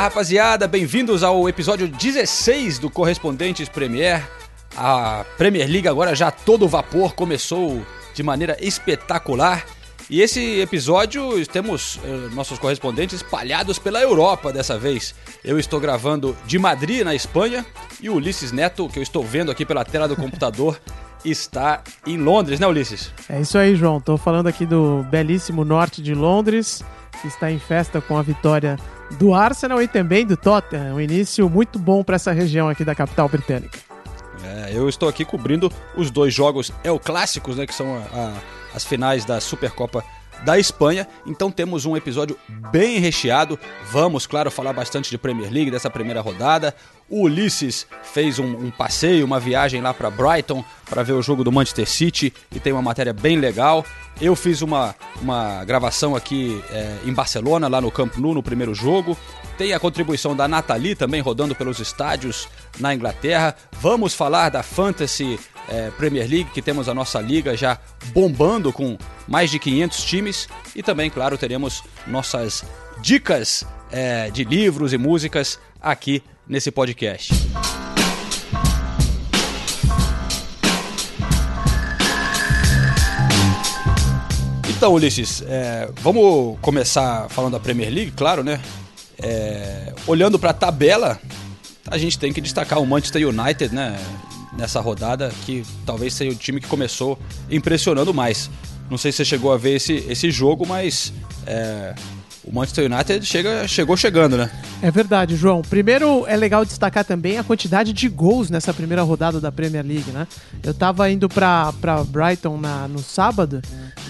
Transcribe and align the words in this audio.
Olá, 0.00 0.08
rapaziada, 0.08 0.66
bem-vindos 0.66 1.22
ao 1.22 1.46
episódio 1.46 1.86
16 1.86 2.78
do 2.78 2.88
Correspondentes 2.88 3.68
Premier. 3.68 4.26
A 4.74 5.26
Premier 5.36 5.68
League 5.68 5.86
agora 5.86 6.14
já 6.14 6.30
todo 6.30 6.66
vapor 6.66 7.12
começou 7.12 7.84
de 8.14 8.22
maneira 8.22 8.56
espetacular. 8.62 9.62
E 10.08 10.22
esse 10.22 10.58
episódio 10.58 11.46
temos 11.48 12.00
eh, 12.02 12.30
nossos 12.32 12.58
correspondentes 12.58 13.16
espalhados 13.16 13.78
pela 13.78 14.00
Europa 14.00 14.50
dessa 14.50 14.78
vez. 14.78 15.14
Eu 15.44 15.58
estou 15.58 15.78
gravando 15.78 16.34
de 16.46 16.58
Madrid, 16.58 17.04
na 17.04 17.14
Espanha, 17.14 17.66
e 18.00 18.08
o 18.08 18.14
Ulisses 18.14 18.52
Neto, 18.52 18.88
que 18.88 18.98
eu 18.98 19.02
estou 19.02 19.22
vendo 19.22 19.50
aqui 19.50 19.66
pela 19.66 19.84
tela 19.84 20.08
do 20.08 20.16
computador, 20.16 20.80
está 21.22 21.82
em 22.06 22.16
Londres, 22.16 22.58
né, 22.58 22.66
Ulisses? 22.66 23.12
É 23.28 23.38
isso 23.38 23.58
aí, 23.58 23.76
João. 23.76 23.98
Estou 23.98 24.16
falando 24.16 24.46
aqui 24.46 24.64
do 24.64 25.04
belíssimo 25.10 25.62
norte 25.62 26.00
de 26.00 26.14
Londres, 26.14 26.82
que 27.20 27.28
está 27.28 27.52
em 27.52 27.58
festa 27.58 28.00
com 28.00 28.16
a 28.16 28.22
vitória 28.22 28.78
do 29.18 29.34
Arsenal 29.34 29.82
e 29.82 29.88
também 29.88 30.26
do 30.26 30.36
Tottenham. 30.36 30.94
Um 30.94 31.00
início 31.00 31.48
muito 31.48 31.78
bom 31.78 32.02
para 32.02 32.16
essa 32.16 32.32
região 32.32 32.68
aqui 32.68 32.84
da 32.84 32.94
capital 32.94 33.28
britânica. 33.28 33.78
É, 34.44 34.70
eu 34.74 34.88
estou 34.88 35.08
aqui 35.08 35.24
cobrindo 35.24 35.70
os 35.96 36.10
dois 36.10 36.32
jogos 36.32 36.72
El 36.82 36.98
Clássicos, 36.98 37.56
né, 37.56 37.66
que 37.66 37.74
são 37.74 37.96
a, 37.96 37.98
a, 37.98 38.32
as 38.74 38.84
finais 38.84 39.24
da 39.24 39.40
Supercopa 39.40 40.04
da 40.44 40.58
Espanha. 40.58 41.06
Então 41.26 41.50
temos 41.50 41.84
um 41.84 41.96
episódio 41.96 42.36
bem 42.70 42.98
recheado. 42.98 43.58
Vamos, 43.90 44.26
claro, 44.26 44.50
falar 44.50 44.72
bastante 44.72 45.10
de 45.10 45.18
Premier 45.18 45.52
League 45.52 45.70
dessa 45.70 45.90
primeira 45.90 46.20
rodada. 46.20 46.74
O 47.10 47.22
Ulisses 47.22 47.88
fez 48.04 48.38
um, 48.38 48.46
um 48.46 48.70
passeio, 48.70 49.26
uma 49.26 49.40
viagem 49.40 49.82
lá 49.82 49.92
para 49.92 50.08
Brighton 50.08 50.64
para 50.88 51.02
ver 51.02 51.14
o 51.14 51.20
jogo 51.20 51.42
do 51.42 51.50
Manchester 51.50 51.88
City 51.88 52.32
e 52.54 52.60
tem 52.60 52.72
uma 52.72 52.80
matéria 52.80 53.12
bem 53.12 53.36
legal. 53.36 53.84
Eu 54.20 54.36
fiz 54.36 54.62
uma, 54.62 54.94
uma 55.20 55.64
gravação 55.64 56.14
aqui 56.14 56.62
é, 56.70 56.98
em 57.04 57.12
Barcelona, 57.12 57.66
lá 57.66 57.80
no 57.80 57.90
Camp 57.90 58.16
Nou, 58.16 58.32
no 58.32 58.44
primeiro 58.44 58.72
jogo. 58.76 59.18
Tem 59.58 59.72
a 59.72 59.80
contribuição 59.80 60.36
da 60.36 60.46
Nathalie 60.46 60.94
também 60.94 61.20
rodando 61.20 61.52
pelos 61.52 61.80
estádios 61.80 62.48
na 62.78 62.94
Inglaterra. 62.94 63.56
Vamos 63.72 64.14
falar 64.14 64.48
da 64.48 64.62
Fantasy 64.62 65.36
é, 65.68 65.90
Premier 65.90 66.28
League, 66.30 66.50
que 66.54 66.62
temos 66.62 66.88
a 66.88 66.94
nossa 66.94 67.20
liga 67.20 67.56
já 67.56 67.76
bombando 68.12 68.72
com 68.72 68.96
mais 69.26 69.50
de 69.50 69.58
500 69.58 70.04
times. 70.04 70.48
E 70.76 70.82
também, 70.82 71.10
claro, 71.10 71.36
teremos 71.36 71.82
nossas 72.06 72.64
dicas 73.02 73.66
é, 73.90 74.30
de 74.30 74.44
livros 74.44 74.92
e 74.92 74.98
músicas 74.98 75.58
aqui 75.80 76.22
nesse 76.50 76.72
podcast. 76.72 77.32
Então, 84.68 84.92
Ulisses, 84.94 85.42
é, 85.46 85.88
vamos 86.00 86.58
começar 86.60 87.28
falando 87.28 87.52
da 87.52 87.60
Premier 87.60 87.92
League, 87.92 88.10
claro, 88.12 88.42
né? 88.42 88.60
É, 89.22 89.94
olhando 90.06 90.38
para 90.38 90.50
a 90.50 90.54
tabela, 90.54 91.20
a 91.86 91.96
gente 91.96 92.18
tem 92.18 92.32
que 92.32 92.40
destacar 92.40 92.80
o 92.80 92.86
Manchester 92.86 93.28
United, 93.28 93.72
né? 93.74 93.96
Nessa 94.58 94.80
rodada, 94.80 95.32
que 95.46 95.62
talvez 95.86 96.14
seja 96.14 96.32
o 96.32 96.34
time 96.34 96.60
que 96.60 96.66
começou 96.66 97.16
impressionando 97.48 98.12
mais. 98.12 98.50
Não 98.90 98.98
sei 98.98 99.12
se 99.12 99.18
você 99.18 99.24
chegou 99.24 99.52
a 99.52 99.56
ver 99.56 99.76
esse, 99.76 100.04
esse 100.08 100.30
jogo, 100.32 100.66
mas 100.66 101.12
é, 101.46 101.94
o 102.44 102.52
Manchester 102.54 102.90
United 102.90 103.24
chega, 103.26 103.68
chegou 103.68 103.96
chegando, 103.96 104.36
né? 104.36 104.50
É 104.82 104.90
verdade, 104.90 105.36
João. 105.36 105.62
Primeiro 105.62 106.26
é 106.26 106.36
legal 106.36 106.64
destacar 106.64 107.04
também 107.04 107.38
a 107.38 107.44
quantidade 107.44 107.92
de 107.92 108.08
gols 108.08 108.50
nessa 108.50 108.72
primeira 108.72 109.02
rodada 109.02 109.40
da 109.40 109.52
Premier 109.52 109.84
League, 109.84 110.10
né? 110.10 110.26
Eu 110.62 110.72
tava 110.72 111.10
indo 111.10 111.28
para 111.28 111.72
Brighton 112.08 112.56
na, 112.56 112.88
no 112.88 113.00
sábado 113.00 113.60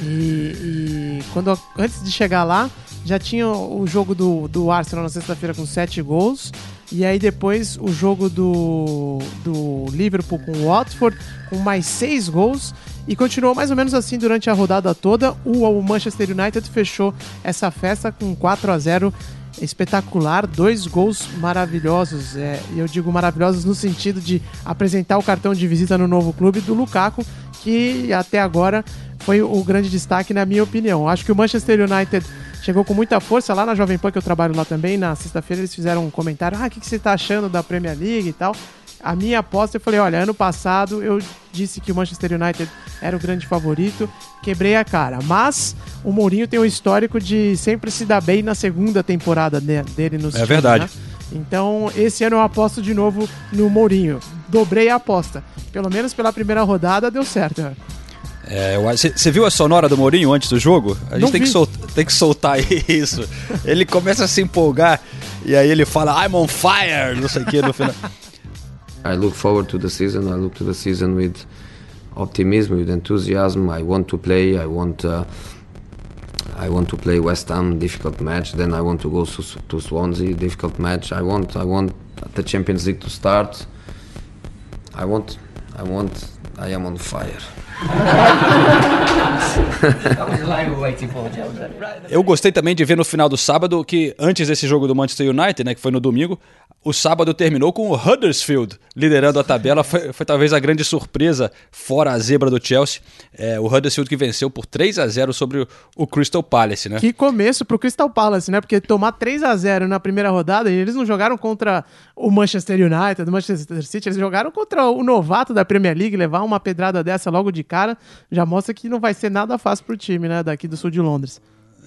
e, 0.03 0.07
e, 0.07 1.23
quando 1.33 1.59
antes 1.77 2.03
de 2.05 2.11
chegar 2.11 2.45
lá 2.45 2.71
já 3.05 3.19
tinha 3.19 3.49
o 3.49 3.87
jogo 3.87 4.15
do, 4.15 4.47
do 4.47 4.71
Arsenal 4.71 5.03
na 5.03 5.09
sexta-feira 5.09 5.55
com 5.55 5.67
sete 5.67 6.01
gols. 6.03 6.53
E 6.93 7.05
aí 7.05 7.19
depois 7.19 7.79
o 7.81 7.93
jogo 7.93 8.29
do, 8.29 9.19
do 9.45 9.87
Liverpool 9.91 10.39
com 10.41 10.53
o 10.53 10.67
Watford 10.67 11.17
com 11.49 11.59
mais 11.59 11.87
seis 11.87 12.29
gols. 12.29 12.75
E 13.07 13.17
continuou 13.17 13.55
mais 13.55 13.71
ou 13.71 13.77
menos 13.77 13.95
assim 13.95 14.19
durante 14.19 14.51
a 14.51 14.53
rodada 14.53 14.95
toda. 14.95 15.33
O 15.45 15.83
Manchester 15.83 16.31
United 16.31 16.69
fechou 16.69 17.15
essa 17.43 17.71
festa 17.71 18.13
com 18.13 18.35
4 18.35 18.71
a 18.71 18.79
0 18.79 19.15
espetacular, 19.61 20.47
dois 20.47 20.87
gols 20.87 21.29
maravilhosos. 21.39 22.37
É, 22.37 22.61
eu 22.77 22.87
digo 22.87 23.11
maravilhosos 23.13 23.65
no 23.65 23.75
sentido 23.75 24.21
de 24.21 24.41
apresentar 24.65 25.19
o 25.19 25.23
cartão 25.23 25.55
de 25.55 25.67
visita 25.67 25.99
no 25.99 26.07
novo 26.07 26.33
clube 26.33 26.61
do 26.61 26.75
Lukaku, 26.75 27.25
que 27.63 28.13
até 28.13 28.41
agora 28.41 28.85
foi 29.21 29.43
o 29.43 29.63
grande 29.63 29.91
destaque, 29.91 30.33
na 30.33 30.47
minha 30.47 30.63
opinião. 30.63 31.09
Acho 31.09 31.25
que 31.25 31.33
o 31.33 31.37
Manchester 31.37 31.81
United 31.81 32.25
chegou 32.63 32.85
com 32.85 32.95
muita 32.95 33.21
força 33.21 33.55
lá 33.55 33.65
na 33.67 33.75
Jovem 33.75 33.99
Pan, 33.99 34.11
que 34.11 34.19
eu 34.19 34.23
trabalho 34.23 34.55
lá 34.55 34.65
também. 34.65 34.97
Na 34.97 35.15
sexta-feira 35.15 35.61
eles 35.61 35.75
fizeram 35.75 36.05
um 36.05 36.11
comentário: 36.11 36.59
ah, 36.61 36.67
o 36.67 36.71
que, 36.71 36.81
que 36.81 36.87
você 36.87 36.97
está 36.97 37.13
achando 37.13 37.49
da 37.49 37.63
Premier 37.63 37.97
League 37.99 38.29
e 38.29 38.33
tal. 38.33 38.55
A 39.03 39.17
minha 39.17 39.39
aposta, 39.39 39.79
eu 39.79 39.81
falei, 39.81 39.99
olha, 39.99 40.23
ano 40.23 40.35
passado 40.35 41.03
eu 41.03 41.19
disse 41.51 41.81
que 41.81 41.91
o 41.91 41.95
Manchester 41.95 42.33
United 42.33 42.71
era 43.01 43.17
o 43.17 43.21
grande 43.21 43.47
favorito, 43.47 44.07
quebrei 44.43 44.77
a 44.77 44.85
cara. 44.85 45.21
Mas 45.25 45.75
o 46.05 46.13
Mourinho 46.13 46.47
tem 46.47 46.61
um 46.61 46.67
histórico 46.67 47.19
de 47.19 47.57
sempre 47.57 47.91
se 47.91 48.05
dar 48.05 48.21
bem 48.21 48.43
na 48.43 48.55
segunda 48.55 49.03
temporada 49.03 49.59
dele 49.59 50.19
nos 50.19 50.35
É 50.35 50.45
verdade. 50.45 50.85
Né? 50.85 50.91
Então, 51.33 51.91
esse 51.97 52.25
ano 52.25 52.37
eu 52.37 52.41
aposto 52.41 52.83
de 52.83 52.93
novo 52.93 53.27
no 53.53 53.71
Mourinho. 53.71 54.21
Dobrei 54.49 54.91
a 54.91 54.97
aposta. 54.97 55.43
Pelo 55.73 55.89
menos 55.89 56.13
pela 56.13 56.33
primeira 56.33 56.63
rodada 56.63 57.11
deu 57.11 57.25
certo. 57.25 57.75
Você 58.97 59.29
é, 59.29 59.33
viu 59.33 59.45
a 59.47 59.51
sonora 59.51 59.89
do 59.89 59.97
Mourinho 59.97 60.33
antes 60.33 60.49
do 60.49 60.59
jogo? 60.59 60.97
A 61.11 61.19
gente 61.19 61.31
tem 61.31 61.41
que, 61.43 61.49
soltar, 61.49 61.91
tem 61.95 62.05
que, 62.05 62.13
soltar, 62.13 62.59
isso. 62.89 63.29
ele 63.65 63.85
começa 63.85 64.25
a 64.25 64.29
se 64.29 64.41
empolgar 64.41 65.01
e 65.45 65.55
aí 65.55 65.71
ele 65.71 65.85
fala 65.85 66.27
I'm 66.27 66.35
on 66.35 66.49
fire, 66.49 67.21
não 67.21 67.29
sei 67.29 67.43
o 67.43 67.47
que 67.47 67.63
no 67.63 67.73
final. 67.73 67.95
I 69.05 69.15
look 69.15 69.35
forward 69.35 69.69
to 69.71 69.79
the 69.79 69.89
season. 69.89 70.29
I 70.29 70.37
look 70.37 70.55
to 70.57 70.65
the 70.65 70.75
season 70.75 71.15
with 71.15 71.47
optimism, 72.17 72.77
with 72.77 72.91
enthusiasm. 72.91 73.71
I 73.71 73.83
want 73.83 74.09
to 74.09 74.19
play. 74.19 74.59
I 74.59 74.67
want. 74.67 75.05
Uh, 75.05 75.25
I 76.57 76.69
want 76.69 76.91
to 76.91 76.97
play 76.97 77.19
West 77.21 77.49
Ham, 77.49 77.79
difficult 77.79 78.21
match. 78.21 78.53
Then 78.53 78.75
I 78.75 78.83
want 78.83 79.01
to 79.03 79.11
go 79.11 79.25
to, 79.25 79.43
to 79.43 79.81
Swansea, 79.81 80.35
difficult 80.35 80.79
match. 80.79 81.13
I 81.13 81.23
want. 81.23 81.57
I 81.57 81.65
want 81.65 81.95
the 82.35 82.43
Champions 82.43 82.87
League 82.87 83.01
to 83.01 83.09
start. 83.09 83.67
I 84.95 85.07
want. 85.07 85.39
I 85.77 85.83
want. 85.83 86.31
I 86.61 86.69
am 86.69 86.85
on 86.85 86.99
fire. 86.99 87.39
Eu 92.11 92.23
gostei 92.23 92.53
também 92.53 92.75
de 92.75 92.85
ver 92.85 92.97
no 92.97 93.05
final 93.05 93.29
do 93.29 93.37
sábado 93.37 93.85
que 93.85 94.15
antes 94.19 94.49
desse 94.49 94.67
jogo 94.67 94.87
do 94.87 94.95
Manchester 94.95 95.31
United, 95.31 95.65
né, 95.65 95.75
que 95.75 95.81
foi 95.81 95.91
no 95.91 96.01
domingo, 96.01 96.39
o 96.83 96.95
sábado 96.95 97.35
terminou 97.35 97.73
com 97.73 97.91
o 97.91 97.95
Huddersfield 97.95 98.79
liderando 98.97 99.39
a 99.39 99.45
tabela. 99.45 99.85
Foi, 99.85 100.13
foi 100.13 100.25
talvez 100.25 100.53
a 100.53 100.59
grande 100.59 100.83
surpresa, 100.83 101.53
fora 101.71 102.13
a 102.13 102.19
zebra 102.19 102.51
do 102.51 102.65
Chelsea. 102.65 103.03
É, 103.37 103.61
o 103.61 103.67
Huddersfield 103.67 104.09
que 104.09 104.17
venceu 104.17 104.51
por 104.51 104.65
3 104.65 104.99
a 104.99 105.07
0 105.07 105.33
sobre 105.33 105.61
o, 105.61 105.69
o 105.95 106.07
Crystal 106.07 106.43
Palace, 106.43 106.89
né? 106.89 106.99
Que 106.99 107.13
começo 107.13 107.67
pro 107.67 107.79
Crystal 107.79 108.09
Palace, 108.09 108.51
né? 108.51 108.61
Porque 108.61 108.81
tomar 108.81 109.13
3 109.13 109.43
a 109.43 109.55
0 109.55 109.89
na 109.89 110.01
primeira 110.01 110.31
rodada, 110.31 110.71
e 110.71 110.75
eles 110.75 110.95
não 110.95 111.05
jogaram 111.05 111.37
contra 111.37 111.85
o 112.17 112.31
Manchester 112.31 112.81
United, 112.81 113.29
o 113.29 113.33
Manchester 113.33 113.83
City, 113.83 114.09
eles 114.09 114.19
jogaram 114.19 114.51
contra 114.51 114.87
o 114.87 115.03
novato 115.03 115.53
da 115.53 115.65
Premier 115.65 115.97
League. 115.97 116.17
Levar 116.17 116.43
uma 116.43 116.59
pedrada 116.59 117.05
dessa 117.05 117.31
logo 117.31 117.51
de 117.51 117.63
cara 117.63 117.97
já 118.31 118.47
mostra 118.47 118.73
que 118.73 118.89
não 118.89 118.99
vai 118.99 119.13
ser 119.13 119.31
nada 119.31 119.59
fácil 119.59 119.70
pro 119.79 119.97
time, 119.97 120.27
né? 120.27 120.43
Daqui 120.43 120.67
do 120.67 120.77
sul 120.77 120.91
de 120.91 121.01
Londres. 121.01 121.41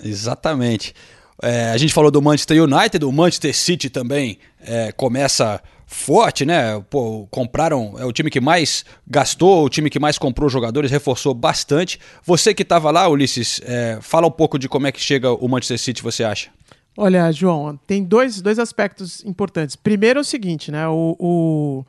Exatamente. 0.04 0.94
É, 1.42 1.72
a 1.72 1.78
gente 1.78 1.94
falou 1.94 2.12
do 2.12 2.22
Manchester 2.22 2.64
United, 2.64 3.04
o 3.04 3.12
Manchester 3.12 3.56
City 3.56 3.90
também 3.90 4.38
é, 4.62 4.92
começa 4.92 5.62
forte, 5.86 6.46
né? 6.46 6.80
Pô, 6.90 7.28
compraram, 7.30 7.96
é 7.98 8.06
o 8.06 8.12
time 8.12 8.30
que 8.30 8.40
mais 8.40 8.86
gastou, 9.08 9.66
o 9.66 9.70
time 9.70 9.90
que 9.90 10.00
mais 10.00 10.18
comprou 10.18 10.50
jogadores, 10.50 10.92
reforçou 10.92 11.34
bastante. 11.34 12.00
Você 12.24 12.54
que 12.54 12.64
estava 12.64 12.92
lá, 12.92 13.08
Ulisses, 13.08 13.62
é, 13.66 14.00
fala 14.02 14.28
um 14.28 14.32
pouco 14.32 14.58
de 14.58 14.70
como 14.70 14.88
é 14.88 14.92
que 14.92 15.00
chega 15.00 15.32
o 15.32 15.48
Manchester 15.48 15.80
City, 15.80 16.02
você 16.02 16.24
acha? 16.24 16.50
Olha, 16.96 17.32
João, 17.32 17.80
tem 17.88 18.04
dois, 18.04 18.42
dois 18.42 18.60
aspectos 18.60 19.24
importantes. 19.26 19.76
Primeiro 19.76 20.20
é 20.20 20.22
o 20.22 20.26
seguinte, 20.26 20.72
né? 20.72 20.88
O, 20.88 21.16
o 21.20 21.86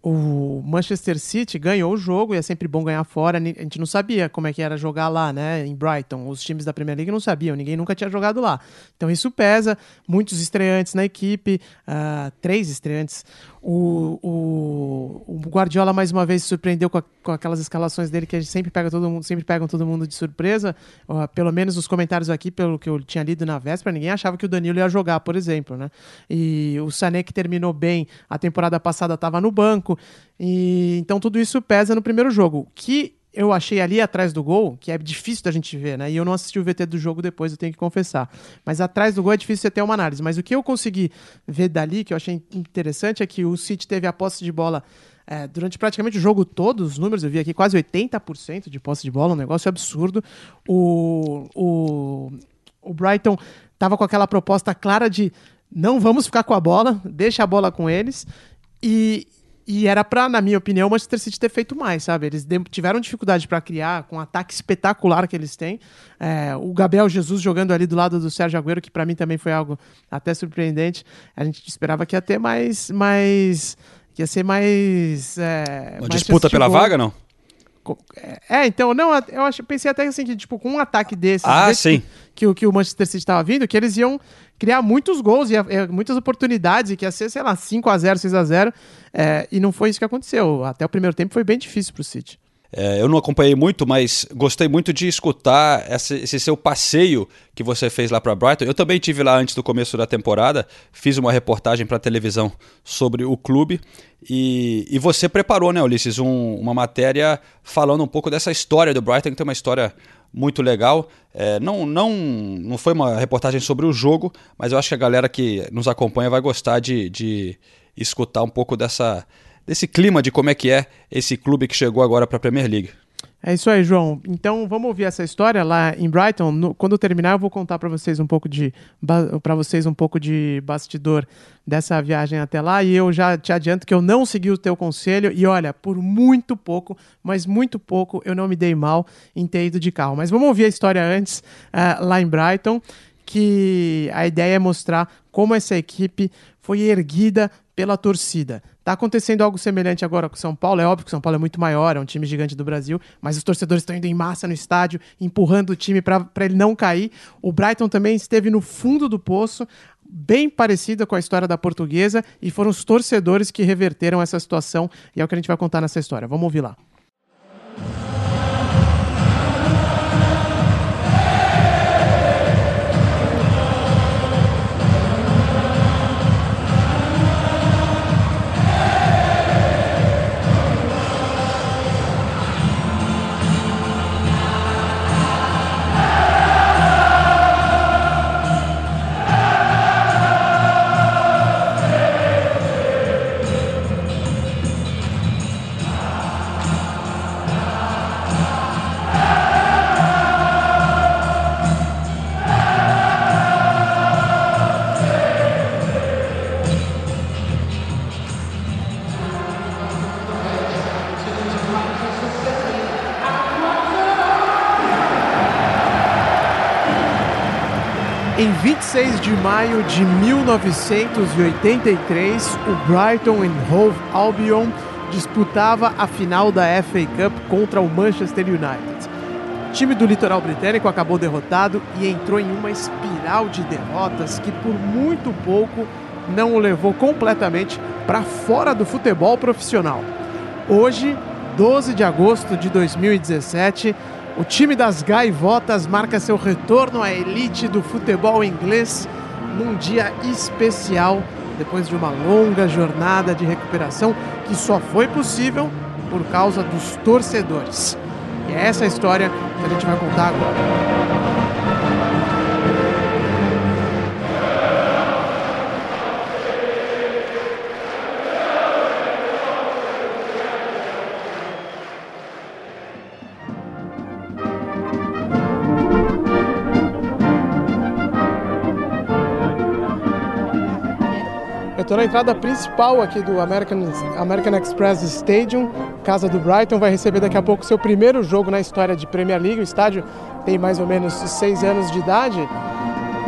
o 0.00 0.62
Manchester 0.64 1.18
City 1.18 1.58
ganhou 1.58 1.92
o 1.92 1.96
jogo, 1.96 2.34
e 2.34 2.38
é 2.38 2.42
sempre 2.42 2.68
bom 2.68 2.84
ganhar 2.84 3.02
fora. 3.04 3.38
A 3.38 3.40
gente 3.40 3.78
não 3.78 3.86
sabia 3.86 4.28
como 4.28 4.46
é 4.46 4.52
que 4.52 4.62
era 4.62 4.76
jogar 4.76 5.08
lá, 5.08 5.32
né? 5.32 5.66
Em 5.66 5.74
Brighton. 5.74 6.28
Os 6.28 6.42
times 6.42 6.64
da 6.64 6.72
Premier 6.72 6.96
League 6.96 7.10
não 7.10 7.18
sabiam, 7.18 7.56
ninguém 7.56 7.76
nunca 7.76 7.94
tinha 7.94 8.08
jogado 8.08 8.40
lá. 8.40 8.60
Então 8.96 9.10
isso 9.10 9.30
pesa. 9.30 9.76
Muitos 10.06 10.40
estreantes 10.40 10.94
na 10.94 11.04
equipe, 11.04 11.60
uh, 11.86 12.30
três 12.40 12.68
estreantes. 12.70 13.24
O, 13.60 14.18
o, 14.22 15.22
o, 15.26 15.40
Guardiola 15.48 15.92
mais 15.92 16.12
uma 16.12 16.24
vez 16.24 16.44
surpreendeu 16.44 16.88
com, 16.88 16.98
a, 16.98 17.02
com, 17.22 17.32
aquelas 17.32 17.58
escalações 17.58 18.08
dele 18.08 18.26
que 18.26 18.36
a 18.36 18.40
gente 18.40 18.50
sempre 18.50 18.70
pega 18.70 18.90
todo 18.90 19.08
mundo, 19.10 19.24
sempre 19.24 19.44
pegam 19.44 19.66
todo 19.66 19.84
mundo 19.84 20.06
de 20.06 20.14
surpresa. 20.14 20.76
Uh, 21.08 21.26
pelo 21.34 21.52
menos 21.52 21.76
os 21.76 21.88
comentários 21.88 22.30
aqui, 22.30 22.50
pelo 22.50 22.78
que 22.78 22.88
eu 22.88 23.00
tinha 23.00 23.24
lido 23.24 23.44
na 23.44 23.58
véspera, 23.58 23.92
ninguém 23.92 24.10
achava 24.10 24.36
que 24.36 24.46
o 24.46 24.48
Danilo 24.48 24.78
ia 24.78 24.88
jogar, 24.88 25.20
por 25.20 25.34
exemplo, 25.36 25.76
né? 25.76 25.90
E 26.30 26.76
o 26.80 26.90
Sané 26.90 27.22
que 27.22 27.32
terminou 27.32 27.72
bem 27.72 28.06
a 28.30 28.38
temporada 28.38 28.78
passada 28.78 29.14
estava 29.14 29.40
no 29.40 29.50
banco. 29.50 29.98
E 30.38 30.98
então 31.00 31.18
tudo 31.18 31.38
isso 31.38 31.60
pesa 31.60 31.94
no 31.94 32.02
primeiro 32.02 32.30
jogo. 32.30 32.68
Que 32.74 33.17
eu 33.32 33.52
achei 33.52 33.80
ali 33.80 34.00
atrás 34.00 34.32
do 34.32 34.42
gol, 34.42 34.76
que 34.78 34.90
é 34.90 34.98
difícil 34.98 35.44
da 35.44 35.50
gente 35.50 35.76
ver, 35.76 35.98
né? 35.98 36.10
E 36.10 36.16
eu 36.16 36.24
não 36.24 36.32
assisti 36.32 36.58
o 36.58 36.64
VT 36.64 36.86
do 36.86 36.98
jogo 36.98 37.22
depois, 37.22 37.52
eu 37.52 37.58
tenho 37.58 37.72
que 37.72 37.78
confessar. 37.78 38.30
Mas 38.64 38.80
atrás 38.80 39.14
do 39.14 39.22
gol 39.22 39.32
é 39.32 39.36
difícil 39.36 39.62
você 39.62 39.70
ter 39.70 39.82
uma 39.82 39.94
análise. 39.94 40.22
Mas 40.22 40.38
o 40.38 40.42
que 40.42 40.54
eu 40.54 40.62
consegui 40.62 41.10
ver 41.46 41.68
dali, 41.68 42.04
que 42.04 42.12
eu 42.12 42.16
achei 42.16 42.42
interessante, 42.52 43.22
é 43.22 43.26
que 43.26 43.44
o 43.44 43.56
City 43.56 43.86
teve 43.86 44.06
a 44.06 44.12
posse 44.12 44.42
de 44.42 44.50
bola 44.50 44.82
é, 45.26 45.46
durante 45.46 45.78
praticamente 45.78 46.16
o 46.16 46.20
jogo 46.20 46.42
todo, 46.42 46.80
os 46.80 46.96
números 46.96 47.22
eu 47.22 47.28
vi 47.28 47.38
aqui, 47.38 47.52
quase 47.52 47.76
80% 47.76 48.70
de 48.70 48.80
posse 48.80 49.02
de 49.02 49.10
bola, 49.10 49.34
um 49.34 49.36
negócio 49.36 49.68
absurdo. 49.68 50.24
O, 50.66 51.46
o, 51.54 52.32
o 52.80 52.94
Brighton 52.94 53.36
tava 53.78 53.96
com 53.98 54.04
aquela 54.04 54.26
proposta 54.26 54.74
clara 54.74 55.10
de 55.10 55.30
não 55.70 56.00
vamos 56.00 56.24
ficar 56.24 56.44
com 56.44 56.54
a 56.54 56.60
bola, 56.60 56.98
deixa 57.04 57.42
a 57.42 57.46
bola 57.46 57.70
com 57.70 57.90
eles. 57.90 58.26
E, 58.82 59.28
e 59.70 59.86
era 59.86 60.02
para, 60.02 60.30
na 60.30 60.40
minha 60.40 60.56
opinião, 60.56 60.88
o 60.88 60.90
Manchester 60.90 61.18
City 61.18 61.38
ter 61.38 61.50
feito 61.50 61.76
mais, 61.76 62.02
sabe? 62.02 62.26
Eles 62.26 62.46
tiveram 62.70 62.98
dificuldade 62.98 63.46
para 63.46 63.60
criar, 63.60 64.04
com 64.04 64.16
o 64.16 64.18
ataque 64.18 64.54
espetacular 64.54 65.28
que 65.28 65.36
eles 65.36 65.56
têm. 65.56 65.78
É, 66.18 66.56
o 66.56 66.72
Gabriel 66.72 67.06
Jesus 67.06 67.42
jogando 67.42 67.72
ali 67.72 67.86
do 67.86 67.94
lado 67.94 68.18
do 68.18 68.30
Sérgio 68.30 68.58
Agüero, 68.58 68.80
que 68.80 68.90
para 68.90 69.04
mim 69.04 69.14
também 69.14 69.36
foi 69.36 69.52
algo 69.52 69.78
até 70.10 70.32
surpreendente. 70.32 71.04
A 71.36 71.44
gente 71.44 71.68
esperava 71.68 72.06
que 72.06 72.16
ia 72.16 72.22
ter 72.22 72.38
mais. 72.38 72.90
mais 72.90 73.76
que 74.14 74.22
ia 74.22 74.26
ser 74.26 74.42
mais. 74.42 75.36
É, 75.36 75.98
Uma 75.98 76.08
mais 76.08 76.22
disputa 76.22 76.48
pela 76.48 76.66
vaga, 76.66 76.96
não? 76.96 77.12
É, 78.48 78.66
então, 78.66 78.92
não, 78.92 79.10
eu 79.28 79.42
acho, 79.42 79.62
pensei 79.62 79.90
até 79.90 80.06
assim 80.06 80.24
que, 80.24 80.34
tipo, 80.34 80.58
com 80.58 80.72
um 80.72 80.78
ataque 80.78 81.14
desses. 81.14 81.46
Ah, 81.46 81.72
sim. 81.72 82.02
Que, 82.34 82.46
que, 82.46 82.54
que 82.54 82.66
o 82.66 82.72
Manchester 82.72 83.06
City 83.06 83.18
estava 83.18 83.42
vindo, 83.42 83.68
que 83.68 83.76
eles 83.76 83.96
iam 83.96 84.20
criar 84.58 84.82
muitos 84.82 85.20
gols 85.20 85.50
e 85.50 85.54
muitas 85.90 86.16
oportunidades, 86.16 86.90
e 86.90 86.96
que 86.96 87.04
ia 87.04 87.12
ser, 87.12 87.30
sei 87.30 87.42
lá, 87.42 87.54
5 87.54 87.88
a 87.88 87.98
0 87.98 88.18
6 88.18 88.34
a 88.34 88.44
0 88.44 88.74
é, 89.12 89.48
e 89.52 89.60
não 89.60 89.72
foi 89.72 89.90
isso 89.90 89.98
que 89.98 90.04
aconteceu. 90.04 90.64
Até 90.64 90.84
o 90.84 90.88
primeiro 90.88 91.14
tempo 91.14 91.32
foi 91.32 91.44
bem 91.44 91.58
difícil 91.58 91.92
para 91.92 92.00
o 92.00 92.04
City. 92.04 92.38
É, 92.70 93.00
eu 93.00 93.08
não 93.08 93.16
acompanhei 93.16 93.54
muito, 93.54 93.86
mas 93.86 94.26
gostei 94.34 94.68
muito 94.68 94.92
de 94.92 95.08
escutar 95.08 95.90
esse, 95.90 96.14
esse 96.16 96.38
seu 96.38 96.54
passeio 96.54 97.26
que 97.54 97.62
você 97.62 97.88
fez 97.88 98.10
lá 98.10 98.20
para 98.20 98.34
Brighton. 98.34 98.64
Eu 98.64 98.74
também 98.74 98.98
tive 98.98 99.22
lá 99.22 99.38
antes 99.38 99.54
do 99.54 99.62
começo 99.62 99.96
da 99.96 100.06
temporada, 100.06 100.66
fiz 100.92 101.16
uma 101.16 101.32
reportagem 101.32 101.86
para 101.86 101.98
televisão 101.98 102.52
sobre 102.84 103.24
o 103.24 103.36
clube 103.38 103.80
e, 104.28 104.86
e 104.90 104.98
você 104.98 105.28
preparou, 105.28 105.72
né, 105.72 105.82
Ulisses, 105.82 106.18
um, 106.18 106.56
uma 106.56 106.74
matéria 106.74 107.40
falando 107.62 108.04
um 108.04 108.08
pouco 108.08 108.30
dessa 108.30 108.50
história 108.50 108.92
do 108.92 109.00
Brighton, 109.00 109.30
que 109.30 109.36
tem 109.36 109.44
uma 109.44 109.52
história 109.52 109.94
muito 110.30 110.60
legal. 110.60 111.08
É, 111.32 111.58
não, 111.60 111.86
não, 111.86 112.12
não 112.12 112.76
foi 112.76 112.92
uma 112.92 113.16
reportagem 113.16 113.60
sobre 113.60 113.86
o 113.86 113.92
jogo, 113.94 114.30
mas 114.58 114.72
eu 114.72 114.78
acho 114.78 114.88
que 114.88 114.94
a 114.94 114.98
galera 114.98 115.28
que 115.28 115.66
nos 115.72 115.88
acompanha 115.88 116.28
vai 116.28 116.40
gostar 116.42 116.80
de, 116.80 117.08
de 117.08 117.58
escutar 117.96 118.42
um 118.42 118.48
pouco 118.48 118.76
dessa 118.76 119.26
desse 119.68 119.86
clima 119.86 120.22
de 120.22 120.32
como 120.32 120.48
é 120.48 120.54
que 120.54 120.70
é 120.70 120.86
esse 121.10 121.36
clube 121.36 121.68
que 121.68 121.76
chegou 121.76 122.02
agora 122.02 122.26
para 122.26 122.38
a 122.38 122.40
Premier 122.40 122.68
League. 122.68 122.88
É 123.42 123.52
isso 123.52 123.68
aí, 123.68 123.84
João. 123.84 124.20
Então 124.26 124.66
vamos 124.66 124.88
ouvir 124.88 125.04
essa 125.04 125.22
história 125.22 125.62
lá 125.62 125.94
em 125.96 126.08
Brighton. 126.08 126.50
No, 126.50 126.74
quando 126.74 126.92
eu 126.92 126.98
terminar, 126.98 127.32
eu 127.32 127.38
vou 127.38 127.50
contar 127.50 127.78
para 127.78 127.88
vocês 127.88 128.18
um 128.18 128.26
pouco 128.26 128.48
de 128.48 128.72
para 129.42 129.54
vocês 129.54 129.86
um 129.86 129.94
pouco 129.94 130.18
de 130.18 130.60
bastidor 130.64 131.24
dessa 131.66 132.00
viagem 132.00 132.38
até 132.38 132.60
lá. 132.60 132.82
E 132.82 132.94
eu 132.94 133.12
já 133.12 133.36
te 133.36 133.52
adianto 133.52 133.86
que 133.86 133.94
eu 133.94 134.00
não 134.00 134.24
segui 134.24 134.50
o 134.50 134.58
teu 134.58 134.74
conselho. 134.74 135.30
E 135.32 135.46
olha, 135.46 135.72
por 135.72 135.98
muito 135.98 136.56
pouco, 136.56 136.96
mas 137.22 137.44
muito 137.46 137.78
pouco, 137.78 138.22
eu 138.24 138.34
não 138.34 138.48
me 138.48 138.56
dei 138.56 138.74
mal 138.74 139.06
em 139.36 139.46
ter 139.46 139.66
ido 139.66 139.78
de 139.78 139.92
carro. 139.92 140.16
Mas 140.16 140.30
vamos 140.30 140.48
ouvir 140.48 140.64
a 140.64 140.68
história 140.68 141.04
antes 141.04 141.40
uh, 141.72 142.04
lá 142.04 142.20
em 142.20 142.26
Brighton, 142.26 142.80
que 143.24 144.10
a 144.14 144.26
ideia 144.26 144.54
é 144.54 144.58
mostrar 144.58 145.08
como 145.30 145.54
essa 145.54 145.76
equipe 145.76 146.32
foi 146.60 146.80
erguida 146.80 147.50
pela 147.78 147.96
torcida. 147.96 148.60
Está 148.80 148.94
acontecendo 148.94 149.42
algo 149.42 149.56
semelhante 149.56 150.04
agora 150.04 150.28
com 150.28 150.34
o 150.34 150.38
São 150.38 150.52
Paulo. 150.52 150.80
É 150.80 150.84
óbvio 150.84 151.04
que 151.04 151.10
o 151.10 151.12
São 151.12 151.20
Paulo 151.20 151.36
é 151.36 151.38
muito 151.38 151.60
maior, 151.60 151.96
é 151.96 152.00
um 152.00 152.04
time 152.04 152.26
gigante 152.26 152.56
do 152.56 152.64
Brasil, 152.64 153.00
mas 153.20 153.36
os 153.36 153.44
torcedores 153.44 153.82
estão 153.82 153.94
indo 153.94 154.04
em 154.04 154.12
massa 154.12 154.48
no 154.48 154.52
estádio, 154.52 155.00
empurrando 155.20 155.70
o 155.70 155.76
time 155.76 156.02
para 156.02 156.26
ele 156.40 156.56
não 156.56 156.74
cair. 156.74 157.12
O 157.40 157.52
Brighton 157.52 157.88
também 157.88 158.16
esteve 158.16 158.50
no 158.50 158.60
fundo 158.60 159.08
do 159.08 159.16
poço, 159.16 159.64
bem 160.04 160.50
parecida 160.50 161.06
com 161.06 161.14
a 161.14 161.20
história 161.20 161.46
da 161.46 161.56
portuguesa, 161.56 162.24
e 162.42 162.50
foram 162.50 162.68
os 162.68 162.82
torcedores 162.82 163.52
que 163.52 163.62
reverteram 163.62 164.20
essa 164.20 164.40
situação, 164.40 164.90
e 165.14 165.20
é 165.20 165.24
o 165.24 165.28
que 165.28 165.36
a 165.36 165.38
gente 165.38 165.46
vai 165.46 165.56
contar 165.56 165.80
nessa 165.80 166.00
história. 166.00 166.26
Vamos 166.26 166.42
ouvir 166.42 166.62
lá. 166.62 166.76
Em 218.88 218.90
26 218.90 219.20
de 219.20 219.32
maio 219.42 219.82
de 219.82 220.02
1983, 220.02 222.58
o 222.66 222.74
Brighton 222.90 223.42
and 223.42 223.52
Hove 223.70 223.94
Albion 224.14 224.68
disputava 225.10 225.92
a 225.98 226.06
final 226.06 226.50
da 226.50 226.62
FA 226.82 227.04
Cup 227.04 227.34
contra 227.50 227.82
o 227.82 227.88
Manchester 227.88 228.46
United. 228.46 229.10
O 229.68 229.72
time 229.72 229.94
do 229.94 230.06
litoral 230.06 230.40
britânico 230.40 230.88
acabou 230.88 231.18
derrotado 231.18 231.82
e 232.00 232.08
entrou 232.08 232.40
em 232.40 232.50
uma 232.50 232.70
espiral 232.70 233.50
de 233.50 233.60
derrotas 233.64 234.38
que 234.38 234.50
por 234.50 234.72
muito 234.72 235.34
pouco 235.44 235.86
não 236.34 236.54
o 236.54 236.58
levou 236.58 236.94
completamente 236.94 237.78
para 238.06 238.22
fora 238.22 238.74
do 238.74 238.86
futebol 238.86 239.36
profissional. 239.36 240.02
Hoje, 240.66 241.14
12 241.58 241.92
de 241.92 242.04
agosto 242.04 242.56
de 242.56 242.70
2017, 242.70 243.94
o 244.38 244.44
time 244.44 244.76
das 244.76 245.02
Gaivotas 245.02 245.84
marca 245.84 246.20
seu 246.20 246.36
retorno 246.36 247.02
à 247.02 247.10
elite 247.12 247.66
do 247.66 247.82
futebol 247.82 248.44
inglês 248.44 249.08
num 249.58 249.74
dia 249.74 250.12
especial, 250.22 251.20
depois 251.58 251.88
de 251.88 251.96
uma 251.96 252.10
longa 252.10 252.68
jornada 252.68 253.34
de 253.34 253.44
recuperação 253.44 254.14
que 254.46 254.54
só 254.54 254.78
foi 254.78 255.08
possível 255.08 255.68
por 256.08 256.22
causa 256.26 256.62
dos 256.62 256.94
torcedores. 257.04 257.98
E 258.48 258.52
é 258.52 258.68
essa 258.68 258.84
a 258.84 258.86
história 258.86 259.28
que 259.28 259.66
a 259.66 259.68
gente 259.68 259.84
vai 259.84 259.96
contar 259.96 260.28
agora. 260.28 261.17
Na 281.98 282.04
entrada 282.04 282.32
principal 282.32 283.02
aqui 283.02 283.20
do 283.20 283.40
American, 283.40 283.80
American 284.16 284.56
Express 284.56 285.02
Stadium, 285.02 285.68
casa 286.04 286.28
do 286.28 286.38
Brighton. 286.38 286.78
Vai 286.78 286.92
receber 286.92 287.18
daqui 287.18 287.36
a 287.36 287.42
pouco 287.42 287.66
seu 287.66 287.76
primeiro 287.76 288.22
jogo 288.22 288.52
na 288.52 288.60
história 288.60 288.94
de 288.94 289.04
Premier 289.04 289.42
League. 289.42 289.58
O 289.58 289.64
estádio 289.64 290.04
tem 290.44 290.56
mais 290.56 290.78
ou 290.78 290.86
menos 290.86 291.12
seis 291.12 291.64
anos 291.64 291.90
de 291.90 291.98
idade. 291.98 292.48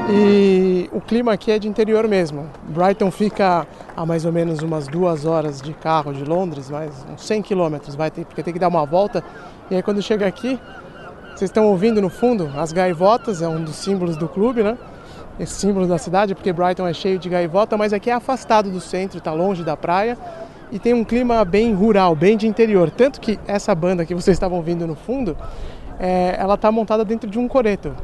E 0.08 0.88
o 0.92 1.00
clima 1.00 1.32
aqui 1.32 1.50
é 1.50 1.58
de 1.58 1.66
interior 1.66 2.06
mesmo. 2.06 2.48
Brighton 2.68 3.10
fica 3.10 3.66
a 3.96 4.06
mais 4.06 4.24
ou 4.24 4.30
menos 4.30 4.60
umas 4.60 4.86
duas 4.86 5.26
horas 5.26 5.60
de 5.60 5.74
carro 5.74 6.12
de 6.12 6.24
Londres, 6.24 6.70
mais 6.70 6.92
uns 7.12 7.26
100 7.26 7.42
quilômetros, 7.42 7.96
vai 7.96 8.08
ter, 8.08 8.24
porque 8.24 8.40
tem 8.40 8.52
que 8.52 8.60
dar 8.60 8.68
uma 8.68 8.86
volta. 8.86 9.24
E 9.68 9.74
aí 9.74 9.82
quando 9.82 10.00
chega 10.00 10.28
aqui, 10.28 10.60
vocês 11.34 11.50
estão 11.50 11.66
ouvindo 11.66 12.00
no 12.00 12.08
fundo 12.08 12.48
as 12.56 12.72
gaivotas, 12.72 13.42
é 13.42 13.48
um 13.48 13.64
dos 13.64 13.74
símbolos 13.74 14.16
do 14.16 14.28
clube, 14.28 14.62
né? 14.62 14.78
Esse 15.40 15.54
símbolo 15.54 15.86
da 15.86 15.96
cidade, 15.96 16.34
porque 16.34 16.52
Brighton 16.52 16.86
é 16.86 16.92
cheio 16.92 17.18
de 17.18 17.26
gaivota, 17.26 17.74
mas 17.74 17.94
aqui 17.94 18.10
é 18.10 18.12
afastado 18.12 18.70
do 18.70 18.78
centro, 18.78 19.16
está 19.16 19.32
longe 19.32 19.64
da 19.64 19.74
praia 19.74 20.18
e 20.70 20.78
tem 20.78 20.92
um 20.92 21.02
clima 21.02 21.42
bem 21.46 21.72
rural, 21.72 22.14
bem 22.14 22.36
de 22.36 22.46
interior. 22.46 22.90
Tanto 22.90 23.18
que 23.22 23.40
essa 23.46 23.74
banda 23.74 24.04
que 24.04 24.14
vocês 24.14 24.36
estavam 24.36 24.58
ouvindo 24.58 24.86
no 24.86 24.94
fundo, 24.94 25.34
é, 25.98 26.36
ela 26.38 26.56
está 26.56 26.70
montada 26.70 27.06
dentro 27.06 27.30
de 27.30 27.38
um 27.38 27.48
coreto. 27.48 27.96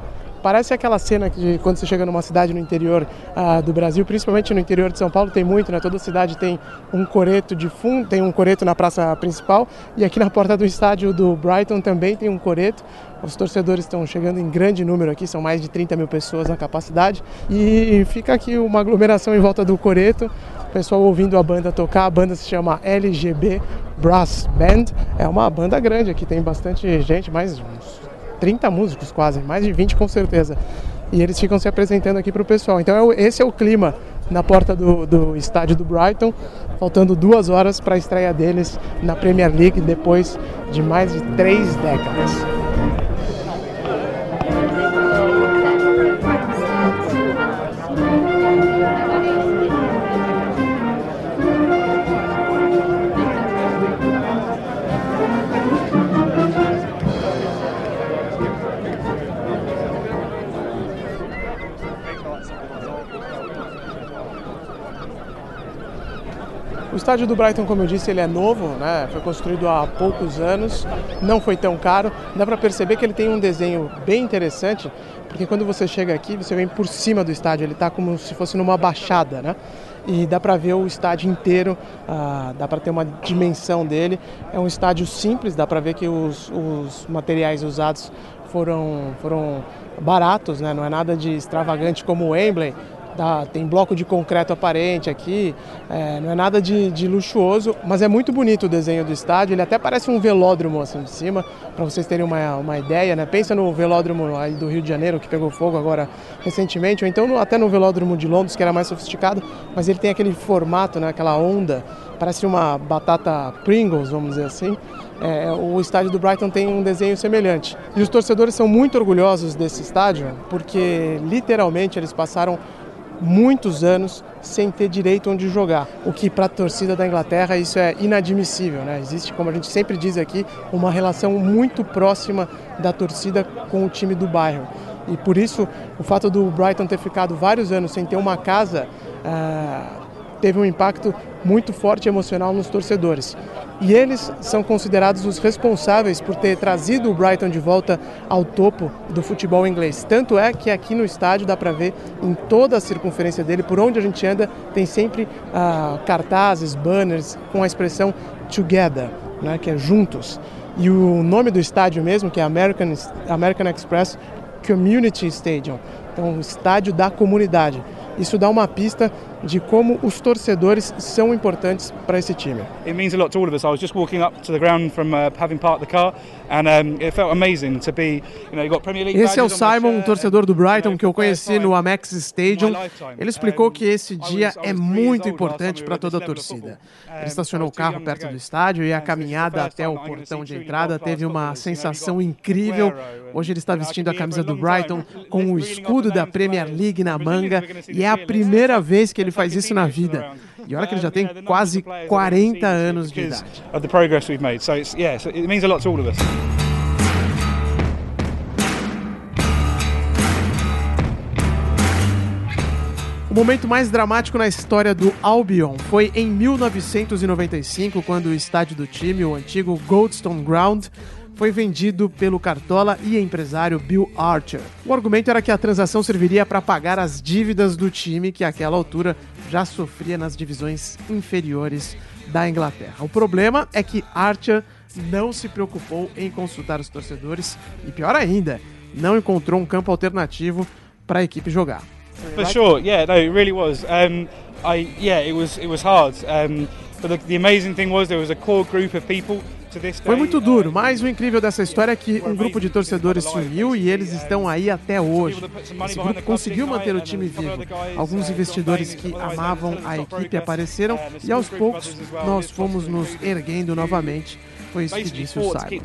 Parece 0.46 0.72
aquela 0.72 0.96
cena 1.00 1.28
de 1.28 1.58
quando 1.60 1.76
você 1.76 1.86
chega 1.86 2.06
numa 2.06 2.22
cidade 2.22 2.54
no 2.54 2.60
interior 2.60 3.04
ah, 3.34 3.60
do 3.60 3.72
Brasil, 3.72 4.06
principalmente 4.06 4.54
no 4.54 4.60
interior 4.60 4.92
de 4.92 4.96
São 4.96 5.10
Paulo, 5.10 5.28
tem 5.28 5.42
muito, 5.42 5.72
né? 5.72 5.80
Toda 5.80 5.98
cidade 5.98 6.38
tem 6.38 6.56
um 6.92 7.04
coreto 7.04 7.56
de 7.56 7.68
fundo, 7.68 8.08
tem 8.08 8.22
um 8.22 8.30
coreto 8.30 8.64
na 8.64 8.72
praça 8.72 9.16
principal 9.16 9.66
e 9.96 10.04
aqui 10.04 10.20
na 10.20 10.30
porta 10.30 10.56
do 10.56 10.64
estádio 10.64 11.12
do 11.12 11.34
Brighton 11.34 11.80
também 11.80 12.14
tem 12.14 12.28
um 12.28 12.38
coreto. 12.38 12.84
Os 13.24 13.34
torcedores 13.34 13.86
estão 13.86 14.06
chegando 14.06 14.38
em 14.38 14.48
grande 14.48 14.84
número 14.84 15.10
aqui, 15.10 15.26
são 15.26 15.42
mais 15.42 15.60
de 15.60 15.68
30 15.68 15.96
mil 15.96 16.06
pessoas 16.06 16.46
na 16.46 16.56
capacidade 16.56 17.24
e 17.50 18.06
fica 18.08 18.32
aqui 18.32 18.56
uma 18.56 18.78
aglomeração 18.78 19.34
em 19.34 19.40
volta 19.40 19.64
do 19.64 19.76
coreto. 19.76 20.30
O 20.68 20.72
pessoal 20.72 21.00
ouvindo 21.00 21.36
a 21.36 21.42
banda 21.42 21.72
tocar, 21.72 22.04
a 22.04 22.10
banda 22.10 22.36
se 22.36 22.48
chama 22.48 22.78
LGB 22.84 23.60
Brass 23.98 24.48
Band, 24.56 24.94
é 25.18 25.26
uma 25.26 25.50
banda 25.50 25.80
grande 25.80 26.08
aqui, 26.08 26.24
tem 26.24 26.40
bastante 26.40 27.00
gente, 27.02 27.32
mais 27.32 27.58
uns 27.58 28.05
30 28.40 28.70
músicos 28.70 29.12
quase, 29.12 29.40
mais 29.40 29.64
de 29.64 29.72
20 29.72 29.96
com 29.96 30.06
certeza. 30.08 30.56
E 31.12 31.22
eles 31.22 31.38
ficam 31.38 31.58
se 31.58 31.68
apresentando 31.68 32.16
aqui 32.16 32.32
para 32.32 32.42
o 32.42 32.44
pessoal. 32.44 32.80
Então 32.80 33.12
é 33.12 33.22
esse 33.22 33.40
é 33.40 33.44
o 33.44 33.52
clima 33.52 33.94
na 34.30 34.42
porta 34.42 34.74
do, 34.74 35.06
do 35.06 35.36
estádio 35.36 35.76
do 35.76 35.84
Brighton, 35.84 36.32
faltando 36.78 37.14
duas 37.14 37.48
horas 37.48 37.80
para 37.80 37.94
a 37.94 37.98
estreia 37.98 38.32
deles 38.32 38.78
na 39.02 39.14
Premier 39.14 39.54
League 39.54 39.80
depois 39.80 40.38
de 40.72 40.82
mais 40.82 41.12
de 41.12 41.20
três 41.36 41.74
décadas. 41.76 42.30
Estádio 67.06 67.28
do 67.28 67.36
Brighton, 67.36 67.64
como 67.64 67.82
eu 67.82 67.86
disse, 67.86 68.10
ele 68.10 68.18
é 68.18 68.26
novo, 68.26 68.66
né? 68.80 69.08
foi 69.12 69.20
construído 69.20 69.68
há 69.68 69.86
poucos 69.86 70.40
anos, 70.40 70.84
não 71.22 71.40
foi 71.40 71.56
tão 71.56 71.76
caro. 71.76 72.10
Dá 72.34 72.44
para 72.44 72.56
perceber 72.56 72.96
que 72.96 73.04
ele 73.04 73.12
tem 73.12 73.28
um 73.28 73.38
desenho 73.38 73.88
bem 74.04 74.24
interessante, 74.24 74.90
porque 75.28 75.46
quando 75.46 75.64
você 75.64 75.86
chega 75.86 76.12
aqui, 76.12 76.36
você 76.36 76.56
vem 76.56 76.66
por 76.66 76.88
cima 76.88 77.22
do 77.22 77.30
estádio, 77.30 77.64
ele 77.64 77.74
está 77.74 77.90
como 77.90 78.18
se 78.18 78.34
fosse 78.34 78.56
numa 78.56 78.76
baixada, 78.76 79.40
né? 79.40 79.54
E 80.04 80.26
dá 80.26 80.40
para 80.40 80.56
ver 80.56 80.74
o 80.74 80.84
estádio 80.84 81.30
inteiro, 81.30 81.78
ah, 82.08 82.52
dá 82.58 82.66
para 82.66 82.80
ter 82.80 82.90
uma 82.90 83.04
dimensão 83.04 83.86
dele. 83.86 84.18
É 84.52 84.58
um 84.58 84.66
estádio 84.66 85.06
simples, 85.06 85.54
dá 85.54 85.64
para 85.64 85.78
ver 85.78 85.94
que 85.94 86.08
os, 86.08 86.50
os 86.50 87.06
materiais 87.08 87.62
usados 87.62 88.10
foram, 88.46 89.14
foram 89.20 89.62
baratos, 90.00 90.60
né? 90.60 90.72
não 90.72 90.84
é 90.84 90.88
nada 90.88 91.16
de 91.16 91.32
extravagante 91.32 92.04
como 92.04 92.26
o 92.26 92.28
Wembley, 92.30 92.74
Tem 93.52 93.66
bloco 93.66 93.94
de 93.94 94.04
concreto 94.04 94.52
aparente 94.52 95.08
aqui, 95.08 95.54
é, 95.88 96.20
não 96.20 96.30
é 96.30 96.34
nada 96.34 96.60
de, 96.60 96.90
de, 96.90 97.08
luxuoso, 97.08 97.74
mas 97.84 98.02
é 98.02 98.08
muito 98.08 98.32
bonito 98.32 98.66
o 98.66 98.68
desenho 98.68 99.04
do 99.04 99.12
estádio. 99.12 99.54
Ele 99.54 99.62
até 99.62 99.78
parece 99.78 100.10
um 100.10 100.20
velódromo 100.20 100.80
assim 100.80 101.02
de 101.02 101.10
cima, 101.10 101.44
para 101.74 101.84
vocês 101.84 102.06
terem 102.06 102.24
uma, 102.24 102.56
uma 102.56 102.78
ideia. 102.78 103.16
Né? 103.16 103.26
Pensa 103.26 103.54
no 103.54 103.72
velódromo 103.72 104.26
do 104.58 104.68
Rio 104.68 104.82
de 104.82 104.88
Janeiro 104.88 105.18
que 105.18 105.28
pegou 105.28 105.50
fogo 105.50 105.76
agora 105.76 106.08
recentemente, 106.42 107.04
ou 107.04 107.08
então 107.08 107.26
no, 107.26 107.38
até 107.38 107.58
no 107.58 107.68
velódromo 107.68 108.16
de 108.16 108.26
Londres 108.26 108.54
que 108.54 108.62
era 108.62 108.72
mais 108.72 108.86
sofisticado, 108.86 109.42
mas 109.74 109.88
ele 109.88 109.98
tem 109.98 110.10
aquele 110.10 110.32
formato, 110.32 111.00
né? 111.00 111.08
aquela 111.08 111.36
onda, 111.36 111.84
parece 112.18 112.46
uma 112.46 112.78
batata 112.78 113.52
Pringles, 113.64 114.10
vamos 114.10 114.30
dizer 114.30 114.44
assim. 114.46 114.76
É, 115.20 115.50
o 115.50 115.80
estádio 115.80 116.10
do 116.10 116.18
Brighton 116.18 116.50
tem 116.50 116.66
um 116.66 116.82
desenho 116.82 117.16
semelhante. 117.16 117.76
E 117.94 118.02
os 118.02 118.08
torcedores 118.08 118.54
são 118.54 118.68
muito 118.68 118.98
orgulhosos 118.98 119.54
desse 119.54 119.80
estádio, 119.80 120.30
porque 120.50 121.18
literalmente 121.22 121.98
eles 121.98 122.12
passaram 122.12 122.58
muitos 123.20 123.82
anos 123.82 124.24
sem 124.40 124.70
ter 124.70 124.88
direito 124.88 125.30
onde 125.30 125.48
jogar, 125.48 125.88
o 126.04 126.12
que 126.12 126.30
para 126.30 126.46
a 126.46 126.48
torcida 126.48 126.94
da 126.94 127.06
Inglaterra 127.06 127.56
isso 127.56 127.78
é 127.78 127.94
inadmissível, 127.98 128.82
né? 128.82 129.00
Existe, 129.00 129.32
como 129.32 129.50
a 129.50 129.52
gente 129.52 129.66
sempre 129.66 129.96
diz 129.96 130.16
aqui, 130.16 130.46
uma 130.72 130.90
relação 130.90 131.32
muito 131.32 131.84
próxima 131.84 132.48
da 132.78 132.92
torcida 132.92 133.44
com 133.44 133.84
o 133.84 133.88
time 133.88 134.14
do 134.14 134.26
bairro. 134.26 134.66
E 135.08 135.16
por 135.16 135.36
isso, 135.36 135.68
o 135.98 136.02
fato 136.02 136.28
do 136.28 136.44
Brighton 136.46 136.86
ter 136.86 136.98
ficado 136.98 137.36
vários 137.36 137.70
anos 137.70 137.92
sem 137.92 138.04
ter 138.04 138.16
uma 138.16 138.36
casa 138.36 138.86
uh, 139.24 140.06
teve 140.40 140.58
um 140.58 140.64
impacto 140.64 141.14
muito 141.44 141.72
forte 141.72 142.08
emocional 142.08 142.52
nos 142.52 142.68
torcedores. 142.68 143.36
E 143.80 143.92
eles 143.92 144.32
são 144.40 144.62
considerados 144.62 145.26
os 145.26 145.38
responsáveis 145.38 146.20
por 146.20 146.34
ter 146.34 146.56
trazido 146.56 147.10
o 147.10 147.14
Brighton 147.14 147.50
de 147.50 147.58
volta 147.58 148.00
ao 148.28 148.44
topo 148.44 148.90
do 149.10 149.22
futebol 149.22 149.66
inglês. 149.66 150.04
Tanto 150.08 150.38
é 150.38 150.52
que 150.52 150.70
aqui 150.70 150.94
no 150.94 151.04
estádio 151.04 151.46
dá 151.46 151.56
para 151.56 151.72
ver 151.72 151.92
em 152.22 152.32
toda 152.34 152.78
a 152.78 152.80
circunferência 152.80 153.44
dele, 153.44 153.62
por 153.62 153.78
onde 153.78 153.98
a 153.98 154.02
gente 154.02 154.26
anda, 154.26 154.48
tem 154.72 154.86
sempre 154.86 155.28
ah, 155.52 155.98
cartazes, 156.06 156.74
banners 156.74 157.38
com 157.52 157.62
a 157.62 157.66
expressão 157.66 158.14
together, 158.48 159.10
né, 159.42 159.58
que 159.58 159.70
é 159.70 159.76
juntos. 159.76 160.40
E 160.78 160.88
o 160.88 161.22
nome 161.22 161.50
do 161.50 161.58
estádio 161.58 162.02
mesmo, 162.02 162.30
que 162.30 162.40
é 162.40 162.42
American, 162.42 162.94
American 163.28 163.68
Express 163.68 164.18
Community 164.66 165.26
Stadium, 165.26 165.78
então 166.12 166.40
estádio 166.40 166.94
da 166.94 167.10
comunidade. 167.10 167.82
Isso 168.18 168.38
dá 168.38 168.48
uma 168.48 168.66
pista 168.66 169.12
de 169.46 169.60
como 169.60 169.98
os 170.02 170.20
torcedores 170.20 170.92
são 170.98 171.32
importantes 171.32 171.92
para 172.06 172.18
esse 172.18 172.34
time. 172.34 172.60
It 172.84 172.94
means 172.94 173.14
a 173.14 173.16
lot 173.16 173.30
to 173.30 173.38
all 173.38 173.48
of 173.48 173.54
us. 173.54 173.64
I 173.64 173.68
was 173.68 173.80
just 173.80 173.94
walking 173.94 174.22
up 174.22 174.40
to 174.42 174.52
the 174.52 174.58
ground 174.58 174.92
from 174.92 175.14
uh, 175.14 175.30
having 175.38 175.58
parked 175.58 175.86
the 175.86 175.90
car 175.90 176.14
and 176.50 176.68
um, 176.68 177.00
it 177.00 177.12
felt 177.12 177.32
amazing 177.32 177.80
to 177.80 177.92
be, 177.92 178.22
you 178.50 178.56
know, 178.56 178.62
you 178.62 178.68
got 178.68 178.82
Premier 178.82 179.04
League 179.04 179.18
Esse 179.18 179.38
é 179.38 179.42
o 179.42 179.48
Simon, 179.48 179.98
um 179.98 180.02
torcedor 180.02 180.46
do 180.46 180.54
Brighton 180.54 180.96
que 180.96 181.04
eu 181.04 181.12
conheci 181.12 181.58
no 181.58 181.74
Amex 181.74 182.12
Stadium. 182.12 182.72
Ele 183.18 183.30
explicou 183.30 183.70
que 183.70 183.84
esse 183.84 184.16
dia 184.16 184.52
é 184.62 184.72
muito 184.72 185.28
importante 185.28 185.82
para 185.82 185.98
toda 185.98 186.18
a 186.18 186.20
torcida. 186.20 186.78
Ele 187.08 187.26
estacionou 187.26 187.68
o 187.68 187.72
carro 187.72 188.00
perto 188.00 188.28
do 188.28 188.36
estádio 188.36 188.84
e 188.84 188.92
a 188.92 189.00
caminhada 189.00 189.64
até 189.64 189.88
o 189.88 189.98
portão 189.98 190.44
de 190.44 190.56
entrada 190.56 190.98
teve 190.98 191.24
uma 191.24 191.54
sensação 191.54 192.20
incrível. 192.20 192.92
Hoje 193.32 193.52
ele 193.52 193.58
está 193.58 193.74
vestindo 193.74 194.08
a 194.08 194.14
camisa 194.14 194.42
do 194.42 194.56
Brighton 194.56 195.02
com 195.28 195.52
o 195.52 195.58
escudo 195.58 196.10
da 196.10 196.26
Premier 196.26 196.66
League 196.66 197.04
na 197.04 197.18
manga 197.18 197.62
e 197.88 198.02
é 198.02 198.08
a 198.08 198.16
primeira 198.16 198.80
vez 198.80 199.12
que 199.12 199.20
ele 199.20 199.30
faz 199.36 199.54
isso 199.54 199.72
na 199.74 199.86
vida. 199.86 200.32
E 200.66 200.74
olha 200.74 200.86
que 200.86 200.94
ele 200.94 201.00
já 201.00 201.10
tem 201.10 201.28
quase 201.44 201.82
40 201.82 202.66
anos 202.66 203.12
de 203.12 203.20
idade. 203.20 203.44
O 213.30 213.34
momento 213.34 213.68
mais 213.68 213.90
dramático 213.90 214.38
na 214.38 214.48
história 214.48 214.94
do 214.94 215.12
Albion 215.22 215.76
foi 215.90 216.10
em 216.14 216.26
1995, 216.26 218.00
quando 218.02 218.26
o 218.26 218.34
estádio 218.34 218.74
do 218.74 218.86
time, 218.86 219.26
o 219.26 219.34
antigo 219.34 219.78
Goldstone 219.86 220.42
Ground, 220.42 220.86
foi 221.36 221.50
vendido 221.50 222.08
pelo 222.08 222.40
cartola 222.40 222.98
e 223.04 223.18
empresário 223.18 223.78
Bill 223.78 224.10
Archer. 224.16 224.60
O 224.84 224.92
argumento 224.92 225.30
era 225.30 225.42
que 225.42 225.52
a 225.52 225.58
transação 225.58 226.02
serviria 226.02 226.46
para 226.46 226.62
pagar 226.62 226.98
as 226.98 227.20
dívidas 227.20 227.76
do 227.76 227.90
time 227.90 228.32
que 228.32 228.42
àquela 228.42 228.76
altura 228.76 229.14
já 229.50 229.64
sofria 229.64 230.16
nas 230.16 230.34
divisões 230.34 230.98
inferiores 231.10 231.96
da 232.28 232.48
Inglaterra. 232.48 233.04
O 233.04 233.08
problema 233.08 233.68
é 233.74 233.82
que 233.82 234.02
Archer 234.14 234.64
não 235.10 235.30
se 235.30 235.46
preocupou 235.46 236.10
em 236.16 236.30
consultar 236.30 236.80
os 236.80 236.88
torcedores 236.88 237.58
e 237.86 237.92
pior 237.92 238.16
ainda, 238.16 238.58
não 238.94 239.16
encontrou 239.16 239.60
um 239.60 239.66
campo 239.66 239.90
alternativo 239.90 240.66
para 241.06 241.18
a 241.18 241.22
equipe 241.22 241.50
jogar. 241.50 241.82
For 242.34 242.46
sure, 242.46 242.82
yeah, 242.82 243.04
no, 243.06 243.20
it 243.20 243.30
really 243.30 243.52
was. 243.52 243.84
Um, 243.84 244.26
I 244.64 244.88
yeah, 244.98 245.20
it 245.20 245.34
was 245.34 245.58
it 245.58 245.66
was 245.66 245.82
hard. 245.82 246.14
Um, 246.24 246.66
but 247.02 247.10
the, 247.10 247.18
the 247.26 247.36
amazing 247.36 247.74
thing 247.74 247.92
was 247.92 248.08
there 248.08 248.18
was 248.18 248.30
a 248.30 248.34
core 248.34 248.64
group 248.64 248.94
of 248.94 249.06
people 249.06 249.42
foi 250.02 250.16
muito 250.16 250.40
duro, 250.40 250.72
mas 250.72 251.02
o 251.02 251.08
incrível 251.08 251.40
dessa 251.40 251.62
história 251.62 251.92
é 251.92 251.96
que 251.96 252.22
um 252.24 252.34
grupo 252.34 252.60
de 252.60 252.68
torcedores 252.70 253.24
se 253.24 253.36
uniu 253.36 253.74
e 253.74 253.88
eles 253.90 254.12
estão 254.12 254.48
aí 254.48 254.70
até 254.70 255.00
hoje. 255.00 255.42
Esse 255.84 255.98
grupo 255.98 256.22
conseguiu 256.22 256.66
manter 256.66 256.94
o 256.94 257.00
time 257.00 257.26
vivo. 257.26 257.62
Alguns 257.96 258.30
investidores 258.30 258.94
que 258.94 259.14
amavam 259.14 259.78
a 259.84 259.98
equipe 259.98 260.36
apareceram 260.36 260.98
e 261.24 261.32
aos 261.32 261.48
poucos 261.48 261.96
nós 262.24 262.50
fomos 262.50 262.86
nos 262.86 263.16
erguendo 263.22 263.74
novamente. 263.74 264.38
Foi 264.72 264.84
isso 264.84 264.94
que 264.96 265.04
disse 265.04 265.38
o 265.38 265.42
Simon. 265.42 265.80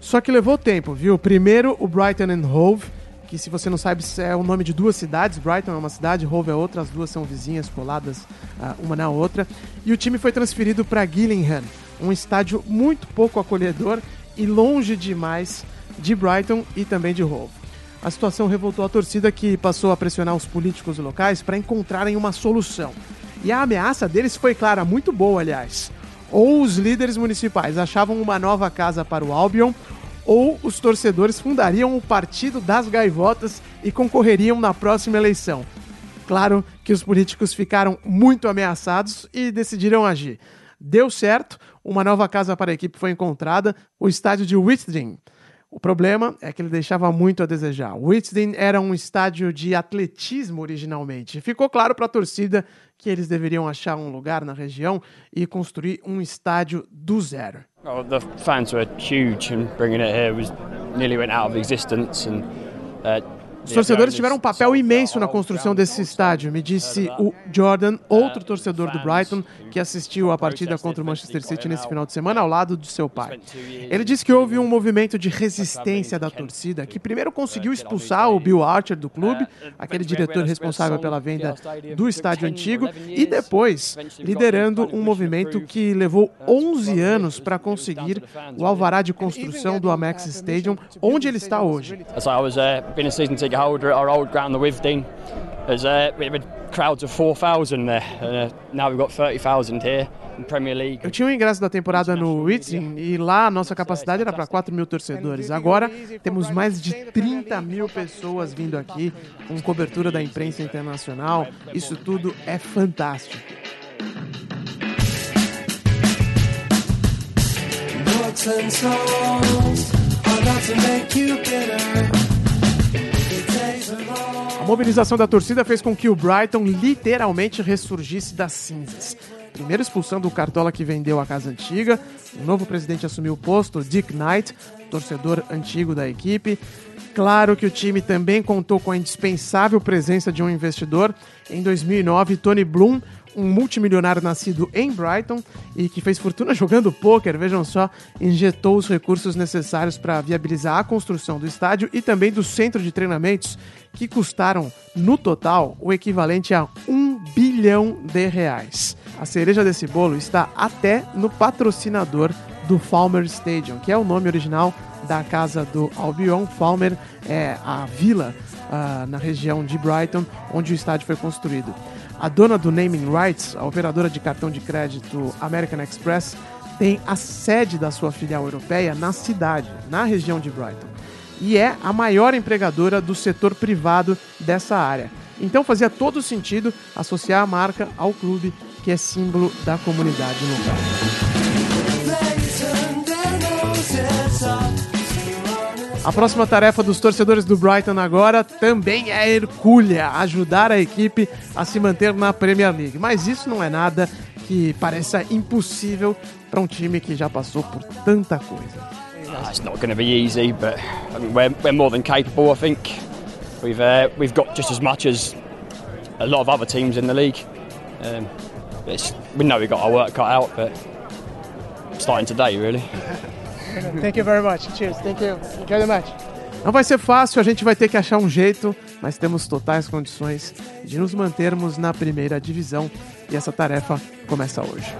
Só 0.00 0.20
que 0.20 0.30
levou 0.30 0.58
tempo, 0.58 0.92
viu? 0.92 1.18
Primeiro 1.18 1.74
o 1.80 1.88
Brighton 1.88 2.24
and 2.24 2.46
Hove, 2.46 2.84
que 3.30 3.38
se 3.38 3.48
você 3.48 3.70
não 3.70 3.78
sabe 3.78 4.02
é 4.18 4.34
o 4.34 4.42
nome 4.42 4.64
de 4.64 4.72
duas 4.72 4.96
cidades, 4.96 5.38
Brighton 5.38 5.70
é 5.70 5.76
uma 5.76 5.88
cidade, 5.88 6.26
Hove 6.26 6.50
é 6.50 6.54
outra, 6.54 6.82
as 6.82 6.90
duas 6.90 7.08
são 7.10 7.22
vizinhas, 7.22 7.68
coladas 7.68 8.26
ah, 8.60 8.74
uma 8.82 8.96
na 8.96 9.08
outra. 9.08 9.46
E 9.86 9.92
o 9.92 9.96
time 9.96 10.18
foi 10.18 10.32
transferido 10.32 10.84
para 10.84 11.06
Gillingham, 11.06 11.62
um 12.00 12.10
estádio 12.10 12.64
muito 12.66 13.06
pouco 13.06 13.38
acolhedor 13.38 14.00
e 14.36 14.46
longe 14.46 14.96
demais 14.96 15.64
de 15.96 16.12
Brighton 16.16 16.64
e 16.74 16.84
também 16.84 17.14
de 17.14 17.22
Hove. 17.22 17.52
A 18.02 18.10
situação 18.10 18.48
revoltou 18.48 18.84
a 18.84 18.88
torcida 18.88 19.30
que 19.30 19.56
passou 19.56 19.92
a 19.92 19.96
pressionar 19.96 20.34
os 20.34 20.44
políticos 20.44 20.98
locais 20.98 21.40
para 21.40 21.56
encontrarem 21.56 22.16
uma 22.16 22.32
solução. 22.32 22.92
E 23.44 23.52
a 23.52 23.62
ameaça 23.62 24.08
deles 24.08 24.36
foi 24.36 24.56
clara, 24.56 24.84
muito 24.84 25.12
boa, 25.12 25.40
aliás. 25.40 25.92
Ou 26.32 26.62
os 26.62 26.78
líderes 26.78 27.16
municipais 27.16 27.78
achavam 27.78 28.20
uma 28.20 28.40
nova 28.40 28.68
casa 28.70 29.04
para 29.04 29.24
o 29.24 29.32
Albion, 29.32 29.72
ou 30.24 30.58
os 30.62 30.80
torcedores 30.80 31.40
fundariam 31.40 31.96
o 31.96 32.00
Partido 32.00 32.60
das 32.60 32.88
Gaivotas 32.88 33.62
e 33.82 33.90
concorreriam 33.90 34.60
na 34.60 34.74
próxima 34.74 35.16
eleição. 35.16 35.64
Claro 36.26 36.64
que 36.84 36.92
os 36.92 37.02
políticos 37.02 37.52
ficaram 37.52 37.98
muito 38.04 38.46
ameaçados 38.46 39.28
e 39.32 39.50
decidiram 39.50 40.06
agir. 40.06 40.38
Deu 40.80 41.10
certo, 41.10 41.58
uma 41.84 42.04
nova 42.04 42.28
casa 42.28 42.56
para 42.56 42.70
a 42.70 42.74
equipe 42.74 42.98
foi 42.98 43.10
encontrada, 43.10 43.74
o 43.98 44.08
estádio 44.08 44.46
de 44.46 44.56
Whitting. 44.56 45.18
O 45.70 45.78
problema 45.78 46.36
é 46.40 46.52
que 46.52 46.62
ele 46.62 46.68
deixava 46.68 47.12
muito 47.12 47.42
a 47.42 47.46
desejar. 47.46 47.94
Whitting 47.94 48.54
era 48.56 48.80
um 48.80 48.92
estádio 48.92 49.52
de 49.52 49.74
atletismo 49.74 50.62
originalmente. 50.62 51.40
Ficou 51.40 51.70
claro 51.70 51.94
para 51.94 52.06
a 52.06 52.08
torcida 52.08 52.64
que 52.98 53.08
eles 53.08 53.28
deveriam 53.28 53.68
achar 53.68 53.96
um 53.96 54.10
lugar 54.10 54.44
na 54.44 54.52
região 54.52 55.00
e 55.34 55.46
construir 55.46 56.00
um 56.04 56.20
estádio 56.20 56.86
do 56.90 57.20
zero. 57.20 57.64
Well, 57.82 58.04
the 58.04 58.20
fans 58.20 58.74
were 58.74 58.84
huge, 58.98 59.50
and 59.50 59.74
bringing 59.78 60.02
it 60.02 60.14
here 60.14 60.34
was 60.34 60.52
nearly 60.96 61.16
went 61.16 61.32
out 61.32 61.50
of 61.50 61.56
existence. 61.56 62.26
And 62.26 62.44
uh, 63.06 63.22
Os 63.64 63.72
torcedores 63.72 64.14
tiveram 64.14 64.36
um 64.36 64.40
papel 64.40 64.74
imenso 64.74 65.20
na 65.20 65.28
construção 65.28 65.74
desse 65.74 66.00
estádio, 66.00 66.50
me 66.50 66.62
disse 66.62 67.10
o 67.18 67.32
Jordan, 67.52 67.98
outro 68.08 68.42
torcedor 68.42 68.90
do 68.90 68.98
Brighton, 69.00 69.42
que 69.70 69.78
assistiu 69.78 70.30
a 70.30 70.38
partida 70.38 70.76
contra 70.78 71.02
o 71.02 71.06
Manchester 71.06 71.42
City 71.42 71.68
nesse 71.68 71.86
final 71.86 72.06
de 72.06 72.12
semana 72.12 72.40
ao 72.40 72.48
lado 72.48 72.76
de 72.76 72.86
seu 72.86 73.08
pai. 73.08 73.38
Ele 73.90 74.02
disse 74.02 74.24
que 74.24 74.32
houve 74.32 74.58
um 74.58 74.66
movimento 74.66 75.18
de 75.18 75.28
resistência 75.28 76.18
da 76.18 76.30
torcida, 76.30 76.86
que 76.86 76.98
primeiro 76.98 77.30
conseguiu 77.30 77.72
expulsar 77.72 78.30
o 78.30 78.40
Bill 78.40 78.62
Archer 78.62 78.96
do 78.96 79.08
clube, 79.08 79.46
aquele 79.78 80.04
diretor 80.04 80.44
responsável 80.44 80.98
pela 80.98 81.20
venda 81.20 81.54
do 81.96 82.08
estádio 82.08 82.48
antigo, 82.48 82.88
e 83.06 83.26
depois 83.26 83.96
liderando 84.18 84.88
um 84.92 85.02
movimento 85.02 85.60
que 85.60 85.94
levou 85.94 86.32
11 86.46 87.00
anos 87.00 87.38
para 87.38 87.58
conseguir 87.58 88.22
o 88.56 88.66
alvará 88.66 89.02
de 89.02 89.12
construção 89.12 89.78
do 89.78 89.90
Amex 89.90 90.26
Stadium, 90.26 90.76
onde 91.00 91.28
ele 91.28 91.36
está 91.36 91.62
hoje. 91.62 92.04
At 93.60 93.84
our 93.84 94.08
old 94.08 94.30
ground, 94.32 94.54
the 94.54 94.58
Withdean, 94.58 95.04
there's 95.66 95.84
uh, 95.84 96.10
we 96.18 96.26
had 96.26 96.44
crowds 96.72 97.02
of 97.02 97.10
4,000 97.10 97.86
there. 97.86 98.02
And, 98.20 98.52
uh, 98.52 98.56
now 98.72 98.88
we've 98.88 98.98
got 98.98 99.12
30,000 99.12 99.82
here 99.82 100.08
in 100.38 100.44
Premier 100.44 100.74
League. 100.74 101.00
Eu 101.02 101.10
tinha 101.10 101.26
um 101.26 101.30
ingresso 101.30 101.60
da 101.60 101.68
temporada 101.68 102.16
no 102.16 102.44
Whitting 102.44 102.94
e 102.96 103.16
lá 103.18 103.46
a 103.46 103.50
nossa 103.50 103.74
capacidade 103.74 104.22
era 104.22 104.32
para 104.32 104.46
4 104.46 104.74
mil 104.74 104.86
torcedores. 104.86 105.50
Agora 105.50 105.90
temos 106.22 106.50
mais 106.50 106.80
de 106.80 106.92
30 107.06 107.60
mil 107.60 107.88
pessoas 107.88 108.54
vindo 108.54 108.78
aqui 108.78 109.12
com 109.46 109.60
cobertura 109.60 110.10
da 110.10 110.22
imprensa 110.22 110.62
internacional. 110.62 111.46
Isso 111.74 111.96
tudo 111.96 112.34
é 112.46 112.58
fantástico. 112.58 113.42
Notes 118.22 118.46
and 118.46 118.70
songs 118.70 119.92
are 120.24 120.44
not 120.44 120.62
to 120.66 120.76
make 120.76 121.18
you 121.18 121.36
bitter. 121.36 122.39
A 124.60 124.64
mobilização 124.64 125.16
da 125.16 125.26
torcida 125.26 125.64
fez 125.64 125.80
com 125.80 125.96
que 125.96 126.08
o 126.08 126.14
Brighton 126.14 126.64
literalmente 126.64 127.62
ressurgisse 127.62 128.34
das 128.34 128.52
cinzas. 128.52 129.16
Primeiro 129.52 129.82
expulsando 129.82 130.28
o 130.28 130.30
Cartola 130.30 130.70
que 130.70 130.84
vendeu 130.84 131.20
a 131.20 131.26
casa 131.26 131.50
antiga, 131.50 131.98
o 132.40 132.44
novo 132.44 132.64
presidente 132.64 133.04
assumiu 133.04 133.34
o 133.34 133.36
posto, 133.36 133.82
Dick 133.82 134.14
Knight, 134.14 134.54
torcedor 134.90 135.42
antigo 135.50 135.94
da 135.94 136.08
equipe. 136.08 136.58
Claro 137.14 137.56
que 137.56 137.66
o 137.66 137.70
time 137.70 138.00
também 138.00 138.42
contou 138.42 138.78
com 138.78 138.90
a 138.90 138.96
indispensável 138.96 139.80
presença 139.80 140.30
de 140.30 140.42
um 140.42 140.48
investidor. 140.48 141.14
Em 141.50 141.62
2009, 141.62 142.36
Tony 142.36 142.64
Bloom, 142.64 143.00
um 143.36 143.44
multimilionário 143.44 144.22
nascido 144.22 144.70
em 144.72 144.90
Brighton 144.90 145.42
e 145.76 145.88
que 145.88 146.00
fez 146.00 146.18
fortuna 146.18 146.54
jogando 146.54 146.92
pôquer, 146.92 147.36
vejam 147.36 147.64
só, 147.64 147.90
injetou 148.20 148.76
os 148.76 148.88
recursos 148.88 149.36
necessários 149.36 149.98
para 149.98 150.20
viabilizar 150.20 150.78
a 150.78 150.84
construção 150.84 151.38
do 151.38 151.46
estádio 151.46 151.88
e 151.92 152.00
também 152.00 152.32
do 152.32 152.42
centro 152.42 152.82
de 152.82 152.92
treinamentos, 152.92 153.58
que 153.94 154.08
custaram, 154.08 154.72
no 154.94 155.18
total, 155.18 155.76
o 155.80 155.92
equivalente 155.92 156.54
a 156.54 156.66
um 156.88 157.18
bilhão 157.34 157.98
de 158.04 158.26
reais. 158.26 158.96
A 159.18 159.26
cereja 159.26 159.62
desse 159.62 159.86
bolo 159.86 160.16
está 160.16 160.48
até 160.56 161.04
no 161.14 161.28
patrocinador 161.28 162.32
do 162.66 162.78
Falmer 162.78 163.24
Stadium, 163.24 163.78
que 163.78 163.92
é 163.92 163.96
o 163.96 164.04
nome 164.04 164.28
original 164.28 164.72
da 165.06 165.22
casa 165.24 165.64
do 165.64 165.90
Albion. 165.96 166.46
Falmer 166.46 166.96
é 167.28 167.56
a 167.64 167.86
vila 167.86 168.34
ah, 168.70 169.04
na 169.08 169.18
região 169.18 169.64
de 169.64 169.76
Brighton, 169.76 170.24
onde 170.54 170.72
o 170.72 170.74
estádio 170.74 171.06
foi 171.06 171.16
construído. 171.16 171.74
A 172.18 172.28
dona 172.28 172.56
do 172.56 172.70
Naming 172.70 173.10
Rights, 173.10 173.56
a 173.56 173.64
operadora 173.64 174.08
de 174.08 174.20
cartão 174.20 174.50
de 174.50 174.60
crédito 174.60 175.34
American 175.40 175.80
Express, 175.80 176.36
tem 176.78 177.00
a 177.06 177.16
sede 177.16 177.78
da 177.78 177.90
sua 177.90 178.12
filial 178.12 178.44
europeia 178.44 178.94
na 178.94 179.12
cidade, 179.12 179.68
na 179.90 180.04
região 180.04 180.38
de 180.40 180.50
Brighton. 180.50 180.86
E 181.40 181.56
é 181.56 181.76
a 181.82 181.92
maior 181.92 182.34
empregadora 182.34 183.00
do 183.00 183.14
setor 183.14 183.54
privado 183.54 184.16
dessa 184.38 184.76
área. 184.76 185.10
Então 185.40 185.64
fazia 185.64 185.88
todo 185.88 186.20
sentido 186.20 186.72
associar 186.94 187.42
a 187.42 187.46
marca 187.46 187.88
ao 187.96 188.12
clube, 188.12 188.52
que 188.84 188.90
é 188.90 188.96
símbolo 188.96 189.50
da 189.64 189.78
comunidade 189.78 190.38
local. 190.44 190.76
A 196.02 196.12
próxima 196.12 196.46
tarefa 196.46 196.82
dos 196.82 196.98
torcedores 196.98 197.44
do 197.44 197.56
Brighton 197.56 197.98
agora 197.98 198.42
também 198.42 199.10
é 199.10 199.28
hercúlea, 199.28 200.08
ajudar 200.12 200.72
a 200.72 200.80
equipe 200.80 201.28
a 201.54 201.64
se 201.64 201.78
manter 201.78 202.14
na 202.14 202.32
Premier 202.32 202.74
League. 202.74 202.98
Mas 202.98 203.26
isso 203.26 203.48
não 203.48 203.62
é 203.62 203.68
nada 203.68 204.08
que 204.46 204.74
pareça 204.80 205.24
impossível 205.30 206.16
para 206.50 206.60
um 206.60 206.66
time 206.66 207.00
que 207.00 207.14
já 207.14 207.28
passou 207.28 207.62
por 207.62 207.84
tanta 208.04 208.38
coisa. 208.38 208.99
Uh, 209.30 209.46
it's 209.48 209.62
not 209.62 209.76
going 209.76 209.90
to 209.90 209.96
be 209.96 210.06
easy, 210.06 210.52
but 210.52 210.78
I 210.78 211.18
mean, 211.18 211.32
we're, 211.32 211.50
we're 211.62 211.72
more 211.72 211.90
than 211.90 212.02
capable. 212.02 212.50
I 212.50 212.54
think 212.54 212.98
we've 213.62 213.80
uh, 213.80 214.08
we've 214.18 214.34
got 214.34 214.56
just 214.56 214.70
as 214.70 214.80
much 214.80 215.06
as 215.06 215.34
a 216.18 216.26
lot 216.26 216.40
of 216.40 216.48
other 216.48 216.66
teams 216.66 216.96
in 216.96 217.06
the 217.06 217.14
league. 217.14 217.38
Um, 218.00 218.28
it's, 218.86 219.14
we 219.36 219.44
know 219.44 219.58
we've 219.58 219.70
got 219.70 219.80
our 219.80 219.92
work 219.92 220.14
cut 220.14 220.30
out, 220.30 220.54
but 220.56 220.72
starting 221.98 222.26
today, 222.26 222.56
really. 222.56 222.80
Thank 224.00 224.16
you 224.16 224.24
very 224.24 224.42
much. 224.42 224.66
Cheers. 224.76 224.98
Thank 224.98 225.20
you. 225.20 225.38
Enjoy 225.60 225.78
the 225.78 225.86
match. 225.86 226.08
Não 226.64 226.72
vai 226.72 226.84
ser 226.84 226.98
fácil, 226.98 227.40
a 227.40 227.42
gente 227.42 227.64
vai 227.64 227.74
ter 227.74 227.88
que 227.88 227.96
achar 227.96 228.18
um 228.18 228.28
jeito, 228.28 228.76
mas 229.00 229.16
temos 229.16 229.46
totais 229.48 229.88
condições 229.88 230.54
de 230.84 230.98
nos 230.98 231.14
mantermos 231.14 231.78
na 231.78 231.94
primeira 231.94 232.38
divisão 232.38 232.90
e 233.30 233.36
essa 233.36 233.50
tarefa 233.50 233.98
começa 234.26 234.60
hoje. 234.60 234.94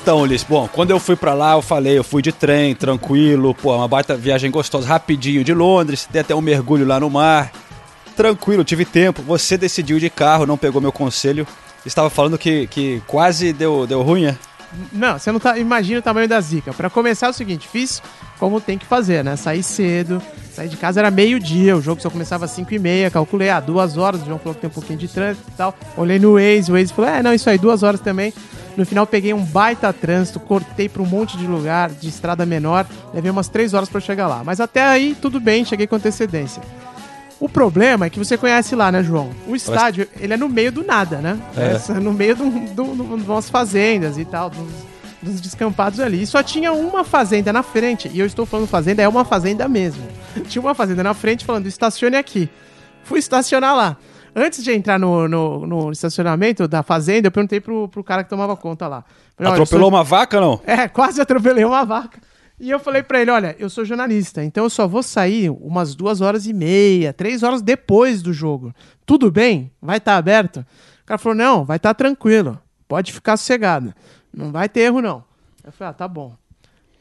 Então, 0.00 0.20
Ulisses, 0.20 0.46
bom, 0.48 0.68
quando 0.72 0.92
eu 0.92 1.00
fui 1.00 1.16
pra 1.16 1.34
lá, 1.34 1.54
eu 1.54 1.60
falei, 1.60 1.98
eu 1.98 2.04
fui 2.04 2.22
de 2.22 2.30
trem, 2.30 2.72
tranquilo, 2.72 3.52
pô, 3.52 3.74
uma 3.74 3.88
baita 3.88 4.16
viagem 4.16 4.48
gostosa, 4.48 4.86
rapidinho 4.86 5.42
de 5.42 5.52
Londres, 5.52 6.08
tem 6.10 6.20
até 6.20 6.32
um 6.34 6.40
mergulho 6.40 6.86
lá 6.86 7.00
no 7.00 7.10
mar. 7.10 7.50
Tranquilo, 8.16 8.62
tive 8.62 8.84
tempo. 8.84 9.22
Você 9.22 9.58
decidiu 9.58 9.98
de 9.98 10.08
carro, 10.08 10.46
não 10.46 10.56
pegou 10.56 10.80
meu 10.80 10.92
conselho. 10.92 11.44
Estava 11.84 12.08
falando 12.08 12.38
que, 12.38 12.68
que 12.68 13.02
quase 13.08 13.52
deu, 13.52 13.88
deu 13.88 14.00
ruim, 14.02 14.26
é? 14.26 14.36
Não, 14.92 15.18
você 15.18 15.32
não 15.32 15.40
tá. 15.40 15.58
Imagina 15.58 16.00
o 16.00 16.02
tamanho 16.02 16.28
da 16.28 16.40
zica. 16.40 16.72
Pra 16.72 16.90
começar 16.90 17.26
é 17.26 17.30
o 17.30 17.32
seguinte, 17.32 17.68
fiz 17.68 18.02
como 18.38 18.60
tem 18.60 18.78
que 18.78 18.86
fazer, 18.86 19.24
né? 19.24 19.36
Sair 19.36 19.62
cedo, 19.62 20.22
sair 20.54 20.68
de 20.68 20.76
casa 20.76 21.00
era 21.00 21.10
meio-dia, 21.10 21.76
o 21.76 21.80
jogo 21.80 22.00
só 22.00 22.08
começava 22.08 22.44
às 22.44 22.52
5 22.52 22.72
e 22.72 22.78
meia, 22.78 23.10
calculei, 23.10 23.50
ah, 23.50 23.58
duas 23.60 23.96
horas, 23.96 24.22
o 24.22 24.24
João 24.24 24.38
falou 24.38 24.54
que 24.54 24.60
tem 24.60 24.70
um 24.70 24.72
pouquinho 24.72 24.98
de 24.98 25.08
trânsito 25.08 25.48
e 25.48 25.56
tal. 25.56 25.74
Olhei 25.96 26.18
no 26.18 26.34
Waze, 26.34 26.70
o 26.70 26.74
Waze 26.74 26.92
falou, 26.92 27.10
é, 27.10 27.22
não, 27.22 27.34
isso 27.34 27.50
aí, 27.50 27.58
duas 27.58 27.82
horas 27.82 28.00
também. 28.00 28.32
No 28.76 28.86
final 28.86 29.04
peguei 29.06 29.34
um 29.34 29.44
baita 29.44 29.92
trânsito, 29.92 30.38
cortei 30.38 30.88
pra 30.88 31.02
um 31.02 31.06
monte 31.06 31.36
de 31.36 31.46
lugar, 31.48 31.90
de 31.90 32.08
estrada 32.08 32.46
menor, 32.46 32.86
levei 33.12 33.30
umas 33.30 33.48
três 33.48 33.74
horas 33.74 33.88
pra 33.88 34.00
chegar 34.00 34.28
lá. 34.28 34.42
Mas 34.44 34.60
até 34.60 34.82
aí, 34.82 35.16
tudo 35.20 35.40
bem, 35.40 35.64
cheguei 35.64 35.88
com 35.88 35.96
antecedência. 35.96 36.62
O 37.40 37.48
problema 37.48 38.06
é 38.06 38.10
que 38.10 38.18
você 38.18 38.36
conhece 38.36 38.74
lá, 38.74 38.90
né, 38.90 39.02
João? 39.02 39.30
O 39.46 39.54
estádio, 39.54 40.08
ele 40.18 40.34
é 40.34 40.36
no 40.36 40.48
meio 40.48 40.72
do 40.72 40.82
nada, 40.84 41.18
né? 41.18 41.38
É. 41.56 41.92
É 41.92 42.00
no 42.00 42.12
meio 42.12 42.34
de 42.34 42.42
um- 42.42 42.66
um- 42.82 43.14
umas 43.26 43.48
fazendas 43.48 44.18
e 44.18 44.24
tal, 44.24 44.50
dos, 44.50 44.68
dos 45.22 45.40
descampados 45.40 46.00
ali. 46.00 46.22
E 46.22 46.26
só 46.26 46.42
tinha 46.42 46.72
uma 46.72 47.04
fazenda 47.04 47.52
na 47.52 47.62
frente. 47.62 48.10
E 48.12 48.18
eu 48.18 48.26
estou 48.26 48.44
falando 48.44 48.66
fazenda, 48.66 49.02
é 49.02 49.08
uma 49.08 49.24
fazenda 49.24 49.68
mesmo. 49.68 50.02
Tinha 50.48 50.60
uma 50.60 50.74
fazenda 50.74 51.02
na 51.02 51.14
frente 51.14 51.44
falando, 51.44 51.66
estacione 51.66 52.16
aqui. 52.16 52.48
Fui 53.04 53.18
estacionar 53.20 53.74
lá. 53.76 53.96
Antes 54.34 54.62
de 54.62 54.72
entrar 54.72 54.98
no, 54.98 55.26
no, 55.28 55.66
no 55.66 55.90
estacionamento 55.92 56.68
da 56.68 56.82
fazenda, 56.82 57.28
eu 57.28 57.32
perguntei 57.32 57.60
pro, 57.60 57.88
pro 57.88 58.04
cara 58.04 58.22
que 58.22 58.30
tomava 58.30 58.56
conta 58.56 58.86
lá. 58.86 59.02
Falei, 59.36 59.52
"Olha, 59.52 59.58
eu 59.58 59.62
Atropelou 59.62 59.90
sou- 59.90 59.96
uma 59.98 60.04
vaca, 60.04 60.40
não? 60.40 60.60
é, 60.66 60.86
quase 60.88 61.20
atropelei 61.20 61.64
uma 61.64 61.84
vaca. 61.84 62.18
E 62.60 62.70
eu 62.70 62.80
falei 62.80 63.02
pra 63.02 63.20
ele, 63.20 63.30
olha, 63.30 63.54
eu 63.58 63.70
sou 63.70 63.84
jornalista, 63.84 64.42
então 64.42 64.64
eu 64.64 64.70
só 64.70 64.88
vou 64.88 65.02
sair 65.02 65.48
umas 65.48 65.94
duas 65.94 66.20
horas 66.20 66.46
e 66.46 66.52
meia, 66.52 67.12
três 67.12 67.42
horas 67.44 67.62
depois 67.62 68.20
do 68.20 68.32
jogo. 68.32 68.74
Tudo 69.06 69.30
bem? 69.30 69.70
Vai 69.80 69.98
estar 69.98 70.16
aberto? 70.16 70.66
O 71.02 71.06
cara 71.06 71.18
falou, 71.18 71.36
não, 71.36 71.64
vai 71.64 71.76
estar 71.76 71.94
tranquilo. 71.94 72.60
Pode 72.88 73.12
ficar 73.12 73.36
sossegado. 73.36 73.94
Não 74.34 74.50
vai 74.50 74.68
ter 74.68 74.80
erro, 74.80 75.00
não. 75.00 75.24
Eu 75.62 75.70
falei, 75.70 75.90
ah, 75.90 75.94
tá 75.94 76.08
bom. 76.08 76.34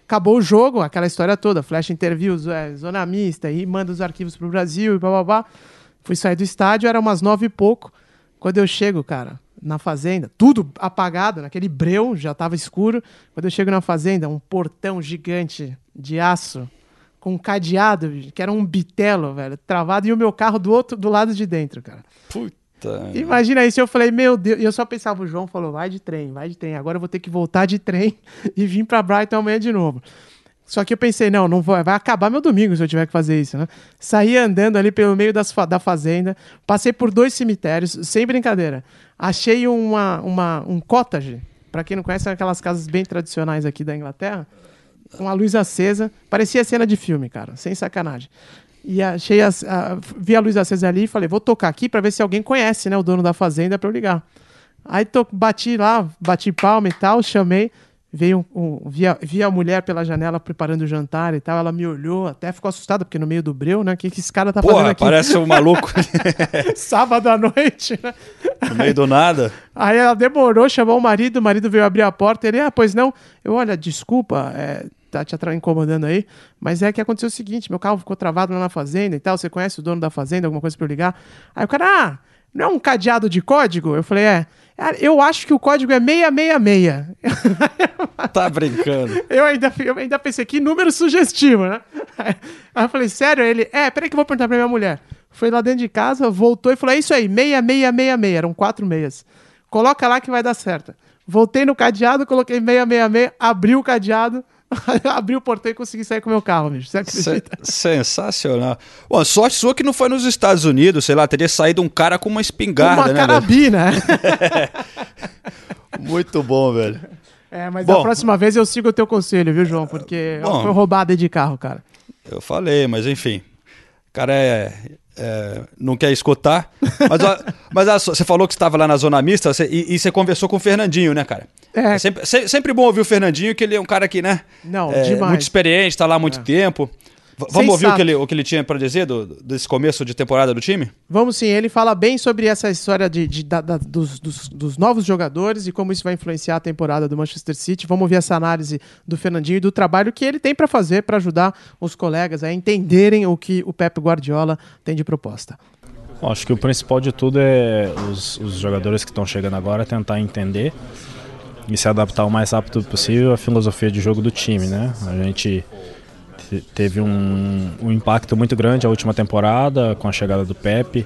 Acabou 0.03 0.37
o 0.37 0.41
jogo, 0.41 0.81
aquela 0.81 1.07
história 1.07 1.35
toda, 1.35 1.63
flash 1.63 1.89
interviews, 1.89 2.47
é, 2.47 2.75
zona 2.75 3.05
mista, 3.05 3.51
e 3.51 3.65
manda 3.65 3.91
os 3.91 3.99
arquivos 3.99 4.37
pro 4.37 4.47
Brasil 4.49 4.95
e 4.95 4.99
babá. 4.99 5.43
Fui 6.03 6.15
sair 6.15 6.35
do 6.35 6.43
estádio, 6.43 6.87
era 6.87 6.99
umas 6.99 7.21
nove 7.21 7.47
e 7.47 7.49
pouco. 7.49 7.91
Quando 8.39 8.59
eu 8.59 8.67
chego, 8.67 9.03
cara, 9.03 9.39
na 9.61 9.77
fazenda, 9.77 10.31
tudo 10.37 10.69
apagado, 10.79 11.41
naquele 11.41 11.67
breu, 11.67 12.15
já 12.15 12.33
tava 12.33 12.55
escuro. 12.55 13.01
Quando 13.33 13.45
eu 13.45 13.51
chego 13.51 13.71
na 13.71 13.81
fazenda, 13.81 14.29
um 14.29 14.39
portão 14.39 15.01
gigante 15.01 15.77
de 15.95 16.19
aço, 16.19 16.69
com 17.19 17.33
um 17.33 17.37
cadeado, 17.37 18.11
que 18.33 18.41
era 18.41 18.51
um 18.51 18.65
bitelo, 18.65 19.33
velho, 19.33 19.57
travado, 19.57 20.07
e 20.07 20.13
o 20.13 20.17
meu 20.17 20.31
carro 20.31 20.59
do 20.59 20.71
outro, 20.71 20.97
do 20.97 21.09
lado 21.09 21.33
de 21.33 21.45
dentro, 21.45 21.81
cara. 21.81 22.03
Puta. 22.29 23.11
Imagina 23.15 23.65
isso, 23.65 23.79
eu 23.79 23.87
falei, 23.87 24.11
meu 24.11 24.37
Deus, 24.37 24.59
e 24.59 24.63
eu 24.63 24.71
só 24.71 24.85
pensava, 24.85 25.23
o 25.23 25.27
João 25.27 25.47
falou, 25.47 25.71
vai 25.71 25.89
de 25.89 25.99
trem, 25.99 26.31
vai 26.31 26.47
de 26.47 26.55
trem, 26.55 26.75
agora 26.75 26.97
eu 26.97 26.99
vou 26.99 27.09
ter 27.09 27.19
que 27.19 27.29
voltar 27.29 27.65
de 27.65 27.79
trem 27.79 28.17
e 28.55 28.65
vir 28.67 28.85
pra 28.85 29.01
Brighton 29.01 29.37
amanhã 29.37 29.59
de 29.59 29.71
novo. 29.71 30.01
Só 30.67 30.83
que 30.83 30.93
eu 30.93 30.97
pensei, 30.97 31.31
não, 31.31 31.47
não 31.47 31.61
vou, 31.61 31.81
vai 31.81 31.95
acabar 31.95 32.29
meu 32.29 32.41
domingo 32.41 32.75
se 32.75 32.83
eu 32.83 32.87
tiver 32.89 33.05
que 33.05 33.11
fazer 33.11 33.39
isso, 33.39 33.57
né? 33.57 33.67
Saí 33.97 34.35
andando 34.37 34.75
ali 34.75 34.91
pelo 34.91 35.15
meio 35.15 35.31
das, 35.31 35.55
da 35.67 35.79
fazenda, 35.79 36.35
passei 36.67 36.91
por 36.91 37.09
dois 37.09 37.33
cemitérios, 37.33 37.97
sem 38.03 38.27
brincadeira. 38.27 38.83
Achei 39.17 39.65
uma, 39.65 40.19
uma, 40.19 40.63
um 40.67 40.81
cottage, 40.81 41.41
pra 41.71 41.85
quem 41.85 41.95
não 41.95 42.03
conhece, 42.03 42.25
são 42.25 42.33
aquelas 42.33 42.59
casas 42.59 42.85
bem 42.85 43.05
tradicionais 43.05 43.65
aqui 43.65 43.81
da 43.85 43.95
Inglaterra, 43.95 44.45
com 45.17 45.29
a 45.29 45.33
luz 45.33 45.55
acesa, 45.55 46.11
parecia 46.29 46.61
cena 46.65 46.85
de 46.85 46.97
filme, 46.97 47.29
cara, 47.29 47.55
sem 47.55 47.73
sacanagem. 47.73 48.29
E 48.83 49.01
achei 49.01 49.41
a- 49.41 49.49
vi 50.17 50.35
a 50.35 50.41
luz 50.41 50.57
acesa 50.57 50.89
ali 50.89 51.05
e 51.05 51.07
falei, 51.07 51.29
vou 51.29 51.39
tocar 51.39 51.69
aqui 51.69 51.87
pra 51.87 52.01
ver 52.01 52.11
se 52.11 52.21
alguém 52.21 52.43
conhece, 52.43 52.89
né, 52.89 52.97
o 52.97 53.03
dono 53.03 53.23
da 53.23 53.31
fazenda 53.31 53.79
pra 53.79 53.87
eu 53.89 53.93
ligar. 53.93 54.21
Aí 54.83 55.05
to, 55.05 55.25
bati 55.31 55.77
lá, 55.77 56.09
bati 56.19 56.51
palma 56.51 56.89
e 56.89 56.93
tal, 56.93 57.23
chamei, 57.23 57.71
veio 58.17 58.43
um, 58.53 58.61
um- 58.61 58.89
vi, 58.89 59.05
a, 59.05 59.15
vi 59.21 59.43
a 59.43 59.51
mulher 59.51 59.83
pela 59.83 60.03
janela 60.03 60.39
preparando 60.39 60.81
o 60.81 60.87
jantar 60.87 61.35
e 61.35 61.39
tal, 61.39 61.59
ela 61.59 61.71
me 61.71 61.85
olhou, 61.85 62.27
até 62.27 62.51
ficou 62.51 62.67
assustada, 62.67 63.05
porque 63.05 63.19
no 63.19 63.27
meio 63.27 63.43
do 63.43 63.53
breu, 63.53 63.83
né, 63.83 63.93
o 63.93 63.97
que, 63.97 64.09
que 64.09 64.19
esse 64.19 64.33
cara 64.33 64.51
tá 64.51 64.61
fazendo 64.61 64.77
Porra, 64.77 64.91
aqui? 64.91 65.03
parece 65.03 65.37
um 65.37 65.45
maluco 65.45 65.87
Sábado 66.75 67.27
à 67.29 67.37
noite, 67.37 67.99
né? 68.01 68.13
no 68.69 68.75
meio 68.75 68.93
do 68.93 69.05
nada. 69.05 69.51
Aí 69.75 69.97
ela 69.97 70.15
demorou, 70.15 70.67
chamou 70.67 70.97
o 70.97 71.01
marido, 71.01 71.37
o 71.37 71.41
marido 71.41 71.69
veio 71.69 71.83
abrir 71.83 72.01
a 72.01 72.11
porta, 72.11 72.47
ele, 72.47 72.59
ah, 72.59 72.71
pois 72.71 72.95
não, 72.95 73.13
eu, 73.43 73.53
olha, 73.53 73.77
desculpa, 73.77 74.51
é, 74.55 74.85
tá 75.11 75.23
te 75.23 75.35
incomodando 75.55 76.05
aí, 76.05 76.25
mas 76.59 76.81
é 76.81 76.91
que 76.91 76.99
aconteceu 76.99 77.27
o 77.27 77.31
seguinte, 77.31 77.69
meu 77.69 77.79
carro 77.79 77.97
ficou 77.99 78.15
travado 78.15 78.51
lá 78.53 78.59
na 78.59 78.69
fazenda 78.69 79.15
e 79.15 79.19
tal, 79.19 79.37
você 79.37 79.49
conhece 79.49 79.79
o 79.79 79.83
dono 79.83 80.01
da 80.01 80.09
fazenda, 80.09 80.47
alguma 80.47 80.61
coisa 80.61 80.75
pra 80.75 80.85
eu 80.85 80.89
ligar? 80.89 81.15
Aí 81.55 81.63
o 81.63 81.67
cara, 81.67 81.85
ah, 81.85 82.17
não 82.53 82.65
é 82.65 82.67
um 82.69 82.79
cadeado 82.79 83.29
de 83.29 83.41
código? 83.41 83.95
Eu 83.95 84.03
falei, 84.03 84.23
é, 84.23 84.47
"Ah, 84.77 84.93
eu 84.99 85.21
acho 85.21 85.45
que 85.45 85.53
o 85.53 85.59
código 85.59 85.91
é 85.91 85.99
666. 85.99 87.05
Tá 88.33 88.49
brincando. 88.49 89.13
Eu 89.29 89.45
ainda, 89.45 89.71
eu 89.85 89.97
ainda 89.97 90.17
pensei, 90.19 90.43
que 90.45 90.59
número 90.59 90.91
sugestivo, 90.91 91.65
né? 91.67 91.81
Aí 92.17 92.35
eu 92.85 92.89
falei, 92.89 93.09
sério? 93.09 93.43
Ele, 93.43 93.69
é, 93.71 93.89
peraí 93.91 94.09
que 94.09 94.15
eu 94.15 94.17
vou 94.17 94.25
perguntar 94.25 94.47
pra 94.47 94.57
minha 94.57 94.67
mulher. 94.67 94.99
Foi 95.29 95.51
lá 95.51 95.61
dentro 95.61 95.79
de 95.79 95.89
casa, 95.89 96.29
voltou 96.29 96.71
e 96.71 96.75
falou, 96.75 96.95
é 96.95 96.99
isso 96.99 97.13
aí, 97.13 97.27
6666, 97.27 98.35
eram 98.35 98.53
quatro 98.53 98.85
meias. 98.85 99.23
Coloca 99.69 100.07
lá 100.07 100.19
que 100.19 100.31
vai 100.31 100.41
dar 100.41 100.53
certo. 100.55 100.95
Voltei 101.27 101.63
no 101.65 101.75
cadeado, 101.75 102.25
coloquei 102.25 102.59
666, 102.59 103.31
abri 103.39 103.75
o 103.75 103.83
cadeado, 103.83 104.43
abri 105.05 105.35
o 105.35 105.41
portão 105.41 105.71
e 105.71 105.75
consegui 105.75 106.03
sair 106.03 106.21
com 106.21 106.29
o 106.29 106.33
meu 106.33 106.41
carro, 106.41 106.69
bicho. 106.69 106.89
Você 106.89 106.97
acredita? 106.99 107.57
sensacional. 107.63 108.77
Bom, 109.09 109.23
sorte 109.23 109.55
sua 109.55 109.73
que 109.73 109.83
não 109.83 109.93
foi 109.93 110.09
nos 110.09 110.25
Estados 110.25 110.65
Unidos, 110.65 111.05
sei 111.05 111.15
lá, 111.15 111.27
teria 111.27 111.47
saído 111.47 111.81
um 111.81 111.89
cara 111.89 112.19
com 112.19 112.29
uma 112.29 112.41
espingarda, 112.41 113.01
Uma 113.01 113.07
né? 113.07 113.13
velho? 113.13 113.27
carabina. 113.27 113.91
Muito 115.99 116.43
bom, 116.43 116.73
velho. 116.73 116.99
É, 117.49 117.69
mas 117.69 117.85
Bom. 117.85 117.99
a 117.99 118.01
próxima 118.01 118.35
vez 118.37 118.55
eu 118.55 118.65
sigo 118.65 118.89
o 118.89 118.93
teu 118.93 119.07
conselho, 119.07 119.53
viu, 119.53 119.65
João? 119.65 119.87
Porque 119.87 120.39
Bom. 120.43 120.61
foi 120.61 120.71
roubada 120.71 121.15
de 121.15 121.29
carro, 121.29 121.57
cara. 121.57 121.81
Eu 122.29 122.41
falei, 122.41 122.87
mas 122.87 123.07
enfim. 123.07 123.37
O 124.09 124.13
cara 124.13 124.33
é, 124.33 124.73
é, 125.15 125.61
não 125.77 125.95
quer 125.95 126.11
escutar. 126.11 126.69
Mas, 126.81 127.87
mas 127.87 128.03
você 128.03 128.25
falou 128.25 128.47
que 128.47 128.53
estava 128.53 128.75
lá 128.77 128.87
na 128.87 128.97
zona 128.97 129.21
mista 129.21 129.51
e, 129.69 129.95
e 129.95 129.99
você 129.99 130.11
conversou 130.11 130.49
com 130.49 130.57
o 130.57 130.59
Fernandinho, 130.59 131.13
né, 131.13 131.23
cara? 131.23 131.47
É. 131.79 131.97
sempre, 131.99 132.25
se- 132.25 132.47
sempre 132.47 132.73
bom 132.73 132.83
ouvir 132.83 133.01
o 133.01 133.05
Fernandinho, 133.05 133.53
que 133.53 133.63
ele 133.63 133.75
é 133.75 133.79
um 133.79 133.85
cara 133.85 134.07
que, 134.07 134.21
né? 134.21 134.41
Não, 134.63 134.91
é, 134.91 135.01
demais. 135.03 135.29
Muito 135.31 135.41
experiente, 135.41 135.89
está 135.89 136.05
lá 136.05 136.15
há 136.15 136.19
muito 136.19 136.39
tempo. 136.41 136.89
V- 137.39 137.45
vamos 137.51 137.69
ouvir 137.73 137.85
o 137.85 137.93
que, 137.95 138.01
ele, 138.01 138.15
o 138.15 138.25
que 138.25 138.33
ele 138.33 138.43
tinha 138.43 138.63
para 138.63 138.79
dizer 138.79 139.05
do, 139.05 139.27
desse 139.43 139.67
começo 139.67 140.03
de 140.03 140.15
temporada 140.15 140.55
do 140.55 140.59
time? 140.59 140.89
Vamos 141.07 141.37
sim, 141.37 141.45
ele 141.45 141.69
fala 141.69 141.93
bem 141.93 142.17
sobre 142.17 142.47
essa 142.47 142.67
história 142.71 143.07
de, 143.07 143.27
de- 143.27 143.43
da- 143.43 143.61
da- 143.61 143.77
dos, 143.77 144.19
dos- 144.19 144.47
dos 144.49 144.75
novos 144.75 145.05
jogadores 145.05 145.67
e 145.67 145.71
como 145.71 145.91
isso 145.91 146.03
vai 146.03 146.13
influenciar 146.15 146.55
a 146.55 146.59
temporada 146.59 147.07
do 147.07 147.15
Manchester 147.15 147.53
City. 147.53 147.85
Vamos 147.85 148.01
ouvir 148.01 148.15
essa 148.15 148.35
análise 148.35 148.81
do 149.07 149.15
Fernandinho 149.15 149.57
e 149.57 149.59
do 149.59 149.71
trabalho 149.71 150.11
que 150.11 150.25
ele 150.25 150.39
tem 150.39 150.55
para 150.55 150.67
fazer 150.67 151.03
para 151.03 151.17
ajudar 151.17 151.53
os 151.79 151.93
colegas 151.93 152.43
a 152.43 152.51
entenderem 152.51 153.27
o 153.27 153.37
que 153.37 153.61
o 153.67 153.71
Pep 153.71 153.99
Guardiola 154.01 154.57
tem 154.83 154.95
de 154.95 155.03
proposta. 155.03 155.59
Bom, 156.19 156.31
acho 156.31 156.43
que 156.47 156.53
o 156.53 156.57
principal 156.57 156.99
de 156.99 157.11
tudo 157.11 157.37
é 157.39 157.91
os, 158.11 158.39
os 158.39 158.55
jogadores 158.55 159.03
que 159.05 159.11
estão 159.11 159.23
chegando 159.27 159.55
agora 159.55 159.85
tentar 159.85 160.19
entender 160.19 160.73
e 161.67 161.77
se 161.77 161.87
adaptar 161.87 162.25
o 162.25 162.29
mais 162.31 162.51
rápido 162.51 162.83
possível 162.83 163.33
à 163.33 163.37
filosofia 163.37 163.91
de 163.91 163.99
jogo 163.99 164.21
do 164.21 164.31
time, 164.31 164.67
né? 164.67 164.93
A 165.05 165.23
gente 165.23 165.63
te- 166.49 166.61
teve 166.73 167.01
um, 167.01 167.71
um 167.81 167.91
impacto 167.91 168.35
muito 168.37 168.55
grande 168.55 168.85
a 168.85 168.89
última 168.89 169.13
temporada 169.13 169.95
com 169.95 170.07
a 170.07 170.11
chegada 170.11 170.45
do 170.45 170.55
Pepe. 170.55 171.05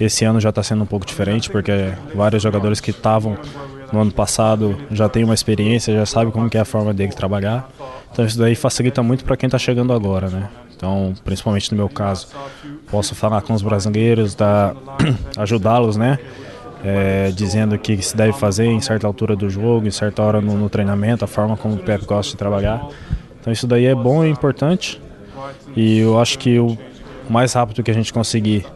Esse 0.00 0.24
ano 0.24 0.40
já 0.40 0.48
está 0.48 0.62
sendo 0.62 0.82
um 0.82 0.86
pouco 0.86 1.06
diferente 1.06 1.48
porque 1.50 1.92
vários 2.14 2.42
jogadores 2.42 2.80
que 2.80 2.90
estavam 2.90 3.36
no 3.92 4.00
ano 4.00 4.10
passado 4.10 4.76
já 4.90 5.08
têm 5.08 5.22
uma 5.22 5.34
experiência, 5.34 5.94
já 5.94 6.06
sabem 6.06 6.32
como 6.32 6.48
é 6.52 6.58
a 6.58 6.64
forma 6.64 6.92
dele 6.92 7.12
trabalhar. 7.12 7.70
Então 8.10 8.24
isso 8.24 8.38
daí 8.38 8.54
facilita 8.54 9.02
muito 9.02 9.24
para 9.24 9.36
quem 9.36 9.46
está 9.46 9.58
chegando 9.58 9.92
agora, 9.92 10.28
né? 10.28 10.48
Então, 10.74 11.14
principalmente 11.24 11.70
no 11.70 11.76
meu 11.76 11.88
caso, 11.88 12.26
posso 12.90 13.14
falar 13.14 13.40
com 13.42 13.52
os 13.54 13.62
brasileiros, 13.62 14.34
ajudá-los, 15.38 15.96
né? 15.96 16.18
É, 16.84 17.30
dizendo 17.30 17.76
o 17.76 17.78
que 17.78 18.02
se 18.02 18.16
deve 18.16 18.32
fazer 18.32 18.66
em 18.66 18.80
certa 18.80 19.06
altura 19.06 19.36
do 19.36 19.48
jogo, 19.48 19.86
em 19.86 19.90
certa 19.90 20.20
hora 20.22 20.40
no, 20.40 20.56
no 20.56 20.68
treinamento, 20.68 21.24
a 21.24 21.28
forma 21.28 21.56
como 21.56 21.76
o 21.76 21.78
Pep 21.78 22.04
gosta 22.04 22.32
de 22.32 22.36
trabalhar. 22.36 22.88
Então 23.40 23.52
isso 23.52 23.66
daí 23.66 23.86
é 23.86 23.94
bom 23.94 24.24
e 24.24 24.28
importante. 24.28 25.00
E 25.76 25.98
eu 25.98 26.18
acho 26.18 26.38
que 26.38 26.58
o 26.58 26.76
mais 27.30 27.52
rápido 27.52 27.82
que 27.82 27.90
a 27.90 27.94
gente 27.94 28.12
conseguir 28.12 28.66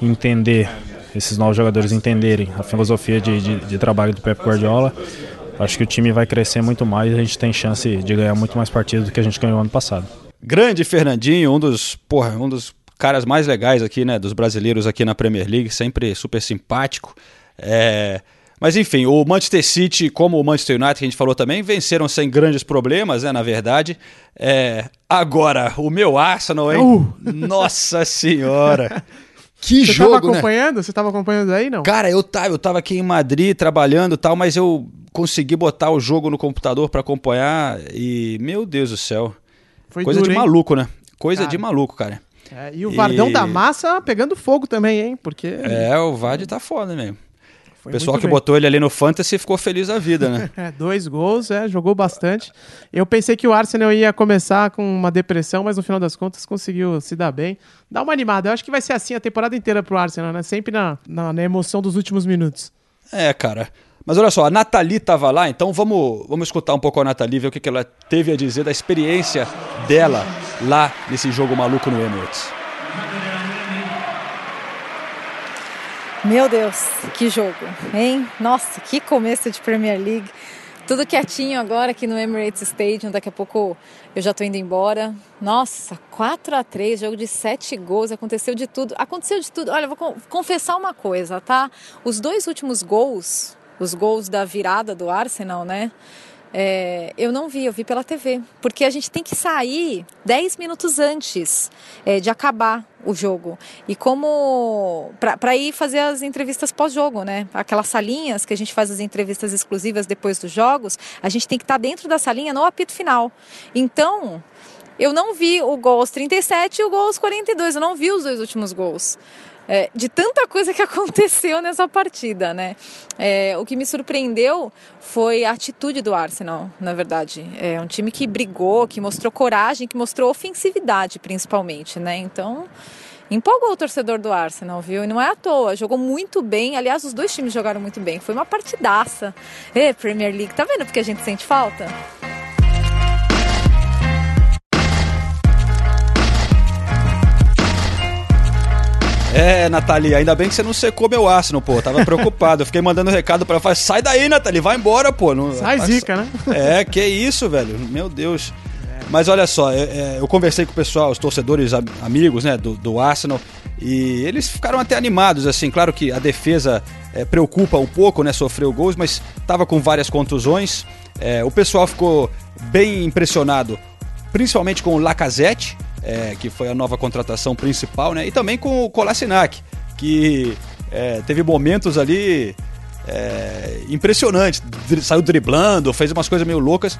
entender, 0.00 0.68
esses 1.14 1.38
novos 1.38 1.56
jogadores 1.56 1.92
entenderem 1.92 2.48
a 2.58 2.62
filosofia 2.62 3.20
de, 3.20 3.40
de, 3.40 3.56
de 3.60 3.78
trabalho 3.78 4.14
do 4.14 4.20
Pep 4.20 4.42
Guardiola, 4.42 4.92
acho 5.58 5.76
que 5.76 5.84
o 5.84 5.86
time 5.86 6.12
vai 6.12 6.26
crescer 6.26 6.62
muito 6.62 6.84
mais 6.84 7.12
e 7.12 7.14
a 7.14 7.18
gente 7.18 7.38
tem 7.38 7.52
chance 7.52 7.96
de 7.96 8.14
ganhar 8.14 8.34
muito 8.34 8.56
mais 8.56 8.68
partidas 8.68 9.06
do 9.06 9.12
que 9.12 9.20
a 9.20 9.22
gente 9.22 9.38
ganhou 9.38 9.60
ano 9.60 9.70
passado. 9.70 10.06
Grande 10.42 10.82
Fernandinho, 10.84 11.52
um 11.52 11.60
dos, 11.60 11.94
porra, 12.08 12.30
um 12.30 12.48
dos 12.48 12.74
caras 12.98 13.24
mais 13.24 13.46
legais 13.46 13.82
aqui, 13.82 14.04
né, 14.04 14.18
dos 14.18 14.32
brasileiros 14.32 14.86
aqui 14.86 15.04
na 15.04 15.14
Premier 15.14 15.48
League, 15.48 15.70
sempre 15.70 16.14
super 16.14 16.40
simpático. 16.40 17.14
É, 17.58 18.20
Mas 18.60 18.76
enfim, 18.76 19.06
o 19.06 19.24
Manchester 19.24 19.64
City, 19.64 20.08
como 20.08 20.38
o 20.38 20.44
Manchester 20.44 20.76
United, 20.76 20.98
que 20.98 21.04
a 21.04 21.08
gente 21.08 21.16
falou 21.16 21.34
também, 21.34 21.62
venceram 21.62 22.06
sem 22.08 22.30
grandes 22.30 22.62
problemas, 22.62 23.22
né, 23.24 23.32
na 23.32 23.42
verdade. 23.42 23.98
É, 24.38 24.84
Agora, 25.08 25.72
o 25.76 25.90
meu 25.90 26.16
Arsenal, 26.16 26.72
hein? 26.72 26.80
Uh! 26.80 27.14
Nossa 27.32 28.04
senhora! 28.04 29.02
Que 29.64 29.86
Você 29.86 29.92
jogo, 29.92 30.10
tava 30.14 30.26
né? 30.26 30.32
acompanhando? 30.32 30.82
Você 30.82 30.92
tava 30.92 31.08
acompanhando 31.10 31.52
aí, 31.52 31.70
não? 31.70 31.84
Cara, 31.84 32.10
eu 32.10 32.20
tava, 32.20 32.48
eu 32.48 32.58
tava 32.58 32.80
aqui 32.80 32.98
em 32.98 33.02
Madrid 33.02 33.56
trabalhando 33.56 34.14
e 34.14 34.18
tal, 34.18 34.34
mas 34.34 34.56
eu 34.56 34.88
consegui 35.12 35.54
botar 35.54 35.88
o 35.92 36.00
jogo 36.00 36.28
no 36.28 36.36
computador 36.36 36.88
pra 36.88 37.00
acompanhar 37.00 37.78
e, 37.94 38.38
meu 38.40 38.66
Deus 38.66 38.90
do 38.90 38.96
céu. 38.96 39.32
Foi 39.88 40.02
Coisa 40.02 40.18
duro, 40.18 40.32
de 40.32 40.36
hein? 40.36 40.42
maluco, 40.44 40.74
né? 40.74 40.88
Coisa 41.16 41.42
Cara. 41.42 41.50
de 41.52 41.58
maluco, 41.58 41.94
cara. 41.94 42.20
É, 42.50 42.72
e 42.74 42.84
o 42.84 42.90
Vardão 42.90 43.28
E- 43.30 43.32
da 43.32 43.46
Massa 43.46 44.00
pegando 44.00 44.34
fogo 44.34 44.66
também, 44.66 44.98
hein? 45.00 45.16
Porque 45.22 45.46
É, 45.62 45.96
o 45.96 46.12
Vard 46.16 46.44
tá 46.44 46.58
foda 46.58 46.96
mesmo. 46.96 47.16
O 47.84 47.90
pessoal 47.90 48.16
que 48.16 48.24
bem. 48.24 48.30
botou 48.30 48.56
ele 48.56 48.66
ali 48.66 48.78
no 48.78 48.88
Fantasy 48.88 49.38
ficou 49.38 49.58
feliz 49.58 49.88
da 49.88 49.98
vida, 49.98 50.28
né? 50.28 50.50
É, 50.56 50.70
dois 50.70 51.08
gols, 51.08 51.50
é, 51.50 51.66
jogou 51.66 51.94
bastante. 51.94 52.52
Eu 52.92 53.04
pensei 53.04 53.36
que 53.36 53.48
o 53.48 53.52
Arsenal 53.52 53.92
ia 53.92 54.12
começar 54.12 54.70
com 54.70 54.84
uma 54.84 55.10
depressão, 55.10 55.64
mas 55.64 55.76
no 55.76 55.82
final 55.82 55.98
das 55.98 56.14
contas 56.14 56.46
conseguiu 56.46 57.00
se 57.00 57.16
dar 57.16 57.32
bem. 57.32 57.58
Dá 57.90 58.02
uma 58.02 58.12
animada. 58.12 58.48
Eu 58.48 58.52
acho 58.52 58.64
que 58.64 58.70
vai 58.70 58.80
ser 58.80 58.92
assim 58.92 59.14
a 59.14 59.20
temporada 59.20 59.56
inteira 59.56 59.82
pro 59.82 59.96
Arsenal, 59.96 60.32
né? 60.32 60.42
Sempre 60.42 60.72
na, 60.72 60.98
na, 61.08 61.32
na 61.32 61.42
emoção 61.42 61.82
dos 61.82 61.96
últimos 61.96 62.24
minutos. 62.24 62.72
É, 63.10 63.32
cara. 63.32 63.68
Mas 64.04 64.18
olha 64.18 64.30
só, 64.30 64.46
a 64.46 64.50
Nathalie 64.50 64.98
tava 64.98 65.30
lá, 65.30 65.48
então 65.48 65.72
vamos, 65.72 66.26
vamos 66.28 66.48
escutar 66.48 66.74
um 66.74 66.78
pouco 66.78 67.00
a 67.00 67.04
Nathalie, 67.04 67.38
ver 67.38 67.48
o 67.48 67.50
que, 67.50 67.60
que 67.60 67.68
ela 67.68 67.84
teve 67.84 68.32
a 68.32 68.36
dizer 68.36 68.64
da 68.64 68.70
experiência 68.70 69.46
dela 69.86 70.24
lá 70.62 70.92
nesse 71.08 71.30
jogo 71.30 71.56
maluco 71.56 71.88
no 71.90 72.00
Emirates. 72.00 72.61
Meu 76.24 76.48
Deus, 76.48 76.76
que 77.14 77.28
jogo, 77.28 77.56
hein? 77.92 78.28
Nossa, 78.38 78.80
que 78.80 79.00
começo 79.00 79.50
de 79.50 79.60
Premier 79.60 79.98
League. 80.00 80.30
Tudo 80.86 81.06
quietinho 81.06 81.58
agora 81.60 81.90
aqui 81.92 82.06
no 82.06 82.16
Emirates 82.18 82.62
Stadium. 82.62 83.10
Daqui 83.10 83.28
a 83.28 83.32
pouco 83.32 83.76
eu 84.14 84.22
já 84.22 84.32
tô 84.32 84.44
indo 84.44 84.56
embora. 84.56 85.14
Nossa, 85.40 85.98
4 86.12 86.54
a 86.54 86.62
3 86.64 87.00
jogo 87.00 87.16
de 87.16 87.26
7 87.26 87.76
gols. 87.76 88.12
Aconteceu 88.12 88.54
de 88.54 88.66
tudo. 88.66 88.94
Aconteceu 88.98 89.40
de 89.40 89.50
tudo. 89.50 89.70
Olha, 89.72 89.86
vou 89.88 89.96
con- 89.96 90.14
confessar 90.28 90.76
uma 90.76 90.94
coisa, 90.94 91.40
tá? 91.40 91.70
Os 92.04 92.20
dois 92.20 92.46
últimos 92.46 92.82
gols, 92.82 93.56
os 93.80 93.94
gols 93.94 94.28
da 94.28 94.44
virada 94.44 94.94
do 94.94 95.10
Arsenal, 95.10 95.64
né? 95.64 95.90
É, 96.54 97.14
eu 97.16 97.32
não 97.32 97.48
vi, 97.48 97.64
eu 97.64 97.72
vi 97.72 97.84
pela 97.84 98.04
TV. 98.04 98.40
Porque 98.60 98.84
a 98.84 98.90
gente 98.90 99.10
tem 99.10 99.22
que 99.22 99.34
sair 99.34 100.04
10 100.24 100.56
minutos 100.56 100.98
antes 100.98 101.70
é, 102.04 102.20
de 102.20 102.28
acabar 102.28 102.84
o 103.04 103.14
jogo. 103.14 103.58
E 103.88 103.96
como. 103.96 105.12
para 105.18 105.56
ir 105.56 105.72
fazer 105.72 106.00
as 106.00 106.22
entrevistas 106.22 106.70
pós-jogo, 106.70 107.24
né? 107.24 107.48
Aquelas 107.54 107.88
salinhas 107.88 108.44
que 108.44 108.52
a 108.52 108.56
gente 108.56 108.72
faz 108.72 108.90
as 108.90 109.00
entrevistas 109.00 109.52
exclusivas 109.52 110.06
depois 110.06 110.38
dos 110.38 110.50
jogos, 110.50 110.98
a 111.22 111.28
gente 111.28 111.48
tem 111.48 111.58
que 111.58 111.64
estar 111.64 111.78
dentro 111.78 112.08
da 112.08 112.18
salinha 112.18 112.52
no 112.52 112.64
apito 112.64 112.92
final. 112.92 113.32
Então. 113.74 114.42
Eu 114.98 115.12
não 115.12 115.34
vi 115.34 115.60
o 115.62 115.74
gol 115.78 116.00
aos 116.00 116.10
37 116.10 116.80
e 116.80 116.84
o 116.84 116.90
gol 116.90 117.06
aos 117.06 117.18
42, 117.18 117.74
eu 117.74 117.80
não 117.80 117.96
vi 117.96 118.12
os 118.12 118.24
dois 118.24 118.38
últimos 118.38 118.74
gols. 118.74 119.18
É, 119.74 119.88
de 119.94 120.06
tanta 120.06 120.46
coisa 120.46 120.74
que 120.74 120.82
aconteceu 120.84 121.62
nessa 121.62 121.88
partida, 121.88 122.52
né? 122.52 122.76
É, 123.18 123.56
o 123.56 123.64
que 123.64 123.74
me 123.74 123.86
surpreendeu 123.86 124.70
foi 125.00 125.46
a 125.46 125.52
atitude 125.52 126.02
do 126.02 126.14
Arsenal, 126.14 126.70
na 126.78 126.92
verdade. 126.92 127.50
É 127.58 127.80
um 127.80 127.86
time 127.86 128.10
que 128.10 128.26
brigou, 128.26 128.86
que 128.86 129.00
mostrou 129.00 129.32
coragem, 129.32 129.88
que 129.88 129.96
mostrou 129.96 130.28
ofensividade, 130.28 131.18
principalmente, 131.18 131.98
né? 131.98 132.18
Então, 132.18 132.66
empolgou 133.30 133.72
o 133.72 133.76
torcedor 133.76 134.18
do 134.18 134.30
Arsenal, 134.30 134.82
viu? 134.82 135.04
E 135.04 135.06
não 135.06 135.18
é 135.18 135.30
à 135.30 135.34
toa, 135.34 135.74
jogou 135.74 135.96
muito 135.96 136.42
bem. 136.42 136.76
Aliás, 136.76 137.02
os 137.02 137.14
dois 137.14 137.34
times 137.34 137.50
jogaram 137.50 137.80
muito 137.80 137.98
bem. 137.98 138.20
Foi 138.20 138.34
uma 138.34 138.44
partidaça. 138.44 139.34
É, 139.74 139.94
Premier 139.94 140.36
League, 140.36 140.52
tá 140.52 140.66
vendo 140.66 140.84
porque 140.84 141.00
a 141.00 141.04
gente 141.04 141.22
sente 141.22 141.46
falta? 141.46 141.86
É, 149.34 149.68
Nathalie, 149.68 150.14
ainda 150.14 150.34
bem 150.34 150.48
que 150.48 150.54
você 150.54 150.62
não 150.62 150.72
secou 150.72 151.08
meu 151.08 151.26
Arsenal, 151.28 151.62
pô. 151.62 151.74
Eu 151.74 151.82
Tava 151.82 152.04
preocupado. 152.06 152.62
Eu 152.62 152.66
fiquei 152.66 152.82
mandando 152.82 153.10
recado 153.10 153.46
pra 153.46 153.54
ela. 153.54 153.60
falei, 153.60 153.76
Sai 153.76 154.02
daí, 154.02 154.28
Nathalie, 154.28 154.60
vai 154.60 154.76
embora, 154.76 155.12
pô. 155.12 155.34
Não, 155.34 155.52
Sai 155.54 155.78
zica, 155.80 156.16
né? 156.16 156.28
É, 156.54 156.84
que 156.84 157.02
isso, 157.04 157.48
velho. 157.48 157.78
Meu 157.78 158.08
Deus. 158.08 158.52
Mas 159.10 159.28
olha 159.28 159.46
só, 159.46 159.70
é, 159.70 159.80
é, 159.80 160.16
eu 160.20 160.26
conversei 160.28 160.64
com 160.64 160.72
o 160.72 160.74
pessoal, 160.74 161.10
os 161.10 161.18
torcedores 161.18 161.74
am- 161.74 161.84
amigos, 162.02 162.44
né, 162.44 162.56
do, 162.56 162.74
do 162.76 162.98
Arsenal, 162.98 163.38
e 163.78 164.22
eles 164.24 164.48
ficaram 164.48 164.78
até 164.80 164.96
animados, 164.96 165.46
assim. 165.46 165.70
Claro 165.70 165.92
que 165.92 166.10
a 166.10 166.18
defesa 166.18 166.82
é, 167.12 167.22
preocupa 167.22 167.76
um 167.76 167.86
pouco, 167.86 168.22
né, 168.22 168.32
sofreu 168.32 168.72
gols, 168.72 168.96
mas 168.96 169.20
tava 169.46 169.66
com 169.66 169.80
várias 169.80 170.08
contusões. 170.08 170.86
É, 171.20 171.44
o 171.44 171.50
pessoal 171.50 171.86
ficou 171.86 172.30
bem 172.70 173.04
impressionado, 173.04 173.78
principalmente 174.32 174.82
com 174.82 174.94
o 174.94 174.98
Lacazette, 174.98 175.76
é, 176.02 176.36
que 176.38 176.50
foi 176.50 176.68
a 176.68 176.74
nova 176.74 176.96
contratação 176.98 177.54
principal, 177.54 178.14
né, 178.14 178.26
e 178.26 178.30
também 178.30 178.58
com 178.58 178.84
o 178.84 178.90
Kolasinac, 178.90 179.62
que 179.96 180.56
é, 180.90 181.22
teve 181.26 181.42
momentos 181.42 181.96
ali 181.96 182.54
é, 183.06 183.80
impressionantes. 183.88 184.62
Saiu 185.02 185.22
driblando, 185.22 185.92
fez 185.92 186.12
umas 186.12 186.28
coisas 186.28 186.46
meio 186.46 186.58
loucas. 186.58 186.98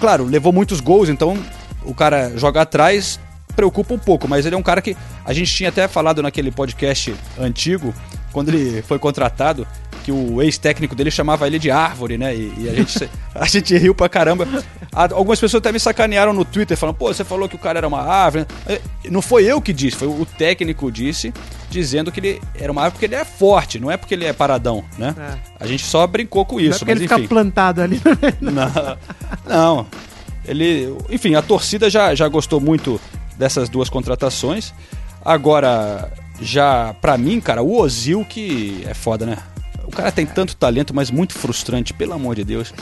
Claro, 0.00 0.24
levou 0.24 0.52
muitos 0.52 0.80
gols, 0.80 1.08
então 1.08 1.36
o 1.84 1.94
cara 1.94 2.36
jogar 2.36 2.62
atrás 2.62 3.18
preocupa 3.54 3.94
um 3.94 3.98
pouco, 3.98 4.28
mas 4.28 4.44
ele 4.44 4.54
é 4.54 4.58
um 4.58 4.62
cara 4.62 4.82
que 4.82 4.94
a 5.24 5.32
gente 5.32 5.52
tinha 5.52 5.70
até 5.70 5.88
falado 5.88 6.22
naquele 6.22 6.50
podcast 6.50 7.14
antigo, 7.38 7.94
quando 8.32 8.50
ele 8.50 8.82
foi 8.82 8.98
contratado, 8.98 9.66
que 10.06 10.12
o 10.12 10.40
ex-técnico 10.40 10.94
dele 10.94 11.10
chamava 11.10 11.48
ele 11.48 11.58
de 11.58 11.68
árvore, 11.68 12.16
né? 12.16 12.32
E, 12.32 12.52
e 12.58 12.68
a, 12.70 12.74
gente, 12.74 13.10
a 13.34 13.44
gente 13.46 13.76
riu 13.76 13.92
pra 13.92 14.08
caramba. 14.08 14.46
Algumas 14.92 15.40
pessoas 15.40 15.58
até 15.60 15.72
me 15.72 15.80
sacanearam 15.80 16.32
no 16.32 16.44
Twitter, 16.44 16.76
falando, 16.76 16.94
pô, 16.94 17.12
você 17.12 17.24
falou 17.24 17.48
que 17.48 17.56
o 17.56 17.58
cara 17.58 17.80
era 17.80 17.88
uma 17.88 18.00
árvore. 18.02 18.46
Eh, 18.68 18.80
Não 19.10 19.20
foi 19.20 19.44
eu 19.44 19.60
que 19.60 19.72
disse, 19.72 19.96
foi 19.96 20.06
o 20.06 20.24
técnico 20.24 20.92
disse, 20.92 21.34
dizendo 21.68 22.12
que 22.12 22.20
ele 22.20 22.40
era 22.54 22.70
uma 22.70 22.82
árvore 22.82 22.92
porque 22.92 23.06
ele 23.06 23.16
é 23.20 23.24
forte, 23.24 23.80
não 23.80 23.90
é 23.90 23.96
porque 23.96 24.14
ele 24.14 24.24
é 24.24 24.32
paradão, 24.32 24.84
né? 24.96 25.12
É. 25.18 25.64
A 25.64 25.66
gente 25.66 25.84
só 25.84 26.06
brincou 26.06 26.44
com 26.44 26.54
Não 26.54 26.62
é 26.62 26.68
isso, 26.68 26.78
porque 26.78 26.92
mas 26.92 27.00
ele 27.02 27.06
enfim. 27.06 27.22
fica 27.22 27.28
plantado 27.28 27.82
ali. 27.82 28.00
Não, 28.40 28.96
não. 29.44 29.86
Ele, 30.46 30.96
enfim, 31.10 31.34
a 31.34 31.42
torcida 31.42 31.90
já, 31.90 32.14
já 32.14 32.28
gostou 32.28 32.60
muito 32.60 33.00
dessas 33.36 33.68
duas 33.68 33.88
contratações. 33.90 34.72
Agora, 35.24 36.12
já 36.40 36.94
pra 37.00 37.18
mim, 37.18 37.40
cara, 37.40 37.60
o 37.60 37.76
Ozil 37.80 38.24
que 38.24 38.84
é 38.86 38.94
foda, 38.94 39.26
né? 39.26 39.36
O 39.96 40.02
cara 40.02 40.12
tem 40.12 40.26
tanto 40.26 40.54
talento, 40.54 40.94
mas 40.94 41.10
muito 41.10 41.32
frustrante, 41.32 41.94
pelo 41.94 42.12
amor 42.12 42.36
de 42.36 42.44
Deus. 42.44 42.74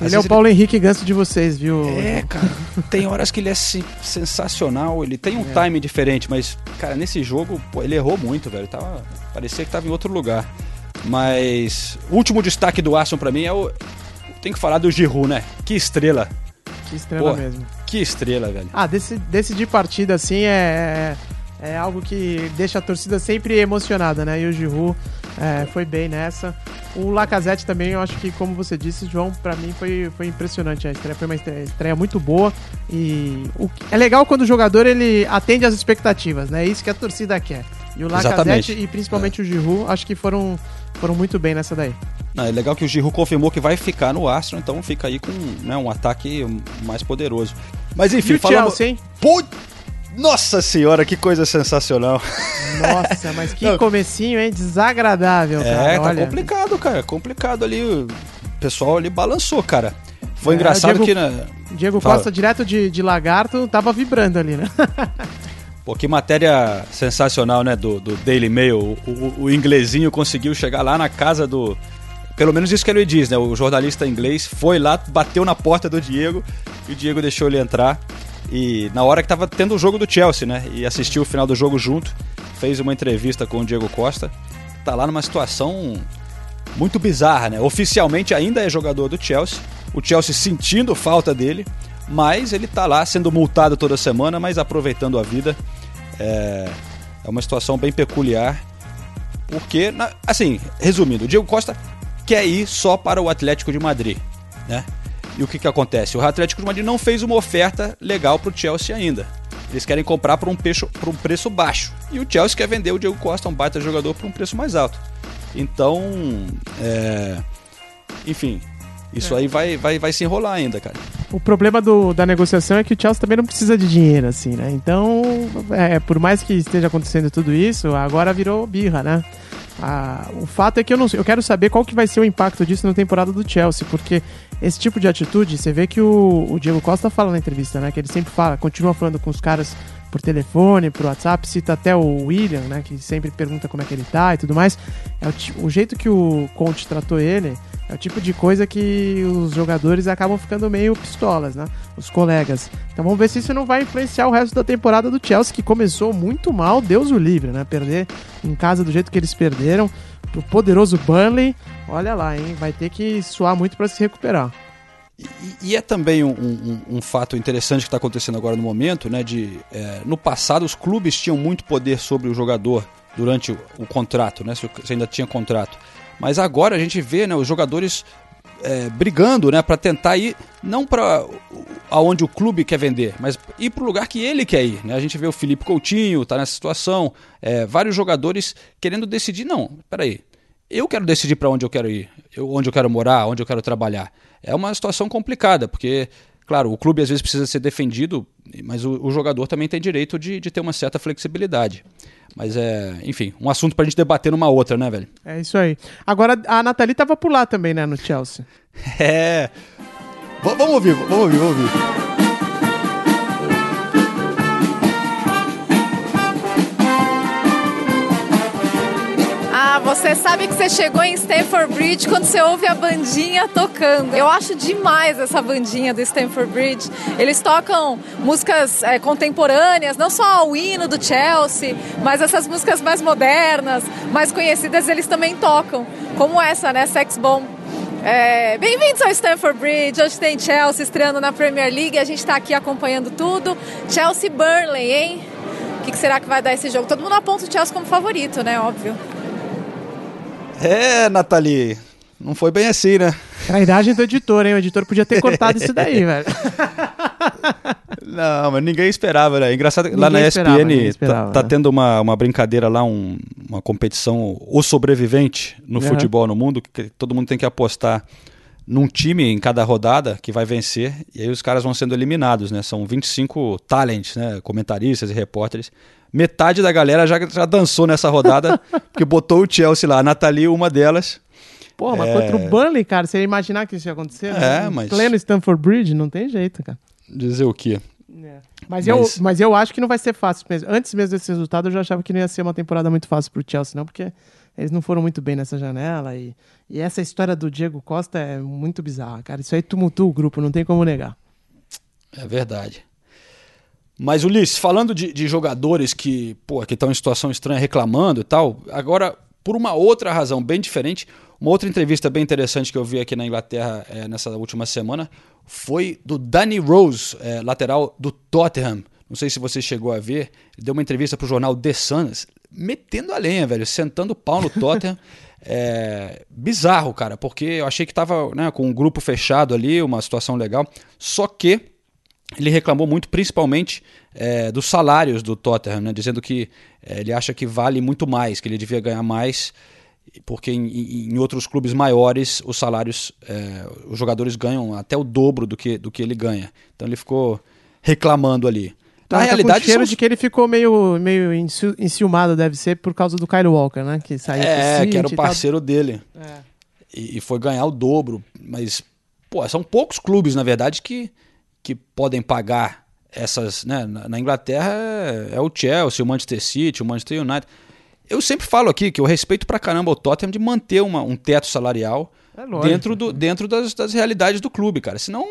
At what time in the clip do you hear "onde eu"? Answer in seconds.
191.50-191.70, 192.52-192.72, 193.26-193.46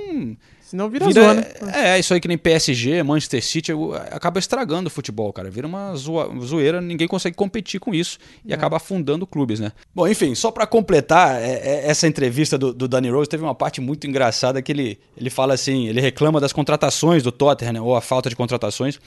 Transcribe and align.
Senão 0.70 0.88
vira 0.88 1.10
zona. 1.12 1.42
É, 1.74 1.96
é, 1.96 2.00
isso 2.00 2.14
aí 2.14 2.20
que 2.22 2.28
nem 2.28 2.38
PSG, 2.38 3.02
Manchester 3.02 3.44
City, 3.44 3.72
eu- 3.72 3.96
acaba 4.12 4.38
estragando 4.38 4.86
o 4.86 4.92
futebol, 4.92 5.34
cara. 5.34 5.50
Vira 5.50 5.66
uma 5.66 5.96
zoeira, 5.96 6.80
ninguém 6.80 7.08
consegue 7.08 7.36
competir 7.36 7.80
com 7.80 7.92
isso 7.92 8.20
e 8.46 8.54
acaba 8.54 8.78
afundando 8.78 9.26
clubes, 9.26 9.60
né? 9.60 9.72
Bom, 9.96 10.08
enfim, 10.08 10.36
só 10.36 10.52
pra 10.52 10.68
completar 10.68 11.42
é, 11.42 11.54
é, 11.54 11.90
essa 11.90 12.08
entrevista 12.08 12.56
do, 12.56 12.72
do 12.72 12.88
Danny 12.88 13.10
Rose, 13.10 13.28
teve 13.28 13.42
uma 13.42 13.56
parte 13.56 13.82
muito 13.82 14.06
engraçada 14.06 14.62
que 14.62 14.72
ele, 14.72 15.00
ele 15.18 15.32
fala 15.32 15.56
assim, 15.56 15.88
ele 15.88 16.00
reclama 16.00 16.40
das 16.40 16.54
contratações 16.54 17.24
do 17.24 17.32
Tottenham, 17.32 17.74
né, 17.74 17.82
ou 17.82 17.96
a 17.96 18.02
falta 18.02 18.30
de 18.30 18.36
contratações, 18.36 19.00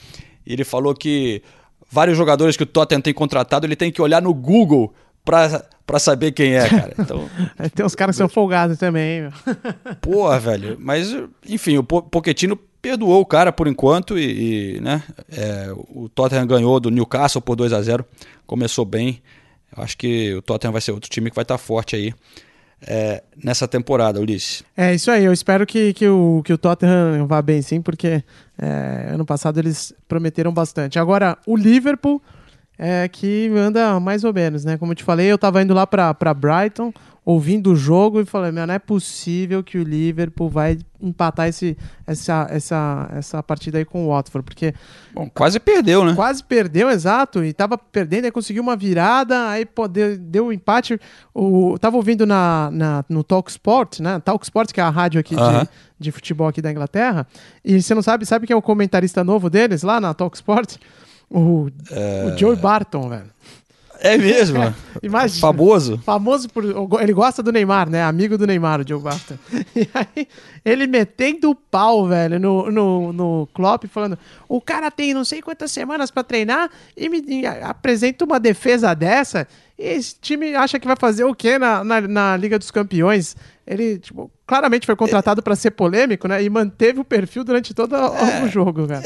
e 0.45 0.51
ele 0.51 0.65
falou 0.65 0.93
que 0.93 1.41
vários 1.89 2.17
jogadores 2.17 2.57
que 2.57 2.63
o 2.63 2.65
Tottenham 2.65 2.99
tem 2.99 3.13
contratado, 3.13 3.65
ele 3.65 3.77
tem 3.77 3.89
que 3.89 4.01
olhar 4.01 4.21
no 4.21 4.33
Google 4.33 4.93
pra, 5.23 5.63
pra 5.85 5.99
saber 5.99 6.31
quem 6.31 6.55
é, 6.55 6.67
cara. 6.69 6.93
Então, 6.99 7.29
Tem 7.73 7.85
uns 7.85 7.95
caras 7.95 8.15
que 8.15 8.17
são 8.17 8.29
folgados 8.29 8.77
também, 8.77 9.21
meu. 9.21 9.31
porra, 10.01 10.39
velho. 10.39 10.77
Mas, 10.79 11.15
enfim, 11.47 11.77
o 11.77 11.83
Po- 11.83 12.01
Pochettino 12.03 12.55
perdoou 12.81 13.21
o 13.21 13.25
cara 13.25 13.51
por 13.51 13.67
enquanto 13.67 14.17
e, 14.17 14.75
e, 14.77 14.81
né, 14.81 15.01
é, 15.31 15.71
o 15.89 16.09
Tottenham 16.09 16.45
ganhou 16.45 16.79
do 16.79 16.91
Newcastle 16.91 17.41
por 17.41 17.55
2 17.55 17.71
a 17.73 17.81
0 17.81 18.05
Começou 18.45 18.83
bem. 18.85 19.21
Eu 19.75 19.83
acho 19.83 19.97
que 19.97 20.33
o 20.35 20.41
Tottenham 20.41 20.71
vai 20.73 20.81
ser 20.81 20.91
outro 20.91 21.09
time 21.09 21.29
que 21.29 21.35
vai 21.35 21.43
estar 21.43 21.57
forte 21.57 21.95
aí 21.95 22.13
é, 22.85 23.23
nessa 23.41 23.67
temporada, 23.67 24.19
Ulisses. 24.19 24.63
É 24.75 24.93
isso 24.93 25.09
aí, 25.09 25.23
eu 25.23 25.31
espero 25.33 25.65
que, 25.65 25.93
que, 25.93 26.07
o, 26.07 26.41
que 26.43 26.51
o 26.53 26.57
Tottenham 26.57 27.25
vá 27.25 27.41
bem 27.41 27.61
sim, 27.61 27.81
porque 27.81 28.21
é, 28.61 29.07
ano 29.13 29.25
passado 29.25 29.57
eles 29.59 29.93
prometeram 30.07 30.51
bastante. 30.53 30.99
Agora, 30.99 31.37
o 31.47 31.55
Liverpool 31.55 32.21
é 32.85 33.07
que 33.07 33.49
anda 33.55 33.97
mais 33.97 34.25
ou 34.25 34.33
menos, 34.33 34.65
né? 34.65 34.77
Como 34.77 34.91
eu 34.91 34.95
te 34.95 35.05
falei, 35.05 35.31
eu 35.31 35.37
tava 35.37 35.61
indo 35.61 35.73
lá 35.73 35.87
pra, 35.87 36.13
pra 36.13 36.33
Brighton, 36.33 36.91
ouvindo 37.23 37.71
o 37.71 37.75
jogo 37.77 38.19
e 38.19 38.25
falei, 38.25 38.51
meu, 38.51 38.67
não 38.67 38.73
é 38.73 38.79
possível 38.79 39.63
que 39.63 39.77
o 39.77 39.83
Liverpool 39.83 40.49
vai 40.49 40.77
empatar 41.01 41.47
esse, 41.47 41.77
essa, 42.05 42.45
essa, 42.49 43.09
essa 43.13 43.41
partida 43.41 43.77
aí 43.77 43.85
com 43.85 44.05
o 44.05 44.09
Watford, 44.09 44.43
porque 44.43 44.73
Bom, 45.13 45.29
quase 45.33 45.61
perdeu, 45.61 46.03
né? 46.03 46.13
Quase 46.13 46.43
perdeu, 46.43 46.89
exato. 46.89 47.41
E 47.45 47.53
tava 47.53 47.77
perdendo, 47.77 48.25
aí 48.25 48.31
conseguiu 48.31 48.61
uma 48.61 48.75
virada, 48.75 49.47
aí 49.47 49.65
pô, 49.65 49.87
deu, 49.87 50.17
deu 50.17 50.47
um 50.47 50.51
empate. 50.51 50.99
O, 51.33 51.77
tava 51.79 51.95
ouvindo 51.95 52.25
na, 52.25 52.69
na, 52.69 53.05
no 53.07 53.23
Talk 53.23 53.49
Sport, 53.49 54.01
né? 54.01 54.19
Talk 54.19 54.43
Sport, 54.43 54.73
que 54.73 54.81
é 54.81 54.83
a 54.83 54.89
rádio 54.89 55.21
aqui 55.21 55.35
Aham. 55.35 55.63
de, 55.63 55.69
de 55.99 56.11
futebol 56.11 56.49
aqui 56.49 56.61
da 56.61 56.69
Inglaterra. 56.69 57.25
E 57.63 57.81
você 57.81 57.95
não 57.95 58.01
sabe, 58.01 58.25
sabe 58.25 58.45
quem 58.45 58.53
é 58.53 58.57
o 58.57 58.61
comentarista 58.61 59.23
novo 59.23 59.49
deles 59.49 59.83
lá 59.83 60.01
na 60.01 60.13
Talk 60.13 60.35
Sport? 60.35 60.75
O, 61.33 61.67
o 62.27 62.37
Joe 62.37 62.55
Barton, 62.55 63.09
velho. 63.09 63.33
É 64.03 64.17
mesmo? 64.17 64.59
Imagina. 65.01 65.39
Famoso. 65.39 65.97
Famoso 65.99 66.49
por. 66.49 66.65
Ele 67.01 67.13
gosta 67.13 67.41
do 67.41 67.53
Neymar, 67.53 67.89
né? 67.89 68.03
Amigo 68.03 68.37
do 68.37 68.45
Neymar, 68.45 68.81
o 68.81 68.87
Joe 68.87 69.01
Barton. 69.01 69.35
E 69.75 69.89
aí, 69.93 70.27
ele 70.63 70.85
metendo 70.85 71.49
o 71.49 71.55
pau, 71.55 72.05
velho, 72.07 72.39
no, 72.39 72.69
no, 72.69 73.13
no 73.13 73.47
Klopp, 73.53 73.85
falando: 73.85 74.19
o 74.47 74.59
cara 74.59 74.91
tem 74.91 75.13
não 75.13 75.23
sei 75.23 75.41
quantas 75.41 75.71
semanas 75.71 76.11
pra 76.11 76.21
treinar 76.21 76.69
e 76.95 77.07
me 77.07 77.23
e 77.25 77.45
apresenta 77.45 78.25
uma 78.25 78.39
defesa 78.39 78.93
dessa. 78.93 79.47
E 79.79 79.83
esse 79.83 80.15
time 80.19 80.53
acha 80.53 80.79
que 80.79 80.85
vai 80.85 80.97
fazer 80.97 81.23
o 81.23 81.33
quê 81.33 81.57
na, 81.57 81.83
na, 81.83 82.01
na 82.01 82.37
Liga 82.37 82.59
dos 82.59 82.69
Campeões? 82.69 83.35
Ele, 83.65 83.97
tipo, 83.97 84.29
claramente 84.45 84.85
foi 84.85 84.95
contratado 84.95 85.41
pra 85.41 85.55
ser 85.55 85.71
polêmico, 85.71 86.27
né? 86.27 86.43
E 86.43 86.49
manteve 86.49 86.99
o 86.99 87.05
perfil 87.05 87.43
durante 87.45 87.73
todo 87.73 87.95
o 87.95 88.47
jogo, 88.49 88.85
velho. 88.85 89.03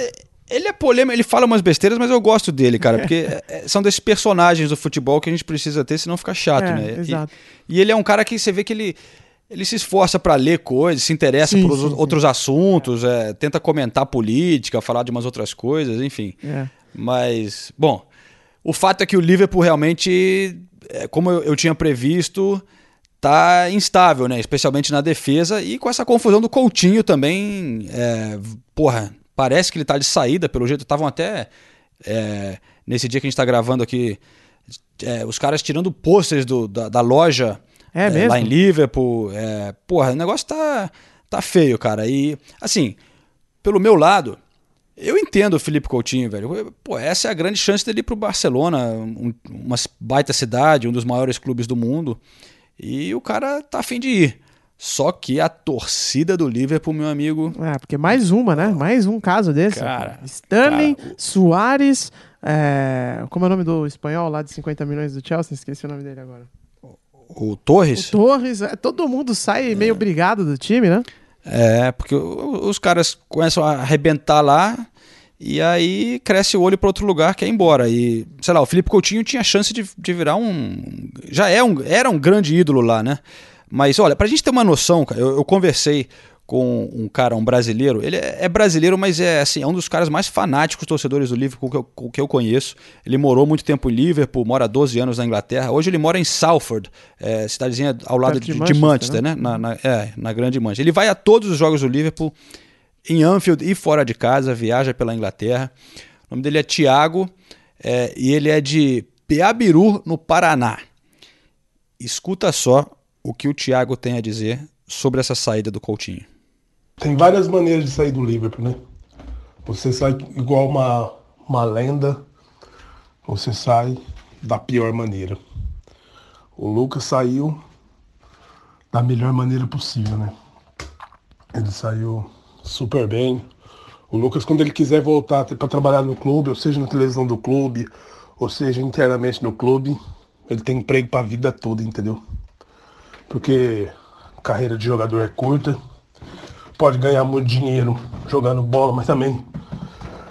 Ele 0.50 0.68
é 0.68 0.74
polêmico, 0.74 1.14
ele 1.14 1.24
fala 1.24 1.45
umas 1.45 1.62
besteiras, 1.62 1.98
mas 1.98 2.10
eu 2.10 2.22
gosto 2.22 2.52
dele, 2.52 2.80
cara, 2.80 3.00
porque 3.00 3.28
é, 3.28 3.43
é, 3.50 3.68
são 3.68 3.82
desses 3.82 4.00
personagens 4.00 4.70
do 4.70 4.78
futebol 4.78 5.20
que 5.20 5.30
a 5.30 5.32
gente 5.34 5.43
precisa 5.43 5.84
ter, 5.84 5.98
senão 5.98 6.16
fica 6.16 6.34
chato, 6.34 6.64
É, 6.66 6.74
né? 6.74 6.93
E- 6.98 7.00
exato. 7.02 7.34
E, 7.68 7.82
ele 7.82 7.91
é 7.91 7.95
um 7.95 8.04
cara 8.04 8.24
que 8.24 8.39
você 8.39 8.52
vê 8.52 8.64
que 8.64 8.72
ele, 8.72 8.95
ele 9.50 9.66
se 9.66 9.76
esforça 9.76 10.18
pra 10.18 10.36
ler 10.36 10.60
coisas, 10.60 11.04
se 11.04 11.12
interessa 11.12 11.58
Sim, 11.58 11.68
por 11.68 11.78
sim, 11.78 11.89
sim. 11.89 11.95
outros 11.98 12.24
assuntos, 12.24 13.04
é, 13.04 13.34
tenta 13.34 13.60
comentar 13.60 14.06
política, 14.06 14.80
falar 14.82 15.04
de 15.04 15.12
umas 15.12 15.26
outras 15.26 15.54
coisas, 15.54 16.02
enfim. 16.02 16.34
É. 16.43 16.68
Mas, 16.95 17.72
bom, 17.78 18.08
o 18.64 18.72
fato 18.72 19.02
é 19.02 19.06
que 19.06 19.18
o 19.18 19.22
Liverpool 19.22 19.62
realmente, 19.62 20.58
é, 20.89 21.08
como 21.10 21.30
eu, 21.30 21.43
eu 21.43 21.56
tinha 21.58 21.76
previsto, 21.76 22.62
tá 23.20 23.70
instável, 23.70 24.28
né? 24.28 24.39
Especialmente 24.39 24.91
na 24.93 25.02
defesa 25.02 25.62
e 25.62 25.78
com 25.78 25.89
essa 25.89 26.06
confusão 26.06 26.39
do 26.39 26.48
Coutinho 26.48 27.04
também, 27.04 27.88
é, 27.91 28.39
porra, 28.74 29.14
parece 29.38 29.72
que 29.72 29.78
ele 29.78 29.86
tá 29.86 29.98
de 29.98 30.04
saída, 30.04 30.50
pelo 30.50 30.68
jeito 30.68 30.82
estavam 30.82 31.08
até 31.08 31.48
é, 32.06 32.58
nesse 32.86 33.08
dia 33.08 33.22
que 33.22 33.28
a 33.28 33.30
gente 33.30 33.38
tá 33.38 33.46
gravando 33.46 33.84
aqui, 33.84 34.18
é, 35.04 35.24
os 35.26 35.38
caras 35.40 35.62
tirando 35.62 35.92
pôsteres 35.92 36.46
da, 36.70 36.90
da 36.90 37.02
loja 37.02 37.60
É 37.94 38.08
é, 38.08 38.28
lá 38.28 38.40
em 38.40 38.44
Liverpool, 38.44 39.32
é, 39.32 39.74
porra, 39.86 40.12
o 40.12 40.16
negócio 40.16 40.46
tá, 40.48 40.92
tá 41.30 41.42
feio, 41.42 41.78
cara. 41.78 42.08
E, 42.08 42.36
assim, 42.60 42.96
pelo 43.64 43.80
meu 43.80 43.96
lado, 43.96 44.38
eu 44.98 45.18
entendo 45.18 45.54
o 45.54 45.60
Felipe 45.60 45.88
Coutinho, 45.88 46.30
velho. 46.30 46.74
Pô, 46.84 46.98
essa 46.98 47.28
é 47.28 47.32
a 47.32 47.36
grande 47.36 47.60
chance 47.60 47.86
dele 47.86 48.00
ir 48.00 48.04
pro 48.04 48.16
Barcelona, 48.16 48.88
um- 48.90 49.34
uma 49.50 49.76
baita 50.00 50.34
cidade, 50.34 50.88
um 50.88 50.92
dos 50.92 51.06
maiores 51.06 51.38
clubes 51.38 51.68
do 51.68 51.76
mundo. 51.76 52.20
E 52.80 53.14
o 53.14 53.22
cara 53.22 53.62
tá 53.62 53.80
afim 53.80 54.00
de 54.00 54.08
ir. 54.10 54.40
Só 54.78 55.12
que 55.12 55.40
a 55.40 55.50
torcida 55.50 56.38
do 56.38 56.48
Liverpool, 56.48 56.94
meu 56.94 57.08
amigo. 57.08 57.52
É, 57.60 57.78
porque 57.80 57.98
mais 57.98 58.30
uma, 58.32 58.56
né? 58.56 58.68
Mais 58.68 59.06
um 59.08 59.20
caso 59.20 59.52
desse. 59.52 59.80
Cara, 59.80 60.20
Sterling, 60.24 60.96
Soares, 61.18 62.12
é, 62.44 63.24
como 63.30 63.46
é 63.46 63.48
o 63.48 63.50
nome 63.50 63.64
do 63.64 63.86
espanhol 63.88 64.30
lá 64.30 64.42
de 64.44 64.52
50 64.52 64.86
milhões 64.86 65.14
do 65.14 65.28
Chelsea? 65.28 65.54
Esqueci 65.56 65.86
o 65.86 65.90
nome 65.90 66.04
dele 66.04 66.20
agora. 66.20 66.44
O 67.30 67.56
Torres. 67.58 68.10
Torres, 68.10 68.62
é, 68.62 68.76
todo 68.76 69.08
mundo 69.08 69.34
sai 69.36 69.76
meio 69.76 69.94
brigado 69.96 70.46
do 70.46 70.58
time, 70.58 70.90
né? 70.90 71.04
É, 71.46 71.92
porque 71.92 72.16
o- 72.16 72.68
os 72.70 72.78
caras 72.80 73.18
começam 73.28 73.64
a 73.64 73.74
arrebentar 73.78 74.42
lá 74.42 74.78
e 75.40 75.62
aí 75.62 76.20
cresce 76.24 76.56
o 76.56 76.62
olho 76.62 76.78
para 76.78 76.88
outro 76.88 77.06
lugar, 77.06 77.36
quer 77.36 77.48
ir 77.48 77.50
embora. 77.50 77.90
E, 77.90 78.26
sei 78.42 78.54
lá, 78.54 78.62
o 78.62 78.66
Felipe 78.66 78.90
Coutinho 78.90 79.24
tinha 79.24 79.44
chance 79.44 79.74
de, 79.74 79.86
de 79.98 80.14
virar 80.14 80.36
um. 80.36 81.10
Já 81.30 81.50
é 81.50 81.62
um, 81.64 81.82
era 81.84 82.10
um 82.10 82.18
grande 82.20 82.56
ídolo 82.56 82.80
lá, 82.82 83.02
né? 83.04 83.20
Mas 83.70 83.99
olha, 83.99 84.15
pra 84.15 84.28
gente 84.28 84.43
ter 84.43 84.49
uma 84.49 84.63
noção, 84.63 85.03
cara, 85.05 85.20
eu, 85.20 85.36
eu 85.38 85.43
conversei 85.45 86.07
com 86.45 86.89
um 86.93 87.09
cara, 87.09 87.36
um 87.36 87.43
brasileiro. 87.43 88.01
Ele 88.01 88.15
é 88.15 88.38
é 88.41 88.47
brasileiro, 88.47 88.97
mas 88.97 89.20
é 89.20 89.41
assim, 89.41 89.61
é 89.61 89.68
um 89.68 89.74
dos 89.74 89.89
caras 89.89 90.07
mais 90.07 90.28
fanáticos 90.28 90.86
torcedores 90.88 91.30
do 91.30 91.36
Liverpool 91.36 91.70
que 91.70 91.76
eu, 91.76 91.84
com 91.84 92.09
que 92.09 92.22
eu 92.22 92.28
conheço. 92.28 92.74
Ele 93.05 93.18
morou 93.18 93.45
muito 93.45 93.65
tempo 93.65 93.89
em 93.89 93.93
Liverpool, 93.93 94.45
mora 94.45 94.63
há 94.63 94.68
12 94.68 94.97
anos 94.97 95.18
na 95.18 95.26
Inglaterra. 95.26 95.72
Hoje 95.72 95.89
ele 95.89 95.97
mora 95.97 96.18
em 96.18 96.24
Salford, 96.24 96.89
é, 97.20 97.45
cidadezinha 97.49 97.97
ao 98.05 98.18
lado 98.18 98.39
de, 98.39 98.45
de 98.45 98.53
de 98.53 98.57
Manchester, 98.59 98.82
Manchester, 98.82 99.22
né? 99.22 99.36
Na, 99.36 99.57
na- 99.57 99.74
é, 99.84 100.13
na 100.15 100.32
grande 100.32 100.57
Manchester. 100.57 100.86
Ele 100.86 100.91
vai 100.93 101.09
a 101.09 101.15
todos 101.15 101.49
os 101.51 101.57
jogos 101.57 101.82
do 101.82 101.88
Liverpool, 101.89 102.34
em 103.09 103.24
Anfield 103.24 103.70
e 103.70 103.76
fora 103.76 104.05
de 104.05 104.13
casa, 104.13 104.55
viaja 104.55 104.93
pela 104.93 105.13
Inglaterra. 105.13 105.70
O 106.30 106.36
nome 106.36 106.43
dele 106.43 106.59
é 106.59 106.63
Tiago 106.63 107.30
é, 107.84 108.13
e 108.15 108.32
ele 108.32 108.49
é 108.49 108.61
de 108.61 109.03
Peabiru, 109.28 110.01
no 110.05 110.18
Paraná. 110.18 110.78
Escuta 111.99 112.51
só 112.51 112.89
o 113.28 113.34
que 113.34 113.50
o 113.50 113.54
Thiago 113.54 113.98
tem 113.98 114.18
a 114.18 114.22
dizer 114.22 114.66
sobre 114.88 115.20
essa 115.20 115.36
saída 115.36 115.70
do 115.70 115.82
Coutinho. 115.82 116.24
Tem 116.96 117.18
várias 117.18 117.46
maneiras 117.46 117.84
de 117.84 117.92
sair 117.92 118.10
do 118.10 118.24
Liverpool, 118.24 118.64
né? 118.64 118.76
Você 119.66 119.92
sai 119.92 120.12
igual 120.34 120.70
uma, 120.70 121.12
uma 121.46 121.66
lenda, 121.66 122.24
você 123.28 123.52
sai 123.52 123.98
da 124.42 124.58
pior 124.58 124.94
maneira. 124.94 125.38
O 126.56 126.72
Lucas 126.72 127.04
saiu 127.04 127.62
da 128.94 129.04
melhor 129.04 129.34
maneira 129.34 129.68
possível, 129.68 130.18
né? 130.18 130.34
Ele 131.54 131.70
saiu 131.70 132.32
super 132.64 133.08
bem. 133.08 133.44
O 134.10 134.18
Lucas, 134.18 134.46
quando 134.46 134.62
ele 134.62 134.72
quiser 134.72 135.02
voltar 135.02 135.44
para 135.44 135.68
trabalhar 135.68 136.02
no 136.02 136.16
clube, 136.16 136.48
ou 136.48 136.56
seja 136.56 136.80
na 136.80 136.88
televisão 136.88 137.28
do 137.28 137.38
clube, 137.38 137.90
ou 138.40 138.48
seja 138.48 138.82
internamente 138.82 139.44
no 139.44 139.52
clube, 139.52 140.00
ele 140.50 140.62
tem 140.62 140.78
emprego 140.78 141.10
para 141.10 141.20
a 141.20 141.24
vida 141.24 141.52
toda, 141.52 141.84
entendeu? 141.84 142.24
Porque 143.30 143.90
carreira 144.44 144.78
de 144.78 144.86
jogador 144.86 145.22
é 145.22 145.28
curta 145.28 145.78
pode 146.78 146.98
ganhar 146.98 147.24
muito 147.24 147.48
dinheiro 147.48 148.00
jogando 148.28 148.62
bola, 148.62 148.94
mas 148.94 149.08
também 149.08 149.44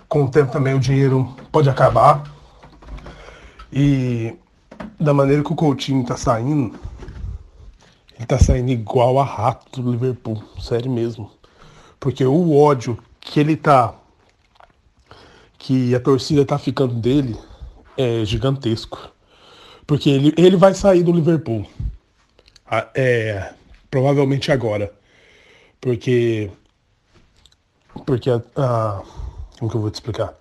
com 0.09 0.25
o 0.25 0.31
tempo 0.31 0.53
também 0.53 0.75
o 0.75 0.81
dinheiro 0.81 1.35
pode 1.51 1.69
acabar. 1.69 2.25
E 3.73 4.35
da 4.99 5.13
maneira 5.13 5.43
que 5.43 5.53
o 5.53 5.57
Coutinho 5.57 6.05
tá 6.07 6.17
saindo, 6.17 6.79
ele 8.17 8.27
tá 8.27 8.39
saindo 8.39 8.71
igual 8.71 9.19
a 9.19 9.25
rato 9.25 9.83
do 9.83 9.91
Liverpool, 9.91 10.43
sério 10.61 10.91
mesmo. 10.91 11.31
Porque 11.99 12.25
o 12.25 12.57
ódio 12.57 12.99
que 13.21 13.41
ele 13.41 13.57
tá 13.57 13.95
que 15.59 15.95
a 15.95 16.01
torcida 16.01 16.45
tá 16.45 16.59
ficando 16.59 16.95
dele 16.95 17.37
é 17.97 18.25
gigantesco. 18.25 19.11
Porque 19.87 20.09
ele, 20.09 20.33
ele 20.37 20.57
vai 20.57 20.75
sair 20.75 21.03
do 21.03 21.13
Liverpool. 21.13 21.67
É, 22.95 23.53
provavelmente 23.91 24.51
agora. 24.51 24.93
Porque. 25.81 26.51
Porque 28.05 28.31
como 29.59 29.71
que 29.71 29.77
eu 29.77 29.81
vou 29.81 29.91
te 29.91 29.95
explicar? 29.95 30.35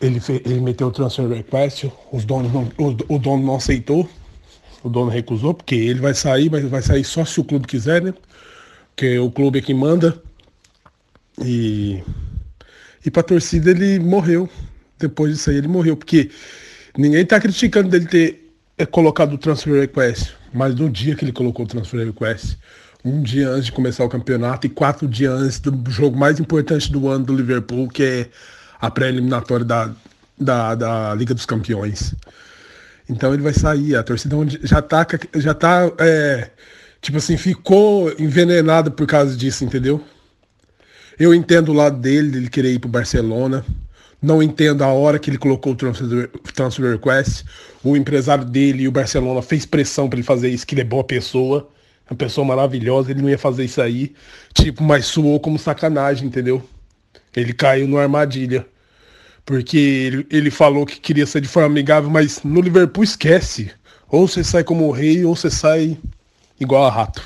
Ele, 0.00 0.20
ele 0.44 0.60
meteu 0.60 0.88
o 0.88 0.92
transfer 0.92 1.26
request, 1.26 1.90
os 2.12 2.24
donos 2.24 2.52
não, 2.52 2.68
o, 2.78 3.14
o 3.14 3.18
dono 3.18 3.44
não 3.44 3.56
aceitou, 3.56 4.08
o 4.82 4.90
dono 4.90 5.10
recusou, 5.10 5.54
porque 5.54 5.74
ele 5.74 6.00
vai 6.00 6.14
sair, 6.14 6.50
mas 6.50 6.62
vai 6.68 6.82
sair 6.82 7.02
só 7.02 7.24
se 7.24 7.40
o 7.40 7.44
clube 7.44 7.66
quiser, 7.66 8.02
né? 8.02 8.12
Porque 8.94 9.18
o 9.18 9.30
clube 9.30 9.58
é 9.58 9.62
que 9.62 9.74
manda. 9.74 10.22
E. 11.42 12.02
E 13.04 13.10
pra 13.10 13.22
torcida 13.22 13.70
ele 13.70 13.98
morreu. 13.98 14.48
Depois 14.98 15.32
disso 15.32 15.50
aí 15.50 15.56
ele 15.56 15.68
morreu. 15.68 15.96
Porque 15.96 16.30
ninguém 16.96 17.24
tá 17.24 17.38
criticando 17.40 17.88
dele 17.88 18.06
ter 18.06 18.45
é, 18.78 18.86
colocado 18.86 19.34
o 19.34 19.38
transfer 19.38 19.80
request. 19.80 20.34
Mas 20.52 20.74
no 20.74 20.88
dia 20.88 21.14
que 21.14 21.24
ele 21.24 21.32
colocou 21.32 21.64
o 21.64 21.68
transfer 21.68 22.04
request, 22.04 22.58
um 23.04 23.22
dia 23.22 23.48
antes 23.48 23.66
de 23.66 23.72
começar 23.72 24.04
o 24.04 24.08
campeonato 24.08 24.66
e 24.66 24.70
quatro 24.70 25.06
dias 25.06 25.32
antes 25.32 25.60
do 25.60 25.90
jogo 25.90 26.18
mais 26.18 26.40
importante 26.40 26.90
do 26.90 27.08
ano 27.08 27.24
do 27.24 27.34
Liverpool, 27.34 27.88
que 27.88 28.02
é 28.02 28.28
a 28.80 28.90
pré-eliminatória 28.90 29.64
da, 29.64 29.90
da, 30.38 30.74
da 30.74 31.14
Liga 31.14 31.32
dos 31.32 31.46
Campeões. 31.46 32.14
Então 33.08 33.32
ele 33.32 33.42
vai 33.42 33.52
sair. 33.52 33.96
A 33.96 34.02
torcida 34.02 34.36
já 34.62 34.82
tá, 34.82 35.06
já 35.36 35.54
tá 35.54 35.90
é, 35.98 36.50
tipo 37.00 37.18
assim, 37.18 37.36
ficou 37.36 38.12
envenenada 38.18 38.90
por 38.90 39.06
causa 39.06 39.36
disso, 39.36 39.64
entendeu? 39.64 40.02
Eu 41.18 41.32
entendo 41.32 41.70
o 41.70 41.74
lado 41.74 41.98
dele, 41.98 42.30
dele 42.30 42.50
querer 42.50 42.72
ir 42.72 42.78
pro 42.78 42.90
Barcelona. 42.90 43.64
Não 44.26 44.42
entendo 44.42 44.82
a 44.82 44.88
hora 44.88 45.20
que 45.20 45.30
ele 45.30 45.38
colocou 45.38 45.72
o 45.72 45.76
transfer, 45.76 46.90
request. 46.90 47.44
O 47.84 47.96
empresário 47.96 48.44
dele 48.44 48.82
e 48.82 48.88
o 48.88 48.90
Barcelona 48.90 49.40
fez 49.40 49.64
pressão 49.64 50.08
para 50.08 50.18
ele 50.18 50.26
fazer 50.26 50.48
isso, 50.48 50.66
que 50.66 50.74
ele 50.74 50.80
é 50.80 50.84
boa 50.84 51.04
pessoa. 51.04 51.68
É 52.10 52.12
uma 52.12 52.16
pessoa 52.16 52.44
maravilhosa, 52.44 53.12
ele 53.12 53.22
não 53.22 53.30
ia 53.30 53.38
fazer 53.38 53.64
isso 53.64 53.80
aí. 53.80 54.16
Tipo, 54.52 54.82
mas 54.82 55.06
suou 55.06 55.38
como 55.38 55.60
sacanagem, 55.60 56.26
entendeu? 56.26 56.60
Ele 57.36 57.52
caiu 57.52 57.86
numa 57.86 58.02
armadilha. 58.02 58.66
Porque 59.44 59.78
ele, 59.78 60.26
ele 60.28 60.50
falou 60.50 60.84
que 60.84 60.98
queria 60.98 61.24
ser 61.24 61.40
de 61.40 61.46
forma 61.46 61.68
amigável, 61.68 62.10
mas 62.10 62.42
no 62.42 62.60
Liverpool 62.60 63.04
esquece. 63.04 63.70
Ou 64.08 64.26
você 64.26 64.42
sai 64.42 64.64
como 64.64 64.90
rei, 64.90 65.24
ou 65.24 65.36
você 65.36 65.48
sai 65.48 65.96
igual 66.58 66.84
a 66.84 66.90
rato. 66.90 67.22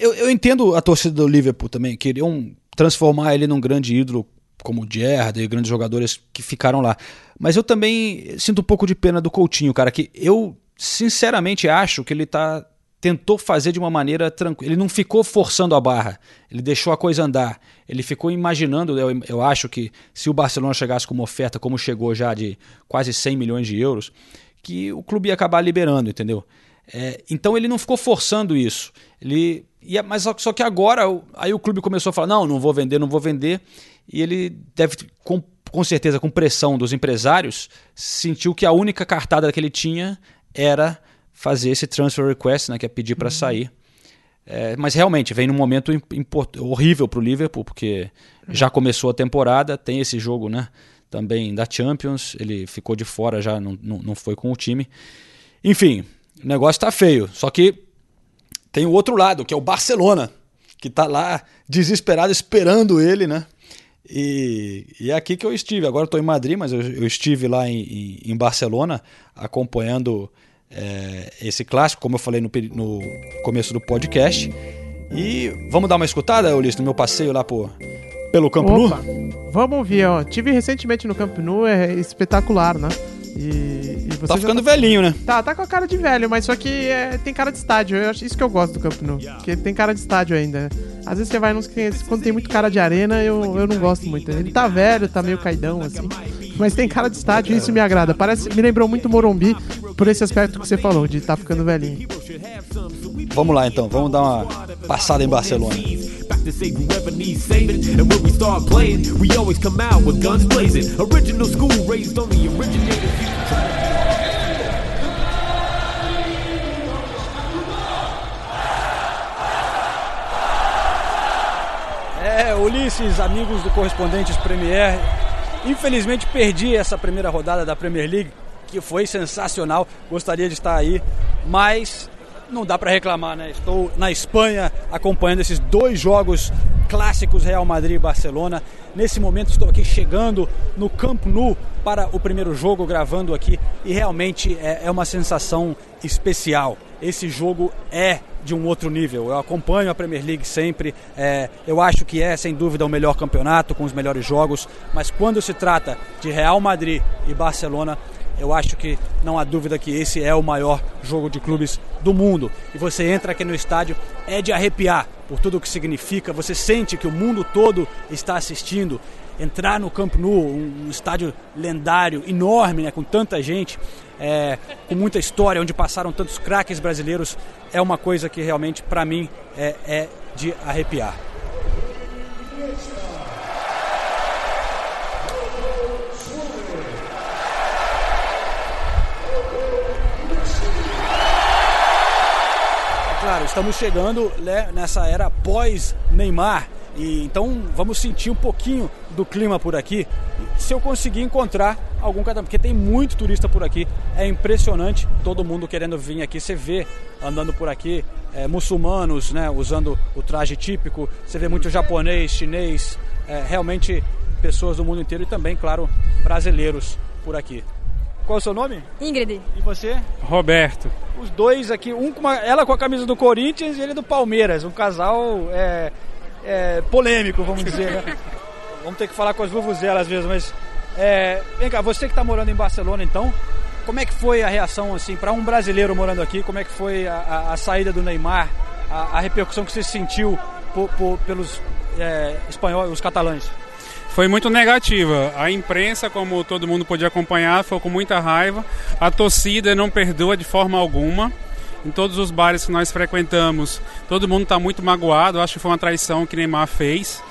Eu, 0.00 0.14
eu 0.14 0.30
entendo 0.30 0.74
a 0.74 0.80
torcida 0.80 1.14
do 1.14 1.28
Liverpool 1.28 1.68
também. 1.68 1.98
Queriam 1.98 2.50
transformar 2.74 3.34
ele 3.34 3.46
num 3.46 3.60
grande 3.60 3.94
ídolo 3.94 4.26
como 4.62 4.82
o 4.82 4.86
Gerrard 4.90 5.40
e 5.40 5.46
grandes 5.46 5.68
jogadores 5.68 6.20
que 6.32 6.42
ficaram 6.42 6.80
lá. 6.80 6.96
Mas 7.38 7.56
eu 7.56 7.62
também 7.62 8.36
sinto 8.38 8.60
um 8.60 8.64
pouco 8.64 8.86
de 8.86 8.94
pena 8.94 9.20
do 9.20 9.30
Coutinho, 9.30 9.72
cara, 9.72 9.90
que 9.90 10.10
eu 10.14 10.56
sinceramente 10.76 11.68
acho 11.68 12.04
que 12.04 12.12
ele 12.12 12.26
tá 12.26 12.64
tentou 13.00 13.38
fazer 13.38 13.72
de 13.72 13.78
uma 13.78 13.90
maneira 13.90 14.30
tranquila. 14.30 14.72
Ele 14.72 14.78
não 14.78 14.88
ficou 14.88 15.22
forçando 15.22 15.74
a 15.74 15.80
barra, 15.80 16.18
ele 16.50 16.60
deixou 16.60 16.92
a 16.92 16.96
coisa 16.96 17.22
andar. 17.22 17.60
Ele 17.88 18.02
ficou 18.02 18.30
imaginando, 18.30 18.98
eu, 18.98 19.20
eu 19.28 19.40
acho 19.40 19.68
que 19.68 19.92
se 20.12 20.28
o 20.28 20.32
Barcelona 20.32 20.74
chegasse 20.74 21.06
com 21.06 21.14
uma 21.14 21.22
oferta 21.22 21.58
como 21.58 21.78
chegou 21.78 22.14
já 22.14 22.34
de 22.34 22.58
quase 22.88 23.12
100 23.12 23.36
milhões 23.36 23.66
de 23.66 23.78
euros, 23.78 24.12
que 24.62 24.92
o 24.92 25.02
clube 25.02 25.28
ia 25.28 25.34
acabar 25.34 25.60
liberando, 25.60 26.10
entendeu? 26.10 26.44
É, 26.92 27.22
então 27.30 27.56
ele 27.56 27.68
não 27.68 27.78
ficou 27.78 27.96
forçando 27.96 28.56
isso. 28.56 28.92
Ele 29.20 29.64
ia, 29.80 30.02
mas 30.02 30.22
só, 30.22 30.34
só 30.36 30.52
que 30.52 30.62
agora 30.62 31.02
aí 31.34 31.52
o 31.52 31.58
clube 31.58 31.80
começou 31.80 32.10
a 32.10 32.12
falar 32.12 32.26
não, 32.26 32.46
não 32.46 32.58
vou 32.58 32.72
vender, 32.72 32.98
não 32.98 33.08
vou 33.08 33.20
vender 33.20 33.60
e 34.10 34.22
ele 34.22 34.50
deve, 34.74 34.96
com, 35.22 35.42
com 35.70 35.84
certeza, 35.84 36.18
com 36.18 36.30
pressão 36.30 36.78
dos 36.78 36.92
empresários, 36.92 37.68
sentiu 37.94 38.54
que 38.54 38.64
a 38.64 38.72
única 38.72 39.04
cartada 39.04 39.52
que 39.52 39.60
ele 39.60 39.70
tinha 39.70 40.18
era 40.54 40.98
fazer 41.32 41.70
esse 41.70 41.86
transfer 41.86 42.26
request, 42.26 42.70
né, 42.70 42.78
que 42.78 42.86
é 42.86 42.88
pedir 42.88 43.14
para 43.14 43.26
uhum. 43.26 43.32
sair. 43.32 43.72
É, 44.44 44.74
mas 44.76 44.94
realmente 44.94 45.34
vem 45.34 45.46
num 45.46 45.54
momento 45.54 45.92
horrível 46.58 47.06
para 47.06 47.18
o 47.18 47.22
Liverpool, 47.22 47.64
porque 47.64 48.10
uhum. 48.46 48.54
já 48.54 48.70
começou 48.70 49.10
a 49.10 49.14
temporada, 49.14 49.76
tem 49.76 50.00
esse 50.00 50.18
jogo 50.18 50.48
né, 50.48 50.68
também 51.10 51.54
da 51.54 51.66
Champions, 51.68 52.34
ele 52.40 52.66
ficou 52.66 52.96
de 52.96 53.04
fora 53.04 53.42
já, 53.42 53.60
não, 53.60 53.78
não, 53.82 53.98
não 53.98 54.14
foi 54.14 54.34
com 54.34 54.50
o 54.50 54.56
time. 54.56 54.88
Enfim, 55.62 56.04
o 56.42 56.46
negócio 56.46 56.78
está 56.78 56.90
feio. 56.90 57.28
Só 57.32 57.50
que 57.50 57.74
tem 58.72 58.86
o 58.86 58.90
outro 58.90 59.16
lado, 59.16 59.44
que 59.44 59.52
é 59.52 59.56
o 59.56 59.60
Barcelona, 59.60 60.30
que 60.78 60.88
está 60.88 61.06
lá 61.06 61.42
desesperado 61.68 62.32
esperando 62.32 63.00
ele, 63.00 63.26
né? 63.26 63.46
E, 64.10 64.86
e, 64.98 65.10
é 65.10 65.14
aqui 65.14 65.36
que 65.36 65.44
eu 65.44 65.52
estive. 65.52 65.86
Agora 65.86 66.04
estou 66.04 66.18
em 66.18 66.22
Madrid, 66.22 66.56
mas 66.56 66.72
eu, 66.72 66.80
eu 66.80 67.06
estive 67.06 67.46
lá 67.46 67.68
em, 67.68 68.18
em, 68.24 68.36
Barcelona 68.36 69.02
acompanhando 69.36 70.30
é, 70.70 71.32
esse 71.42 71.64
clássico, 71.64 72.00
como 72.00 72.14
eu 72.14 72.18
falei 72.18 72.40
no, 72.40 72.50
no, 72.74 73.00
começo 73.42 73.72
do 73.72 73.80
podcast. 73.80 74.50
E 75.10 75.52
vamos 75.70 75.88
dar 75.88 75.96
uma 75.96 76.04
escutada, 76.04 76.54
Ulisses, 76.56 76.78
no 76.78 76.84
meu 76.84 76.94
passeio 76.94 77.32
lá 77.32 77.44
por, 77.44 77.70
pelo 78.32 78.50
Campo 78.50 78.72
Opa, 78.72 79.02
Nou? 79.02 79.50
Vamos 79.52 79.86
ver, 79.88 80.06
ó. 80.06 80.24
Tive 80.24 80.52
recentemente 80.52 81.06
no 81.06 81.14
Campo 81.14 81.40
Nou, 81.42 81.66
é 81.66 81.92
espetacular, 81.94 82.78
né? 82.78 82.88
E, 83.36 84.08
e 84.10 84.26
tá 84.26 84.36
ficando 84.36 84.62
tá... 84.62 84.70
velhinho, 84.70 85.00
né? 85.00 85.14
Tá, 85.24 85.42
tá 85.42 85.54
com 85.54 85.62
a 85.62 85.66
cara 85.66 85.86
de 85.86 85.96
velho, 85.96 86.28
mas 86.28 86.44
só 86.44 86.56
que 86.56 86.68
é, 86.68 87.18
tem 87.18 87.32
cara 87.32 87.52
de 87.52 87.58
estádio. 87.58 87.96
Eu 87.96 88.10
acho 88.10 88.24
isso 88.24 88.36
que 88.36 88.42
eu 88.42 88.50
gosto 88.50 88.72
do 88.72 88.80
Camp 88.80 89.00
Nou. 89.02 89.18
Porque 89.18 89.56
tem 89.56 89.72
cara 89.72 89.92
de 89.92 90.00
estádio 90.00 90.36
ainda. 90.36 90.68
Às 91.08 91.18
vezes 91.18 91.28
você 91.32 91.38
vai 91.38 91.52
nos 91.52 91.68
quando 92.08 92.22
tem 92.22 92.32
muito 92.32 92.48
cara 92.48 92.68
de 92.68 92.78
arena, 92.78 93.22
eu, 93.22 93.56
eu 93.58 93.66
não 93.66 93.78
gosto 93.78 94.06
muito. 94.06 94.30
Ele 94.30 94.50
tá 94.50 94.68
velho, 94.68 95.08
tá 95.08 95.22
meio 95.22 95.38
caidão, 95.38 95.80
assim. 95.82 96.08
Mas 96.56 96.74
tem 96.74 96.88
cara 96.88 97.08
de 97.08 97.16
estádio 97.16 97.54
e 97.54 97.58
isso 97.58 97.72
me 97.72 97.80
agrada. 97.80 98.14
Parece, 98.14 98.48
me 98.54 98.60
lembrou 98.60 98.88
muito 98.88 99.08
Morumbi 99.08 99.56
por 99.96 100.08
esse 100.08 100.22
aspecto 100.22 100.58
que 100.60 100.66
você 100.66 100.76
falou, 100.76 101.06
de 101.06 101.20
tá 101.20 101.36
ficando 101.36 101.64
velhinho. 101.64 102.06
Vamos 103.34 103.54
lá 103.54 103.66
então, 103.66 103.88
vamos 103.88 104.10
dar 104.10 104.22
uma 104.22 104.46
passada 104.86 105.22
em 105.22 105.28
Barcelona. 105.28 105.74
to. 113.48 113.87
É, 122.38 122.54
Ulisses, 122.54 123.18
amigos 123.18 123.64
do 123.64 123.70
Correspondentes 123.70 124.36
Premier, 124.36 124.96
infelizmente 125.66 126.24
perdi 126.28 126.76
essa 126.76 126.96
primeira 126.96 127.28
rodada 127.30 127.66
da 127.66 127.74
Premier 127.74 128.08
League, 128.08 128.30
que 128.68 128.80
foi 128.80 129.08
sensacional, 129.08 129.88
gostaria 130.08 130.46
de 130.46 130.54
estar 130.54 130.76
aí, 130.76 131.02
mas 131.48 132.08
não 132.48 132.64
dá 132.64 132.78
para 132.78 132.92
reclamar, 132.92 133.36
né? 133.36 133.50
Estou 133.50 133.90
na 133.96 134.12
Espanha 134.12 134.70
acompanhando 134.92 135.40
esses 135.40 135.58
dois 135.58 135.98
jogos 135.98 136.52
clássicos 136.88 137.42
Real 137.42 137.64
Madrid 137.64 137.96
e 137.96 137.98
Barcelona. 137.98 138.62
Nesse 138.94 139.18
momento 139.18 139.50
estou 139.50 139.68
aqui 139.68 139.84
chegando 139.84 140.48
no 140.76 140.88
Camp 140.88 141.26
Nou 141.26 141.56
para 141.82 142.08
o 142.12 142.20
primeiro 142.20 142.54
jogo, 142.54 142.86
gravando 142.86 143.34
aqui 143.34 143.58
e 143.84 143.92
realmente 143.92 144.56
é, 144.62 144.82
é 144.84 144.90
uma 144.92 145.04
sensação 145.04 145.74
especial. 146.04 146.78
Esse 147.02 147.28
jogo 147.28 147.72
é 147.90 148.20
de 148.44 148.54
um 148.54 148.64
outro 148.66 148.90
nível. 148.90 149.28
Eu 149.28 149.38
acompanho 149.38 149.90
a 149.90 149.94
Premier 149.94 150.24
League 150.24 150.46
sempre. 150.46 150.94
É, 151.16 151.48
eu 151.66 151.80
acho 151.80 152.04
que 152.04 152.22
é, 152.22 152.36
sem 152.36 152.54
dúvida, 152.54 152.84
o 152.84 152.88
melhor 152.88 153.16
campeonato 153.16 153.74
com 153.74 153.84
os 153.84 153.92
melhores 153.92 154.24
jogos. 154.24 154.68
Mas 154.92 155.10
quando 155.10 155.42
se 155.42 155.54
trata 155.54 155.98
de 156.20 156.30
Real 156.30 156.60
Madrid 156.60 157.02
e 157.26 157.34
Barcelona, 157.34 157.98
eu 158.38 158.54
acho 158.54 158.76
que 158.76 158.98
não 159.24 159.38
há 159.38 159.44
dúvida 159.44 159.78
que 159.78 159.90
esse 159.90 160.22
é 160.22 160.34
o 160.34 160.42
maior 160.42 160.80
jogo 161.02 161.28
de 161.28 161.40
clubes 161.40 161.80
do 162.02 162.14
mundo. 162.14 162.50
E 162.74 162.78
você 162.78 163.10
entra 163.10 163.32
aqui 163.32 163.44
no 163.44 163.54
estádio, 163.54 163.96
é 164.26 164.40
de 164.40 164.52
arrepiar 164.52 165.08
por 165.28 165.40
tudo 165.40 165.58
o 165.58 165.60
que 165.60 165.68
significa. 165.68 166.32
Você 166.32 166.54
sente 166.54 166.96
que 166.96 167.06
o 167.06 167.12
mundo 167.12 167.44
todo 167.44 167.86
está 168.10 168.36
assistindo. 168.36 169.00
Entrar 169.40 169.78
no 169.78 169.90
Camp 169.90 170.16
Nou, 170.16 170.48
um 170.48 170.88
estádio 170.90 171.32
lendário, 171.56 172.24
enorme, 172.26 172.82
né, 172.82 172.90
com 172.90 173.04
tanta 173.04 173.40
gente, 173.40 173.78
é, 174.20 174.58
com 174.88 174.94
muita 174.94 175.18
história, 175.18 175.60
onde 175.60 175.72
passaram 175.74 176.12
tantos 176.12 176.38
craques 176.38 176.80
brasileiros, 176.80 177.36
é 177.72 177.80
uma 177.80 177.98
coisa 177.98 178.28
que 178.28 178.42
realmente, 178.42 178.82
para 178.82 179.04
mim, 179.04 179.28
é, 179.56 179.74
é 179.86 180.08
de 180.36 180.54
arrepiar. 180.66 181.14
claro, 193.28 193.44
estamos 193.44 193.76
chegando 193.76 194.32
né, 194.38 194.70
nessa 194.72 195.06
era 195.06 195.30
pós-Neymar. 195.30 196.66
E 196.98 197.24
então 197.24 197.62
vamos 197.76 197.98
sentir 197.98 198.28
um 198.28 198.34
pouquinho 198.34 198.90
do 199.10 199.24
clima 199.24 199.58
por 199.58 199.76
aqui. 199.76 200.06
Se 200.58 200.74
eu 200.74 200.80
conseguir 200.80 201.22
encontrar 201.22 201.78
algum 202.00 202.24
cada 202.24 202.42
porque 202.42 202.58
tem 202.58 202.74
muito 202.74 203.16
turista 203.16 203.48
por 203.48 203.62
aqui, 203.62 203.86
é 204.16 204.26
impressionante. 204.26 205.06
Todo 205.22 205.44
mundo 205.44 205.68
querendo 205.68 205.96
vir 205.96 206.20
aqui, 206.22 206.40
você 206.40 206.56
vê 206.56 206.86
andando 207.22 207.54
por 207.54 207.68
aqui 207.68 208.04
é, 208.34 208.48
muçulmanos, 208.48 209.32
né, 209.32 209.48
usando 209.48 209.96
o 210.16 210.22
traje 210.22 210.56
típico. 210.56 211.08
Você 211.24 211.38
vê 211.38 211.46
muito 211.46 211.70
japonês, 211.70 212.32
chinês, 212.32 212.98
é, 213.28 213.44
realmente 213.46 214.02
pessoas 214.42 214.76
do 214.76 214.84
mundo 214.84 215.00
inteiro 215.00 215.22
e 215.22 215.26
também, 215.26 215.54
claro, 215.54 215.88
brasileiros 216.24 216.98
por 217.24 217.36
aqui. 217.36 217.62
Qual 218.26 218.36
é 218.36 218.40
o 218.40 218.42
seu 218.42 218.52
nome? 218.52 218.82
Ingrid. 219.00 219.40
E 219.56 219.60
você? 219.62 219.96
Roberto. 220.20 220.90
Os 221.18 221.30
dois 221.30 221.70
aqui, 221.70 221.92
um 221.92 222.12
com 222.12 222.20
uma, 222.20 222.36
ela 222.36 222.66
com 222.66 222.72
a 222.72 222.78
camisa 222.78 223.06
do 223.06 223.16
Corinthians 223.16 223.78
e 223.78 223.80
ele 223.80 223.94
do 223.94 224.02
Palmeiras. 224.02 224.64
Um 224.64 224.70
casal 224.70 225.48
é, 225.50 225.90
é, 226.48 226.82
polêmico, 226.90 227.44
vamos 227.44 227.62
dizer, 227.62 227.90
né? 227.90 228.16
vamos 228.82 228.98
ter 228.98 229.06
que 229.06 229.14
falar 229.14 229.34
com 229.34 229.42
as 229.42 229.50
vuvuzelas 229.50 230.02
às 230.02 230.08
vezes, 230.08 230.26
mas... 230.26 230.54
É, 230.96 231.42
vem 231.58 231.70
cá, 231.70 231.80
você 231.80 232.06
que 232.06 232.12
está 232.12 232.24
morando 232.24 232.50
em 232.50 232.54
Barcelona 232.54 233.04
então, 233.04 233.32
como 233.86 234.00
é 234.00 234.04
que 234.04 234.12
foi 234.12 234.42
a 234.42 234.48
reação 234.48 234.94
assim 234.94 235.14
para 235.14 235.30
um 235.30 235.44
brasileiro 235.44 235.94
morando 235.94 236.20
aqui? 236.20 236.42
Como 236.42 236.58
é 236.58 236.64
que 236.64 236.70
foi 236.70 237.06
a, 237.06 237.14
a, 237.14 237.52
a 237.52 237.56
saída 237.56 237.92
do 237.92 238.02
Neymar? 238.02 238.48
A, 238.90 239.18
a, 239.18 239.20
repercussão 239.20 239.64
que 239.64 239.70
você 239.70 239.82
sentiu 239.82 240.36
por, 240.74 240.88
por, 240.90 241.18
pelos 241.20 241.60
é, 241.98 242.36
espanhóis, 242.48 242.90
os 242.90 243.00
catalães? 243.00 243.48
foi 244.18 244.26
muito 244.26 244.50
negativa. 244.50 245.32
A 245.36 245.48
imprensa, 245.48 246.10
como 246.10 246.42
todo 246.42 246.66
mundo 246.66 246.84
podia 246.84 247.06
acompanhar, 247.06 247.62
foi 247.62 247.78
com 247.78 247.88
muita 247.88 248.18
raiva. 248.18 248.64
A 248.98 249.12
torcida 249.12 249.76
não 249.76 249.88
perdoa 249.88 250.36
de 250.36 250.42
forma 250.42 250.76
alguma. 250.76 251.32
Em 251.84 251.90
todos 251.90 252.18
os 252.18 252.30
bares 252.30 252.66
que 252.66 252.72
nós 252.72 252.90
frequentamos, 252.90 253.80
todo 254.08 254.26
mundo 254.28 254.42
está 254.42 254.58
muito 254.58 254.82
magoado. 254.82 255.40
Acho 255.40 255.54
que 255.54 255.58
foi 255.60 255.70
uma 255.70 255.78
traição 255.78 256.26
que 256.26 256.36
Neymar 256.36 256.66
fez. 256.66 257.22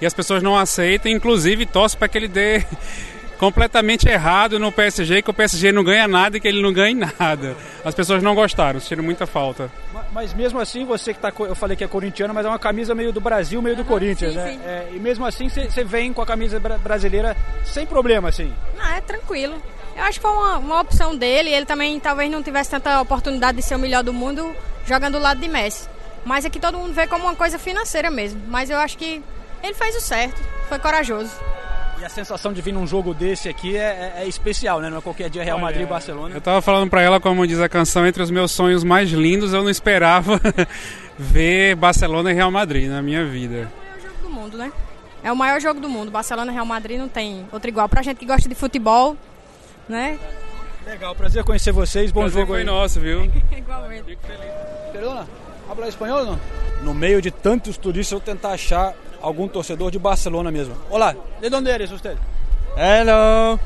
E 0.00 0.06
as 0.06 0.12
pessoas 0.12 0.42
não 0.42 0.56
aceitam, 0.58 1.10
inclusive 1.10 1.64
torcem 1.66 1.98
para 1.98 2.06
que 2.08 2.18
ele 2.18 2.28
dê 2.28 2.62
completamente 3.38 4.08
errado 4.08 4.58
no 4.58 4.72
PSG, 4.72 5.22
que 5.22 5.30
o 5.30 5.34
PSG 5.34 5.72
não 5.72 5.84
ganha 5.84 6.06
nada 6.08 6.36
e 6.36 6.40
que 6.40 6.48
ele 6.48 6.60
não 6.62 6.72
ganha 6.72 6.90
em 6.90 6.94
nada. 7.18 7.56
As 7.84 7.94
pessoas 7.94 8.22
não 8.22 8.34
gostaram, 8.34 8.80
sentiram 8.80 9.02
muita 9.04 9.26
falta. 9.26 9.70
Ma- 9.92 10.04
Mas 10.12 10.32
mesmo 10.34 10.58
assim, 10.60 10.84
você 10.84 11.12
que 11.12 11.20
tá. 11.20 11.32
Eu 11.38 11.54
falei 11.54 11.76
que 11.76 11.84
é 11.84 11.88
corintiano, 11.88 12.32
mas 12.34 12.44
é 12.46 12.48
uma 12.48 12.58
camisa 12.58 12.94
meio 12.94 13.12
do 13.12 13.20
Brasil, 13.20 13.60
meio 13.62 13.76
do 13.76 13.84
Corinthians, 13.84 14.32
sim, 14.32 14.38
né? 14.38 14.50
sim. 14.52 14.60
É, 14.64 14.88
e 14.94 14.98
mesmo 14.98 15.24
assim, 15.26 15.48
você 15.48 15.84
vem 15.84 16.12
com 16.12 16.22
a 16.22 16.26
camisa 16.26 16.58
bra- 16.60 16.78
brasileira 16.78 17.36
sem 17.64 17.86
problema, 17.86 18.28
assim. 18.28 18.52
Não, 18.76 18.86
é 18.86 19.00
tranquilo. 19.00 19.60
Eu 19.96 20.02
acho 20.04 20.18
que 20.18 20.22
foi 20.22 20.30
uma, 20.30 20.58
uma 20.58 20.80
opção 20.80 21.16
dele. 21.16 21.50
Ele 21.50 21.64
também 21.66 21.98
talvez 21.98 22.30
não 22.30 22.42
tivesse 22.42 22.70
tanta 22.70 23.00
oportunidade 23.00 23.56
de 23.56 23.62
ser 23.62 23.74
o 23.74 23.78
melhor 23.78 24.02
do 24.02 24.12
mundo 24.12 24.54
jogando 24.86 25.14
do 25.14 25.18
lado 25.20 25.40
de 25.40 25.48
Messi. 25.48 25.88
Mas 26.24 26.44
aqui 26.44 26.58
todo 26.60 26.76
mundo 26.78 26.92
vê 26.92 27.06
como 27.06 27.24
uma 27.24 27.34
coisa 27.34 27.58
financeira 27.58 28.10
mesmo. 28.10 28.40
Mas 28.48 28.68
eu 28.68 28.76
acho 28.78 28.98
que 28.98 29.22
ele 29.62 29.74
fez 29.74 29.96
o 29.96 30.00
certo, 30.00 30.40
foi 30.68 30.78
corajoso. 30.78 31.30
E 31.98 32.04
a 32.04 32.10
sensação 32.10 32.52
de 32.52 32.60
vir 32.60 32.72
num 32.72 32.86
jogo 32.86 33.14
desse 33.14 33.48
aqui 33.48 33.74
é, 33.74 34.12
é- 34.18 34.22
é 34.24 34.28
especial, 34.28 34.80
né? 34.80 34.90
Não 34.90 34.98
é 34.98 35.00
qualquer 35.00 35.30
dia 35.30 35.42
Real 35.42 35.58
Madrid 35.58 35.82
e 35.82 35.86
Barcelona. 35.86 36.34
Eu 36.34 36.42
tava 36.42 36.60
falando 36.60 36.90
pra 36.90 37.00
ela, 37.00 37.18
como 37.18 37.46
diz 37.46 37.58
a 37.58 37.68
canção, 37.70 38.06
entre 38.06 38.22
os 38.22 38.30
meus 38.30 38.50
sonhos 38.52 38.84
mais 38.84 39.08
lindos, 39.10 39.54
eu 39.54 39.62
não 39.62 39.70
esperava 39.70 40.38
ver 41.18 41.74
Barcelona 41.76 42.30
e 42.30 42.34
Real 42.34 42.50
Madrid 42.50 42.88
na 42.90 43.00
minha 43.00 43.24
vida. 43.24 43.72
do 44.22 44.28
mundo, 44.28 44.58
né? 44.58 44.70
É 45.24 45.32
o 45.32 45.36
maior 45.36 45.58
jogo 45.60 45.80
do 45.80 45.88
mundo. 45.88 46.10
Barcelona 46.10 46.50
e 46.50 46.54
Real 46.54 46.66
Madrid 46.66 46.98
não 46.98 47.08
tem 47.08 47.46
outro 47.50 47.68
igual. 47.68 47.88
Pra 47.88 48.02
gente 48.02 48.18
que 48.18 48.26
gosta 48.26 48.46
de 48.48 48.54
futebol, 48.54 49.16
né? 49.88 50.18
Legal, 50.86 51.14
prazer 51.14 51.42
conhecer 51.44 51.72
vocês. 51.72 52.12
Bom 52.12 52.20
Prazer 52.20 52.40
jogo 52.42 52.52
foi 52.52 52.60
aí. 52.60 52.64
nosso, 52.64 53.00
viu? 53.00 53.24
Igualmente. 53.56 54.16
Perdona, 54.92 55.26
habla 55.68 55.88
espanhol 55.88 56.24
não? 56.24 56.40
No 56.82 56.94
meio 56.94 57.20
de 57.20 57.30
tantos 57.30 57.76
turistas, 57.76 58.12
eu 58.12 58.18
vou 58.18 58.24
tentar 58.24 58.50
achar 58.50 58.94
algum 59.20 59.48
torcedor 59.48 59.90
de 59.90 59.98
Barcelona 59.98 60.50
mesmo. 60.50 60.76
Olá, 60.90 61.14
de 61.40 61.54
onde 61.54 61.70
eres 61.70 61.90
usted? 61.90 62.16
Hello. 62.76 63.58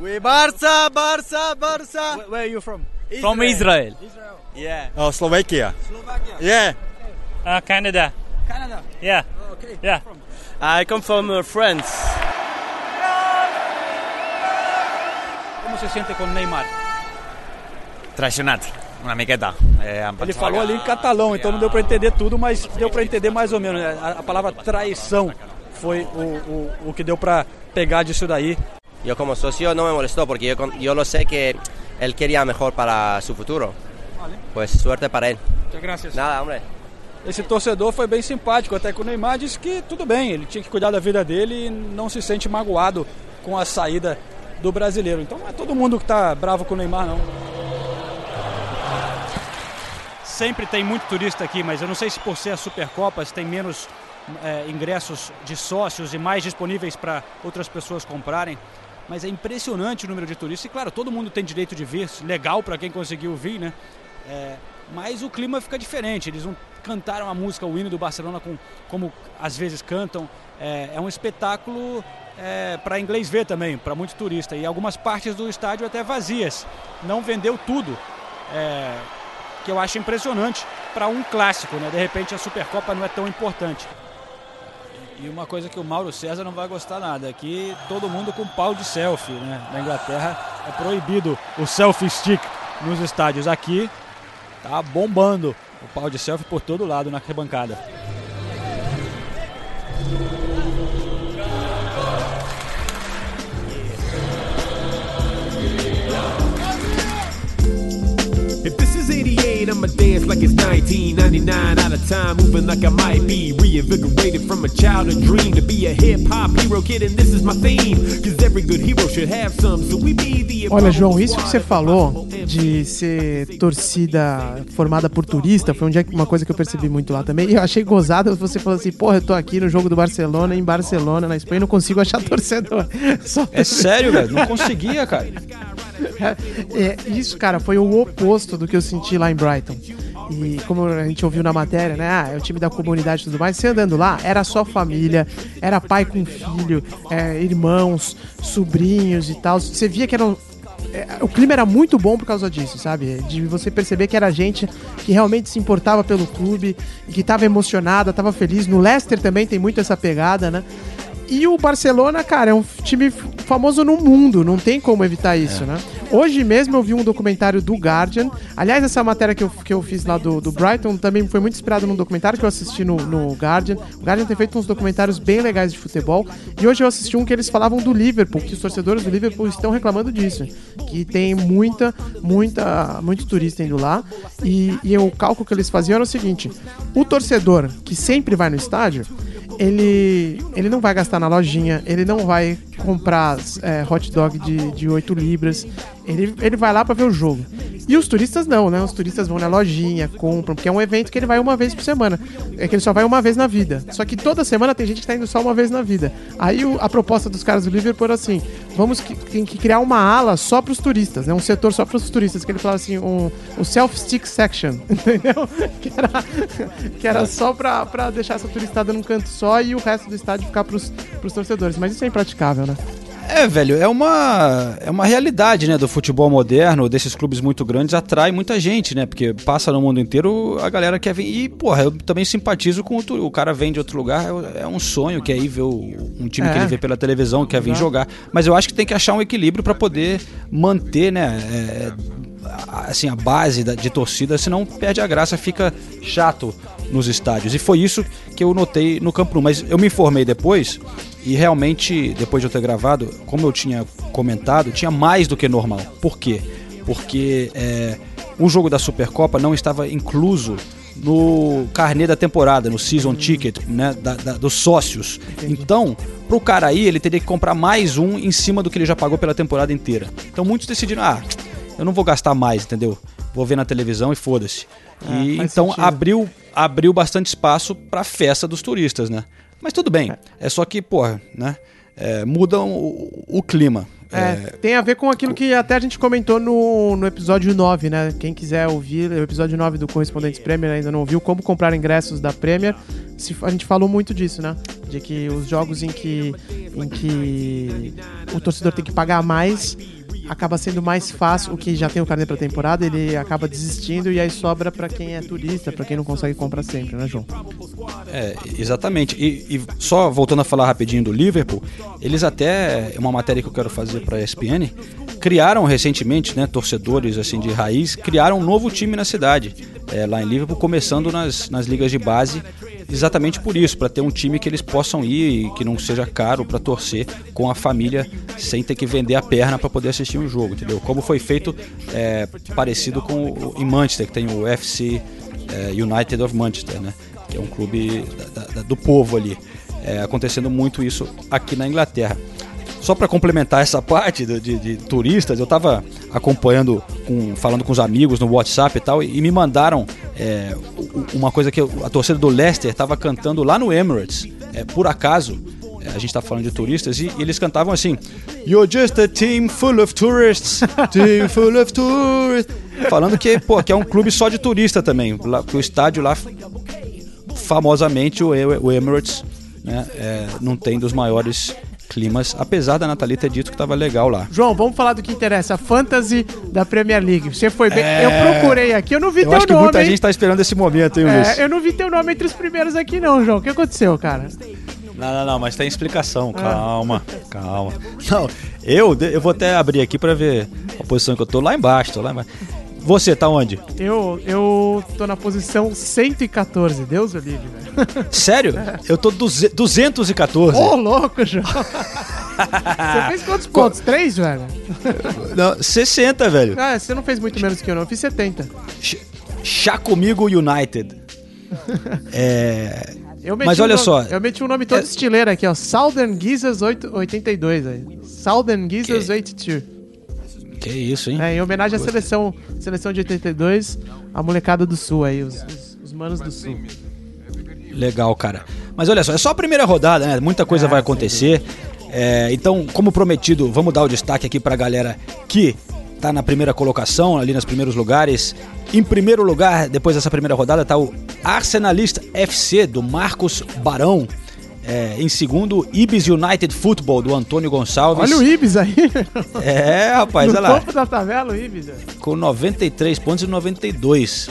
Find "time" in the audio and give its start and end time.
112.08-112.36, 142.40-142.60, 162.82-163.08, 236.28-236.48, 318.70-318.94, 324.10-324.38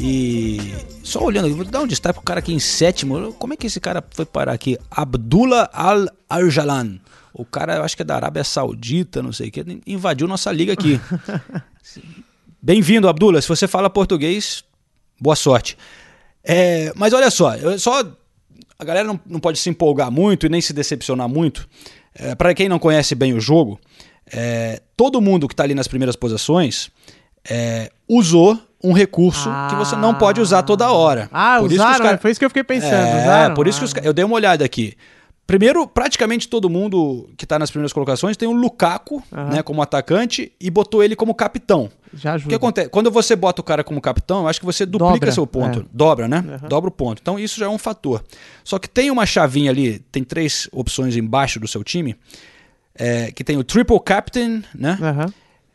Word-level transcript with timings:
E 0.00 0.74
só 1.02 1.22
olhando, 1.22 1.46
aqui, 1.46 1.54
vou 1.54 1.64
dar 1.64 1.80
um 1.80 1.86
destaque 1.86 2.14
pro 2.14 2.24
cara 2.24 2.40
aqui 2.40 2.52
em 2.52 2.58
sétimo. 2.58 3.32
Como 3.34 3.52
é 3.52 3.56
que 3.56 3.66
esse 3.66 3.78
cara 3.78 4.02
foi 4.10 4.24
parar 4.24 4.52
aqui? 4.52 4.78
Abdullah 4.90 5.68
Al-Arjalan. 5.72 6.98
O 7.32 7.44
cara, 7.44 7.76
eu 7.76 7.84
acho 7.84 7.94
que 7.94 8.02
é 8.02 8.04
da 8.04 8.16
Arábia 8.16 8.42
Saudita, 8.42 9.22
não 9.22 9.32
sei 9.32 9.48
o 9.48 9.52
que, 9.52 9.64
invadiu 9.86 10.26
nossa 10.26 10.50
liga 10.50 10.72
aqui. 10.72 11.00
Bem-vindo, 12.60 13.08
Abdullah. 13.08 13.40
Se 13.40 13.48
você 13.48 13.68
fala 13.68 13.88
português, 13.88 14.64
boa 15.20 15.36
sorte. 15.36 15.78
É, 16.42 16.92
mas 16.96 17.12
olha 17.12 17.30
só, 17.30 17.54
eu 17.54 17.78
só 17.78 18.04
a 18.78 18.84
galera 18.84 19.06
não, 19.06 19.18
não 19.26 19.40
pode 19.40 19.58
se 19.58 19.68
empolgar 19.70 20.10
muito 20.10 20.46
e 20.46 20.48
nem 20.48 20.60
se 20.60 20.72
decepcionar 20.72 21.28
muito. 21.28 21.68
É, 22.14 22.34
para 22.34 22.52
quem 22.54 22.68
não 22.68 22.78
conhece 22.78 23.14
bem 23.14 23.32
o 23.34 23.40
jogo, 23.40 23.78
é, 24.32 24.80
todo 24.96 25.20
mundo 25.20 25.46
que 25.48 25.54
está 25.54 25.64
ali 25.64 25.74
nas 25.74 25.88
primeiras 25.88 26.16
posições 26.16 26.90
é, 27.48 27.90
usou 28.08 28.58
um 28.82 28.92
recurso 28.92 29.50
que 29.68 29.74
você 29.76 29.94
não 29.94 30.14
pode 30.14 30.40
usar 30.40 30.62
toda 30.62 30.90
hora. 30.90 31.28
Ah, 31.32 31.58
Por 31.60 31.66
isso 31.70 31.74
usaram? 31.82 32.04
cara- 32.04 32.18
Foi 32.18 32.30
isso 32.30 32.40
que 32.40 32.44
eu 32.46 32.50
fiquei 32.50 32.64
pensando. 32.64 32.94
é, 32.94 33.22
usaram? 33.22 33.54
por 33.54 33.68
isso 33.68 33.78
que 33.78 33.84
os 33.84 33.92
ca- 33.92 34.00
eu 34.02 34.12
dei 34.12 34.24
uma 34.24 34.34
olhada 34.34 34.64
aqui. 34.64 34.94
Primeiro, 35.50 35.86
praticamente 35.86 36.48
todo 36.48 36.70
mundo 36.70 37.28
que 37.36 37.44
tá 37.44 37.58
nas 37.58 37.70
primeiras 37.70 37.92
colocações 37.92 38.36
tem 38.36 38.48
o 38.48 38.52
Lukaku, 38.52 39.22
Aham. 39.32 39.50
né, 39.50 39.62
como 39.62 39.82
atacante 39.82 40.52
e 40.60 40.70
botou 40.70 41.02
ele 41.02 41.16
como 41.16 41.34
capitão. 41.34 41.90
Já 42.14 42.32
O 42.32 42.34
ajuda. 42.34 42.48
que 42.48 42.54
acontece? 42.54 42.88
Quando 42.88 43.10
você 43.10 43.34
bota 43.34 43.60
o 43.60 43.64
cara 43.64 43.82
como 43.82 44.00
capitão, 44.00 44.42
eu 44.42 44.48
acho 44.48 44.60
que 44.60 44.66
você 44.66 44.86
duplica 44.86 45.14
Dobra, 45.14 45.32
seu 45.32 45.46
ponto. 45.46 45.80
é. 45.80 45.84
Dobra, 45.92 46.28
né? 46.28 46.38
Aham. 46.38 46.68
Dobra 46.68 46.88
o 46.88 46.92
ponto. 46.92 47.20
Então 47.20 47.38
isso 47.38 47.58
já 47.58 47.66
é 47.66 47.68
um 47.68 47.78
fator. 47.78 48.22
Só 48.62 48.78
que 48.78 48.88
tem 48.88 49.10
uma 49.10 49.26
chavinha 49.26 49.70
ali, 49.72 49.98
tem 50.12 50.22
três 50.22 50.68
opções 50.72 51.16
embaixo 51.16 51.58
do 51.58 51.66
seu 51.66 51.82
time, 51.82 52.14
é, 52.94 53.32
que 53.32 53.42
tem 53.42 53.56
o 53.56 53.64
Triple 53.64 53.98
Captain, 54.04 54.62
né? 54.74 54.98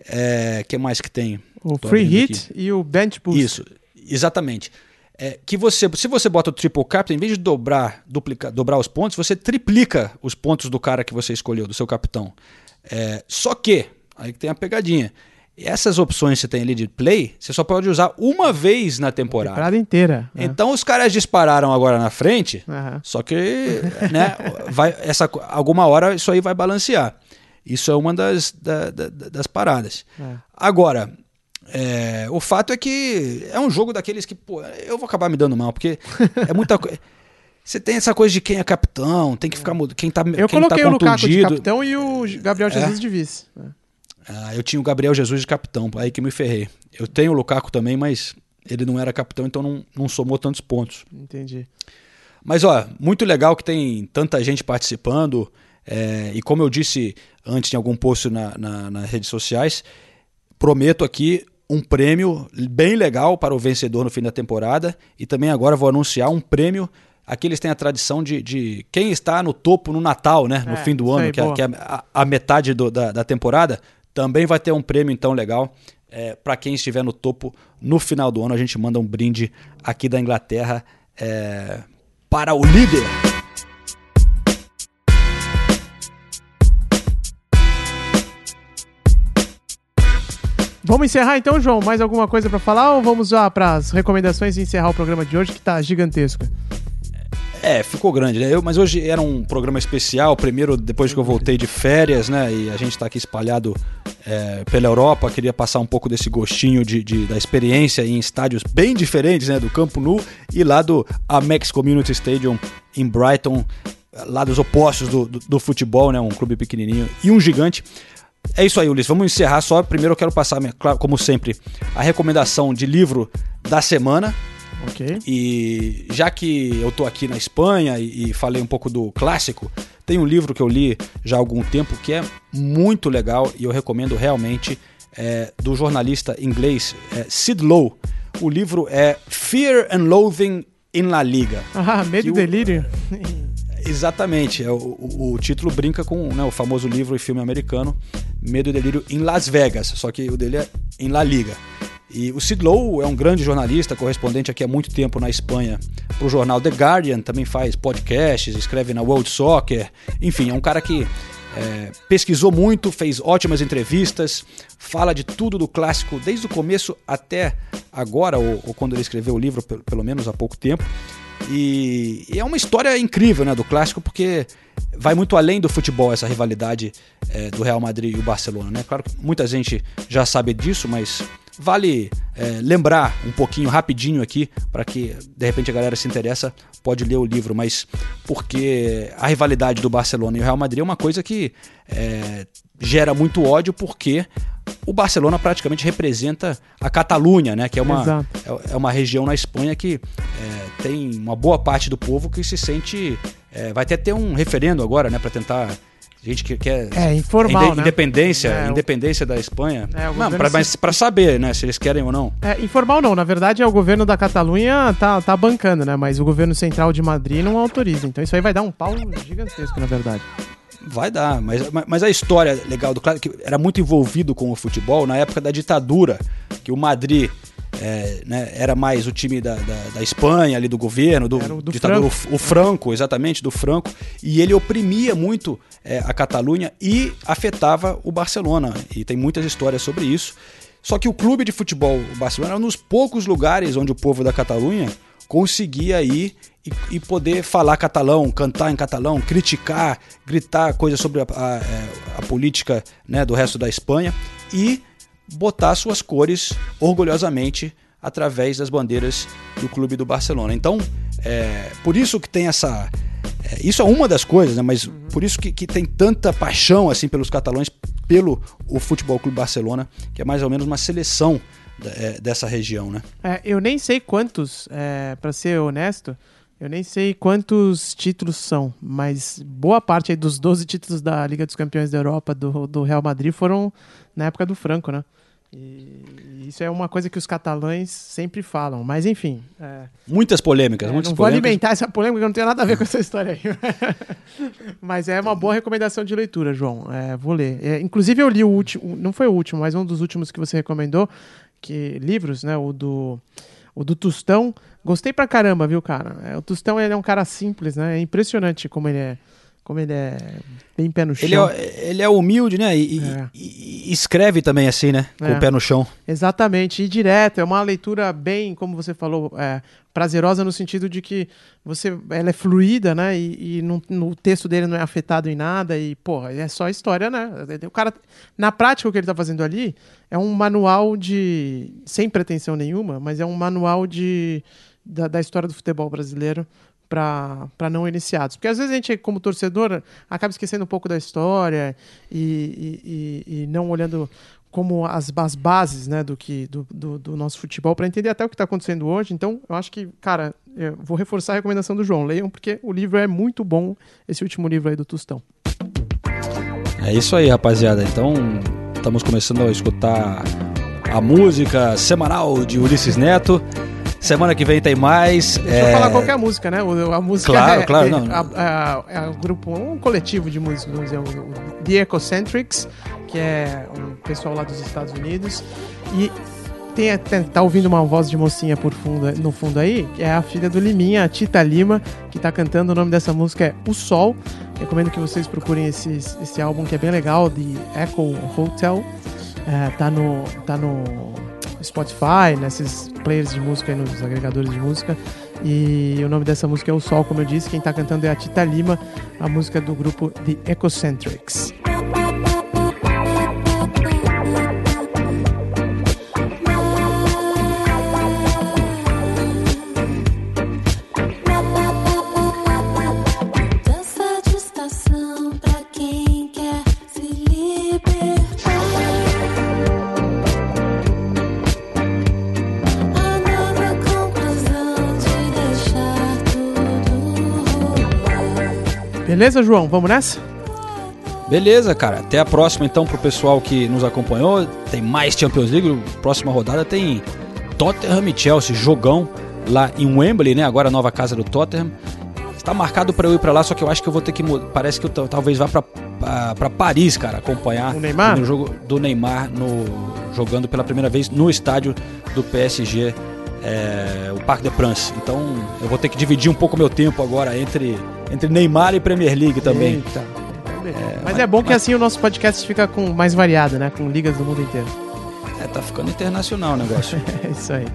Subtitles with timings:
[0.08, 1.40] É, que mais que tem?
[1.64, 2.62] O Tô Free Hit aqui.
[2.62, 3.42] e o Bench Boost.
[3.44, 3.66] Isso,
[4.10, 4.72] exatamente.
[5.18, 8.78] É, que você, se você bota o triple captain, em vez de dobrar, duplicar, dobrar
[8.78, 12.34] os pontos, você triplica os pontos do cara que você escolheu, do seu capitão.
[12.92, 13.86] É, só que,
[14.18, 15.12] aí que tem a pegadinha.
[15.58, 19.10] Essas opções que você tem ali de play, você só pode usar uma vez na
[19.10, 19.52] temporada.
[19.56, 20.30] Temporada inteira.
[20.36, 20.44] né?
[20.44, 23.00] Então os caras dispararam agora na frente, Aham.
[23.02, 24.36] só que né,
[24.70, 27.16] vai, essa, alguma hora isso aí vai balancear.
[27.66, 30.06] Isso é uma das, da- da- das paradas.
[30.20, 30.36] É.
[30.54, 31.10] Agora,
[31.68, 35.38] é, o fato é que é um jogo daqueles que, pô, eu vou acabar me
[35.38, 35.98] dando mal, porque
[36.48, 37.00] é muita coisa.
[37.64, 39.96] Você tem essa coisa de quem é capitão, tem que ficar mudando.
[39.96, 42.72] Quem tá, Eu quem coloquei tá o Lukaku de capitão e o Gabriel É?
[42.72, 43.46] Jesus de vice.
[44.28, 46.68] Ah, eu tinha o Gabriel Jesus de capitão, aí que me ferrei.
[47.00, 48.36] Eu tenho o Lukaku também, mas
[48.70, 51.06] ele não era capitão, então não, não somou tantos pontos.
[51.12, 51.68] Entendi.
[52.44, 55.52] Mas ó, muito legal que tem tanta gente participando.
[55.88, 59.84] é, e como eu disse antes em algum post na, na- nas redes sociais,
[60.60, 64.96] prometo aqui um prêmio bem legal para o vencedor no fim da temporada.
[65.20, 66.90] E também agora vou anunciar um prêmio.
[67.26, 70.64] Aqui eles têm a tradição de, de quem está no topo no Natal, né?
[70.68, 73.12] No É, fim do ano, aí, que, é, que é a, a metade do- da,
[73.12, 73.80] da temporada.
[74.14, 75.74] Também vai ter um prêmio então legal.
[76.44, 79.52] para quem estiver no topo no final do ano, a gente manda um brinde
[79.84, 80.84] aqui da Inglaterra
[81.20, 81.80] é,
[82.30, 83.35] para o líder.
[90.86, 91.80] Vamos encerrar então, João?
[91.84, 95.36] Mais alguma coisa pra falar ou vamos lá pras recomendações e encerrar o programa de
[95.38, 96.46] hoje que tá gigantesco?
[97.64, 98.54] É, ficou grande, né?
[98.54, 102.54] Eu, mas hoje era um programa especial, primeiro depois que eu voltei de férias, né?
[102.54, 103.76] E a gente tá aqui espalhado
[104.28, 105.32] é, pela Europa.
[105.32, 109.60] Queria passar um pouco desse gostinho de, de- da experiência em estádios bem diferentes, né?
[109.60, 110.22] Do Campo Nu
[110.54, 112.60] e lá do Amex Community Stadium
[112.96, 113.66] em Brighton,
[114.28, 116.20] lá dos opostos do, do, do futebol, né?
[116.20, 117.84] Um clube pequenininho e um gigante.
[118.56, 119.08] É isso aí, Ulisses.
[119.08, 119.82] Vamos encerrar só.
[119.84, 120.60] Primeiro eu quero passar,
[121.00, 121.56] como sempre,
[121.96, 123.30] a recomendação de livro
[123.64, 124.34] da semana.
[124.88, 125.20] Ok.
[125.26, 129.72] E já que eu tô aqui na Espanha e, e falei um pouco do clássico,
[130.06, 132.24] tem um livro que eu li já há algum tempo que é
[132.54, 134.78] muito legal e eu recomendo realmente,
[135.18, 137.94] é, do jornalista inglês é, Sid Lowe.
[138.42, 141.64] O livro é Fear and Loathing in La Liga.
[141.74, 142.86] Ah, medo e o- delírio.
[143.86, 144.98] Exatamente, é, o,
[145.34, 147.96] o- título brinca com né, o famoso livro e filme americano
[148.42, 150.68] Medo e Delírio em Las Vegas, só que o dele é
[151.00, 151.54] em La Liga.
[152.10, 155.80] E o Sid Lowe é um grande jornalista, correspondente aqui há muito tempo na Espanha
[156.18, 160.62] para o jornal The Guardian, também faz podcasts, escreve na World Soccer, enfim, é um
[160.62, 161.06] cara que
[161.58, 164.44] é, pesquisou muito, fez ótimas entrevistas,
[164.80, 167.56] fala de tudo do clássico desde o começo até
[167.92, 170.84] agora, ou, ou quando ele escreveu o livro, pelo, pelo menos há pouco tempo.
[171.50, 174.46] E, e é uma história incrível né, do clássico, porque
[174.98, 176.92] vai muito além do futebol essa rivalidade
[177.30, 178.72] é, do Real Madrid e o Barcelona.
[178.72, 178.84] Né?
[178.88, 181.22] Claro que muita gente já sabe disso, mas
[181.58, 186.54] vale é, lembrar um pouquinho rapidinho aqui, para que de repente a galera se interessa,
[186.84, 187.88] pode ler o livro, mas
[188.26, 191.54] porque a rivalidade do Barcelona e o Real Madrid é uma coisa que
[191.88, 192.46] é,
[192.80, 194.26] gera muito ódio, porque
[194.86, 197.68] o Barcelona praticamente representa a Catalunha, né?
[197.70, 198.26] Que é uma, Exato.
[198.46, 200.00] é, é uma região na Espanha que
[200.42, 203.18] é, tem uma boa parte do povo que se sente.
[203.52, 205.20] é, vai até ter um referendo agora, né?
[205.20, 205.70] Para tentar.
[206.24, 206.90] Gente que quer.
[206.96, 207.82] É, informal, né?
[207.84, 209.88] Independência, É, independência da Espanha.
[209.94, 211.54] É, não, pra, mas para saber, né?
[211.54, 212.34] Se eles querem ou não.
[212.42, 215.96] É, informal não, na verdade é o governo da Catalunha tá, tá bancando, né?
[215.96, 218.08] Mas o governo central de Madrid não autoriza.
[218.08, 220.24] Então isso aí vai dar um pau gigantesco, na verdade.
[220.88, 224.56] Vai dar, mas, mas- a história legal do Clássico, que era muito envolvido com o
[224.56, 226.20] futebol na época da ditadura,
[226.64, 227.30] que o Madrid
[227.82, 231.72] é, né, era mais o time da, da, da Espanha, ali do governo, do, do
[231.72, 232.34] ditador, Franco.
[232.34, 233.92] o, o Franco, exatamente, do Franco,
[234.24, 239.82] e ele oprimia muito é, a Catalunha e afetava o Barcelona, e tem muitas histórias
[239.82, 240.36] sobre isso.
[240.82, 243.96] Só que o clube de futebol, o Barcelona, era um dos poucos lugares onde o
[243.96, 244.90] povo da Catalunha
[245.28, 246.36] conseguia ir
[246.66, 251.90] e, e poder falar catalão, cantar em catalão, criticar, gritar coisas sobre a, a- é,
[252.18, 254.14] a política né, do resto da Espanha
[254.54, 254.82] e
[255.34, 259.28] botar suas cores orgulhosamente através das bandeiras
[259.60, 260.54] do clube do Barcelona.
[260.54, 260.78] Então,
[261.24, 262.90] é, por isso que tem essa.
[263.44, 264.62] é, isso é uma das coisas, né?
[264.62, 267.70] Mas por isso que, que tem tanta paixão assim pelos catalães,
[268.08, 271.42] pelo o Futebol Clube Barcelona, que é mais ou menos uma seleção
[271.84, 273.02] é, dessa região, né?
[273.24, 276.16] É, eu nem sei quantos, é, para ser honesto,
[276.60, 281.46] eu nem sei quantos títulos são, mas boa parte aí dos 12 títulos da Liga
[281.46, 283.72] dos Campeões da Europa do, do Real Madrid foram
[284.16, 285.04] na época do Franco, né?
[285.54, 289.42] E isso é uma coisa que os catalães sempre falam, mas enfim.
[289.60, 291.46] é, Muitas polêmicas, é, muitas não vou polêmicas.
[291.48, 293.40] alimentar essa polêmica, não tem nada a ver com essa história aí.
[294.82, 296.88] mas é uma boa recomendação de leitura, João.
[296.92, 297.60] É, vou ler.
[297.64, 300.40] É, inclusive, eu li o último, não foi o último, mas um dos últimos que
[300.40, 301.08] você recomendou,
[301.62, 302.58] que livros, né?
[302.58, 303.18] O do,
[303.76, 304.56] o do Tostão.
[304.84, 306.16] Gostei pra caramba, viu, cara?
[306.24, 307.98] É, o Tostão ele é um cara simples, né?
[307.98, 309.18] É impressionante como ele é,
[309.66, 310.16] Como ele é
[310.78, 311.28] bem pé no chão.
[311.28, 312.78] Ele é, ele é humilde, né?
[312.78, 313.02] E, e-
[313.34, 315.08] e- e escreve também assim, né?
[315.18, 315.36] Com É.
[315.36, 315.86] o pé no chão.
[316.08, 317.40] Exatamente, e direto.
[317.40, 321.28] É uma leitura bem, como você falou, é, prazerosa no sentido de que
[321.64, 323.18] você, ela é fluida, né?
[323.18, 325.76] E, e não- no texto dele não é afetado em nada.
[325.76, 327.28] E, porra, é só história, né?
[327.66, 327.92] O cara,
[328.38, 329.76] na prática, o que ele tá fazendo ali
[330.12, 331.72] é um manual de.
[331.88, 334.44] sem pretensão nenhuma, mas é um manual de,
[334.86, 336.46] da, da história do futebol brasileiro
[336.96, 338.36] para não iniciados.
[338.36, 341.76] Porque às vezes a gente, como torcedor, acaba esquecendo um pouco da história
[342.12, 344.10] e, e- e- não olhando
[344.52, 348.24] como as, as bases né, do, que, do, do, do nosso futebol para entender até
[348.24, 349.14] o que está acontecendo hoje.
[349.14, 352.06] Então, eu acho que, cara, eu vou reforçar a recomendação do João.
[352.06, 353.76] Leiam, porque o livro é muito bom,
[354.08, 355.22] esse último livro aí do Tostão.
[356.86, 357.84] É isso aí, rapaziada.
[357.84, 358.14] Então,
[358.76, 360.24] estamos começando a escutar
[360.90, 363.42] a música semanal de Ulisses Neto.
[364.06, 365.38] Semana que vem tem mais.
[365.38, 366.60] Deixa eu falar qualquer música, né?
[366.60, 367.88] A música Claro, é, claro,
[368.88, 372.68] é, é um grupo, um coletivo de músicos, vamos dizer, o, The Ecocentrics,
[373.08, 375.44] que é um pessoal lá dos Estados Unidos.
[375.96, 376.12] E
[376.76, 380.12] tem, tem- tá ouvindo uma voz de mocinha por fundo, no fundo aí, que é
[380.14, 381.82] a filha do Liminha, a Tita Lima,
[382.12, 382.74] que tá cantando.
[382.74, 384.16] O nome dessa música é O Sol.
[384.60, 387.42] Recomendo que vocês procurem esse, esse álbum que é bem legal, The
[387.84, 388.84] Echo Hotel.
[389.48, 390.24] É, tá no.
[390.46, 390.84] Tá no
[391.66, 394.98] Spotify, nesses players de música e nos agregadores de música.
[395.44, 397.50] E o nome dessa música é O Sol, como eu disse.
[397.50, 398.80] Quem tá cantando é a Tita Lima,
[399.20, 401.65] a música do grupo The Ecocentrics.
[429.16, 429.70] Beleza, João?
[429.70, 430.20] Vamos nessa?
[431.30, 432.00] Beleza, cara.
[432.00, 434.46] Até a próxima, então, pro pessoal que nos acompanhou.
[434.70, 435.82] Tem mais Champions League.
[436.02, 437.02] Próxima rodada tem
[437.58, 438.54] Tottenham e Chelsea.
[438.54, 439.08] Jogão
[439.48, 440.44] lá em Wembley, né?
[440.44, 441.72] Agora a nova casa do Tottenham.
[442.36, 444.12] Está marcado para eu ir para lá, só que eu acho que eu vou ter
[444.12, 444.48] que mudar.
[444.48, 448.20] Parece que eu talvez vá para Paris, cara, acompanhar O Neymar?
[448.20, 449.66] o jogo do Neymar no,
[450.14, 451.74] jogando pela primeira vez no estádio
[452.14, 452.94] do PSG,
[453.46, 454.92] é, o Parc des Princes.
[454.98, 455.22] Então
[455.62, 457.78] eu vou ter que dividir um pouco meu tempo agora entre,
[458.12, 459.76] entre Neymar e Premier League também.
[459.76, 460.04] Eita.
[461.04, 463.72] Mas é bom que assim o nosso podcast fica com mais variado, né?
[463.76, 464.66] Com ligas do mundo inteiro.
[465.40, 467.00] É, tá ficando internacional o negócio.
[467.24, 467.68] É isso aí.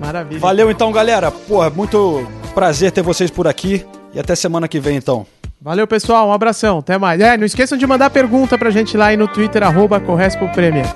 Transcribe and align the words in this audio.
Maravilha. 0.00 0.40
Valeu 0.40 0.70
então, 0.70 0.90
galera. 0.90 1.30
Porra, 1.30 1.70
muito 1.70 2.26
prazer 2.54 2.90
ter 2.90 3.02
vocês 3.02 3.30
por 3.30 3.46
aqui. 3.46 3.86
E 4.12 4.18
até 4.18 4.34
semana 4.34 4.66
que 4.66 4.80
vem, 4.80 4.96
então. 4.96 5.24
Valeu, 5.60 5.86
pessoal. 5.86 6.28
Um 6.28 6.32
abração. 6.32 6.78
Até 6.78 6.98
mais. 6.98 7.20
É, 7.20 7.36
não 7.36 7.46
esqueçam 7.46 7.78
de 7.78 7.86
mandar 7.86 8.10
pergunta 8.10 8.58
pra 8.58 8.70
gente 8.70 8.96
lá 8.96 9.06
aí 9.06 9.16
no 9.16 9.28
Twitter, 9.28 9.62
arroba 9.62 10.00
Correspo 10.00 10.48
Premier. 10.48 10.86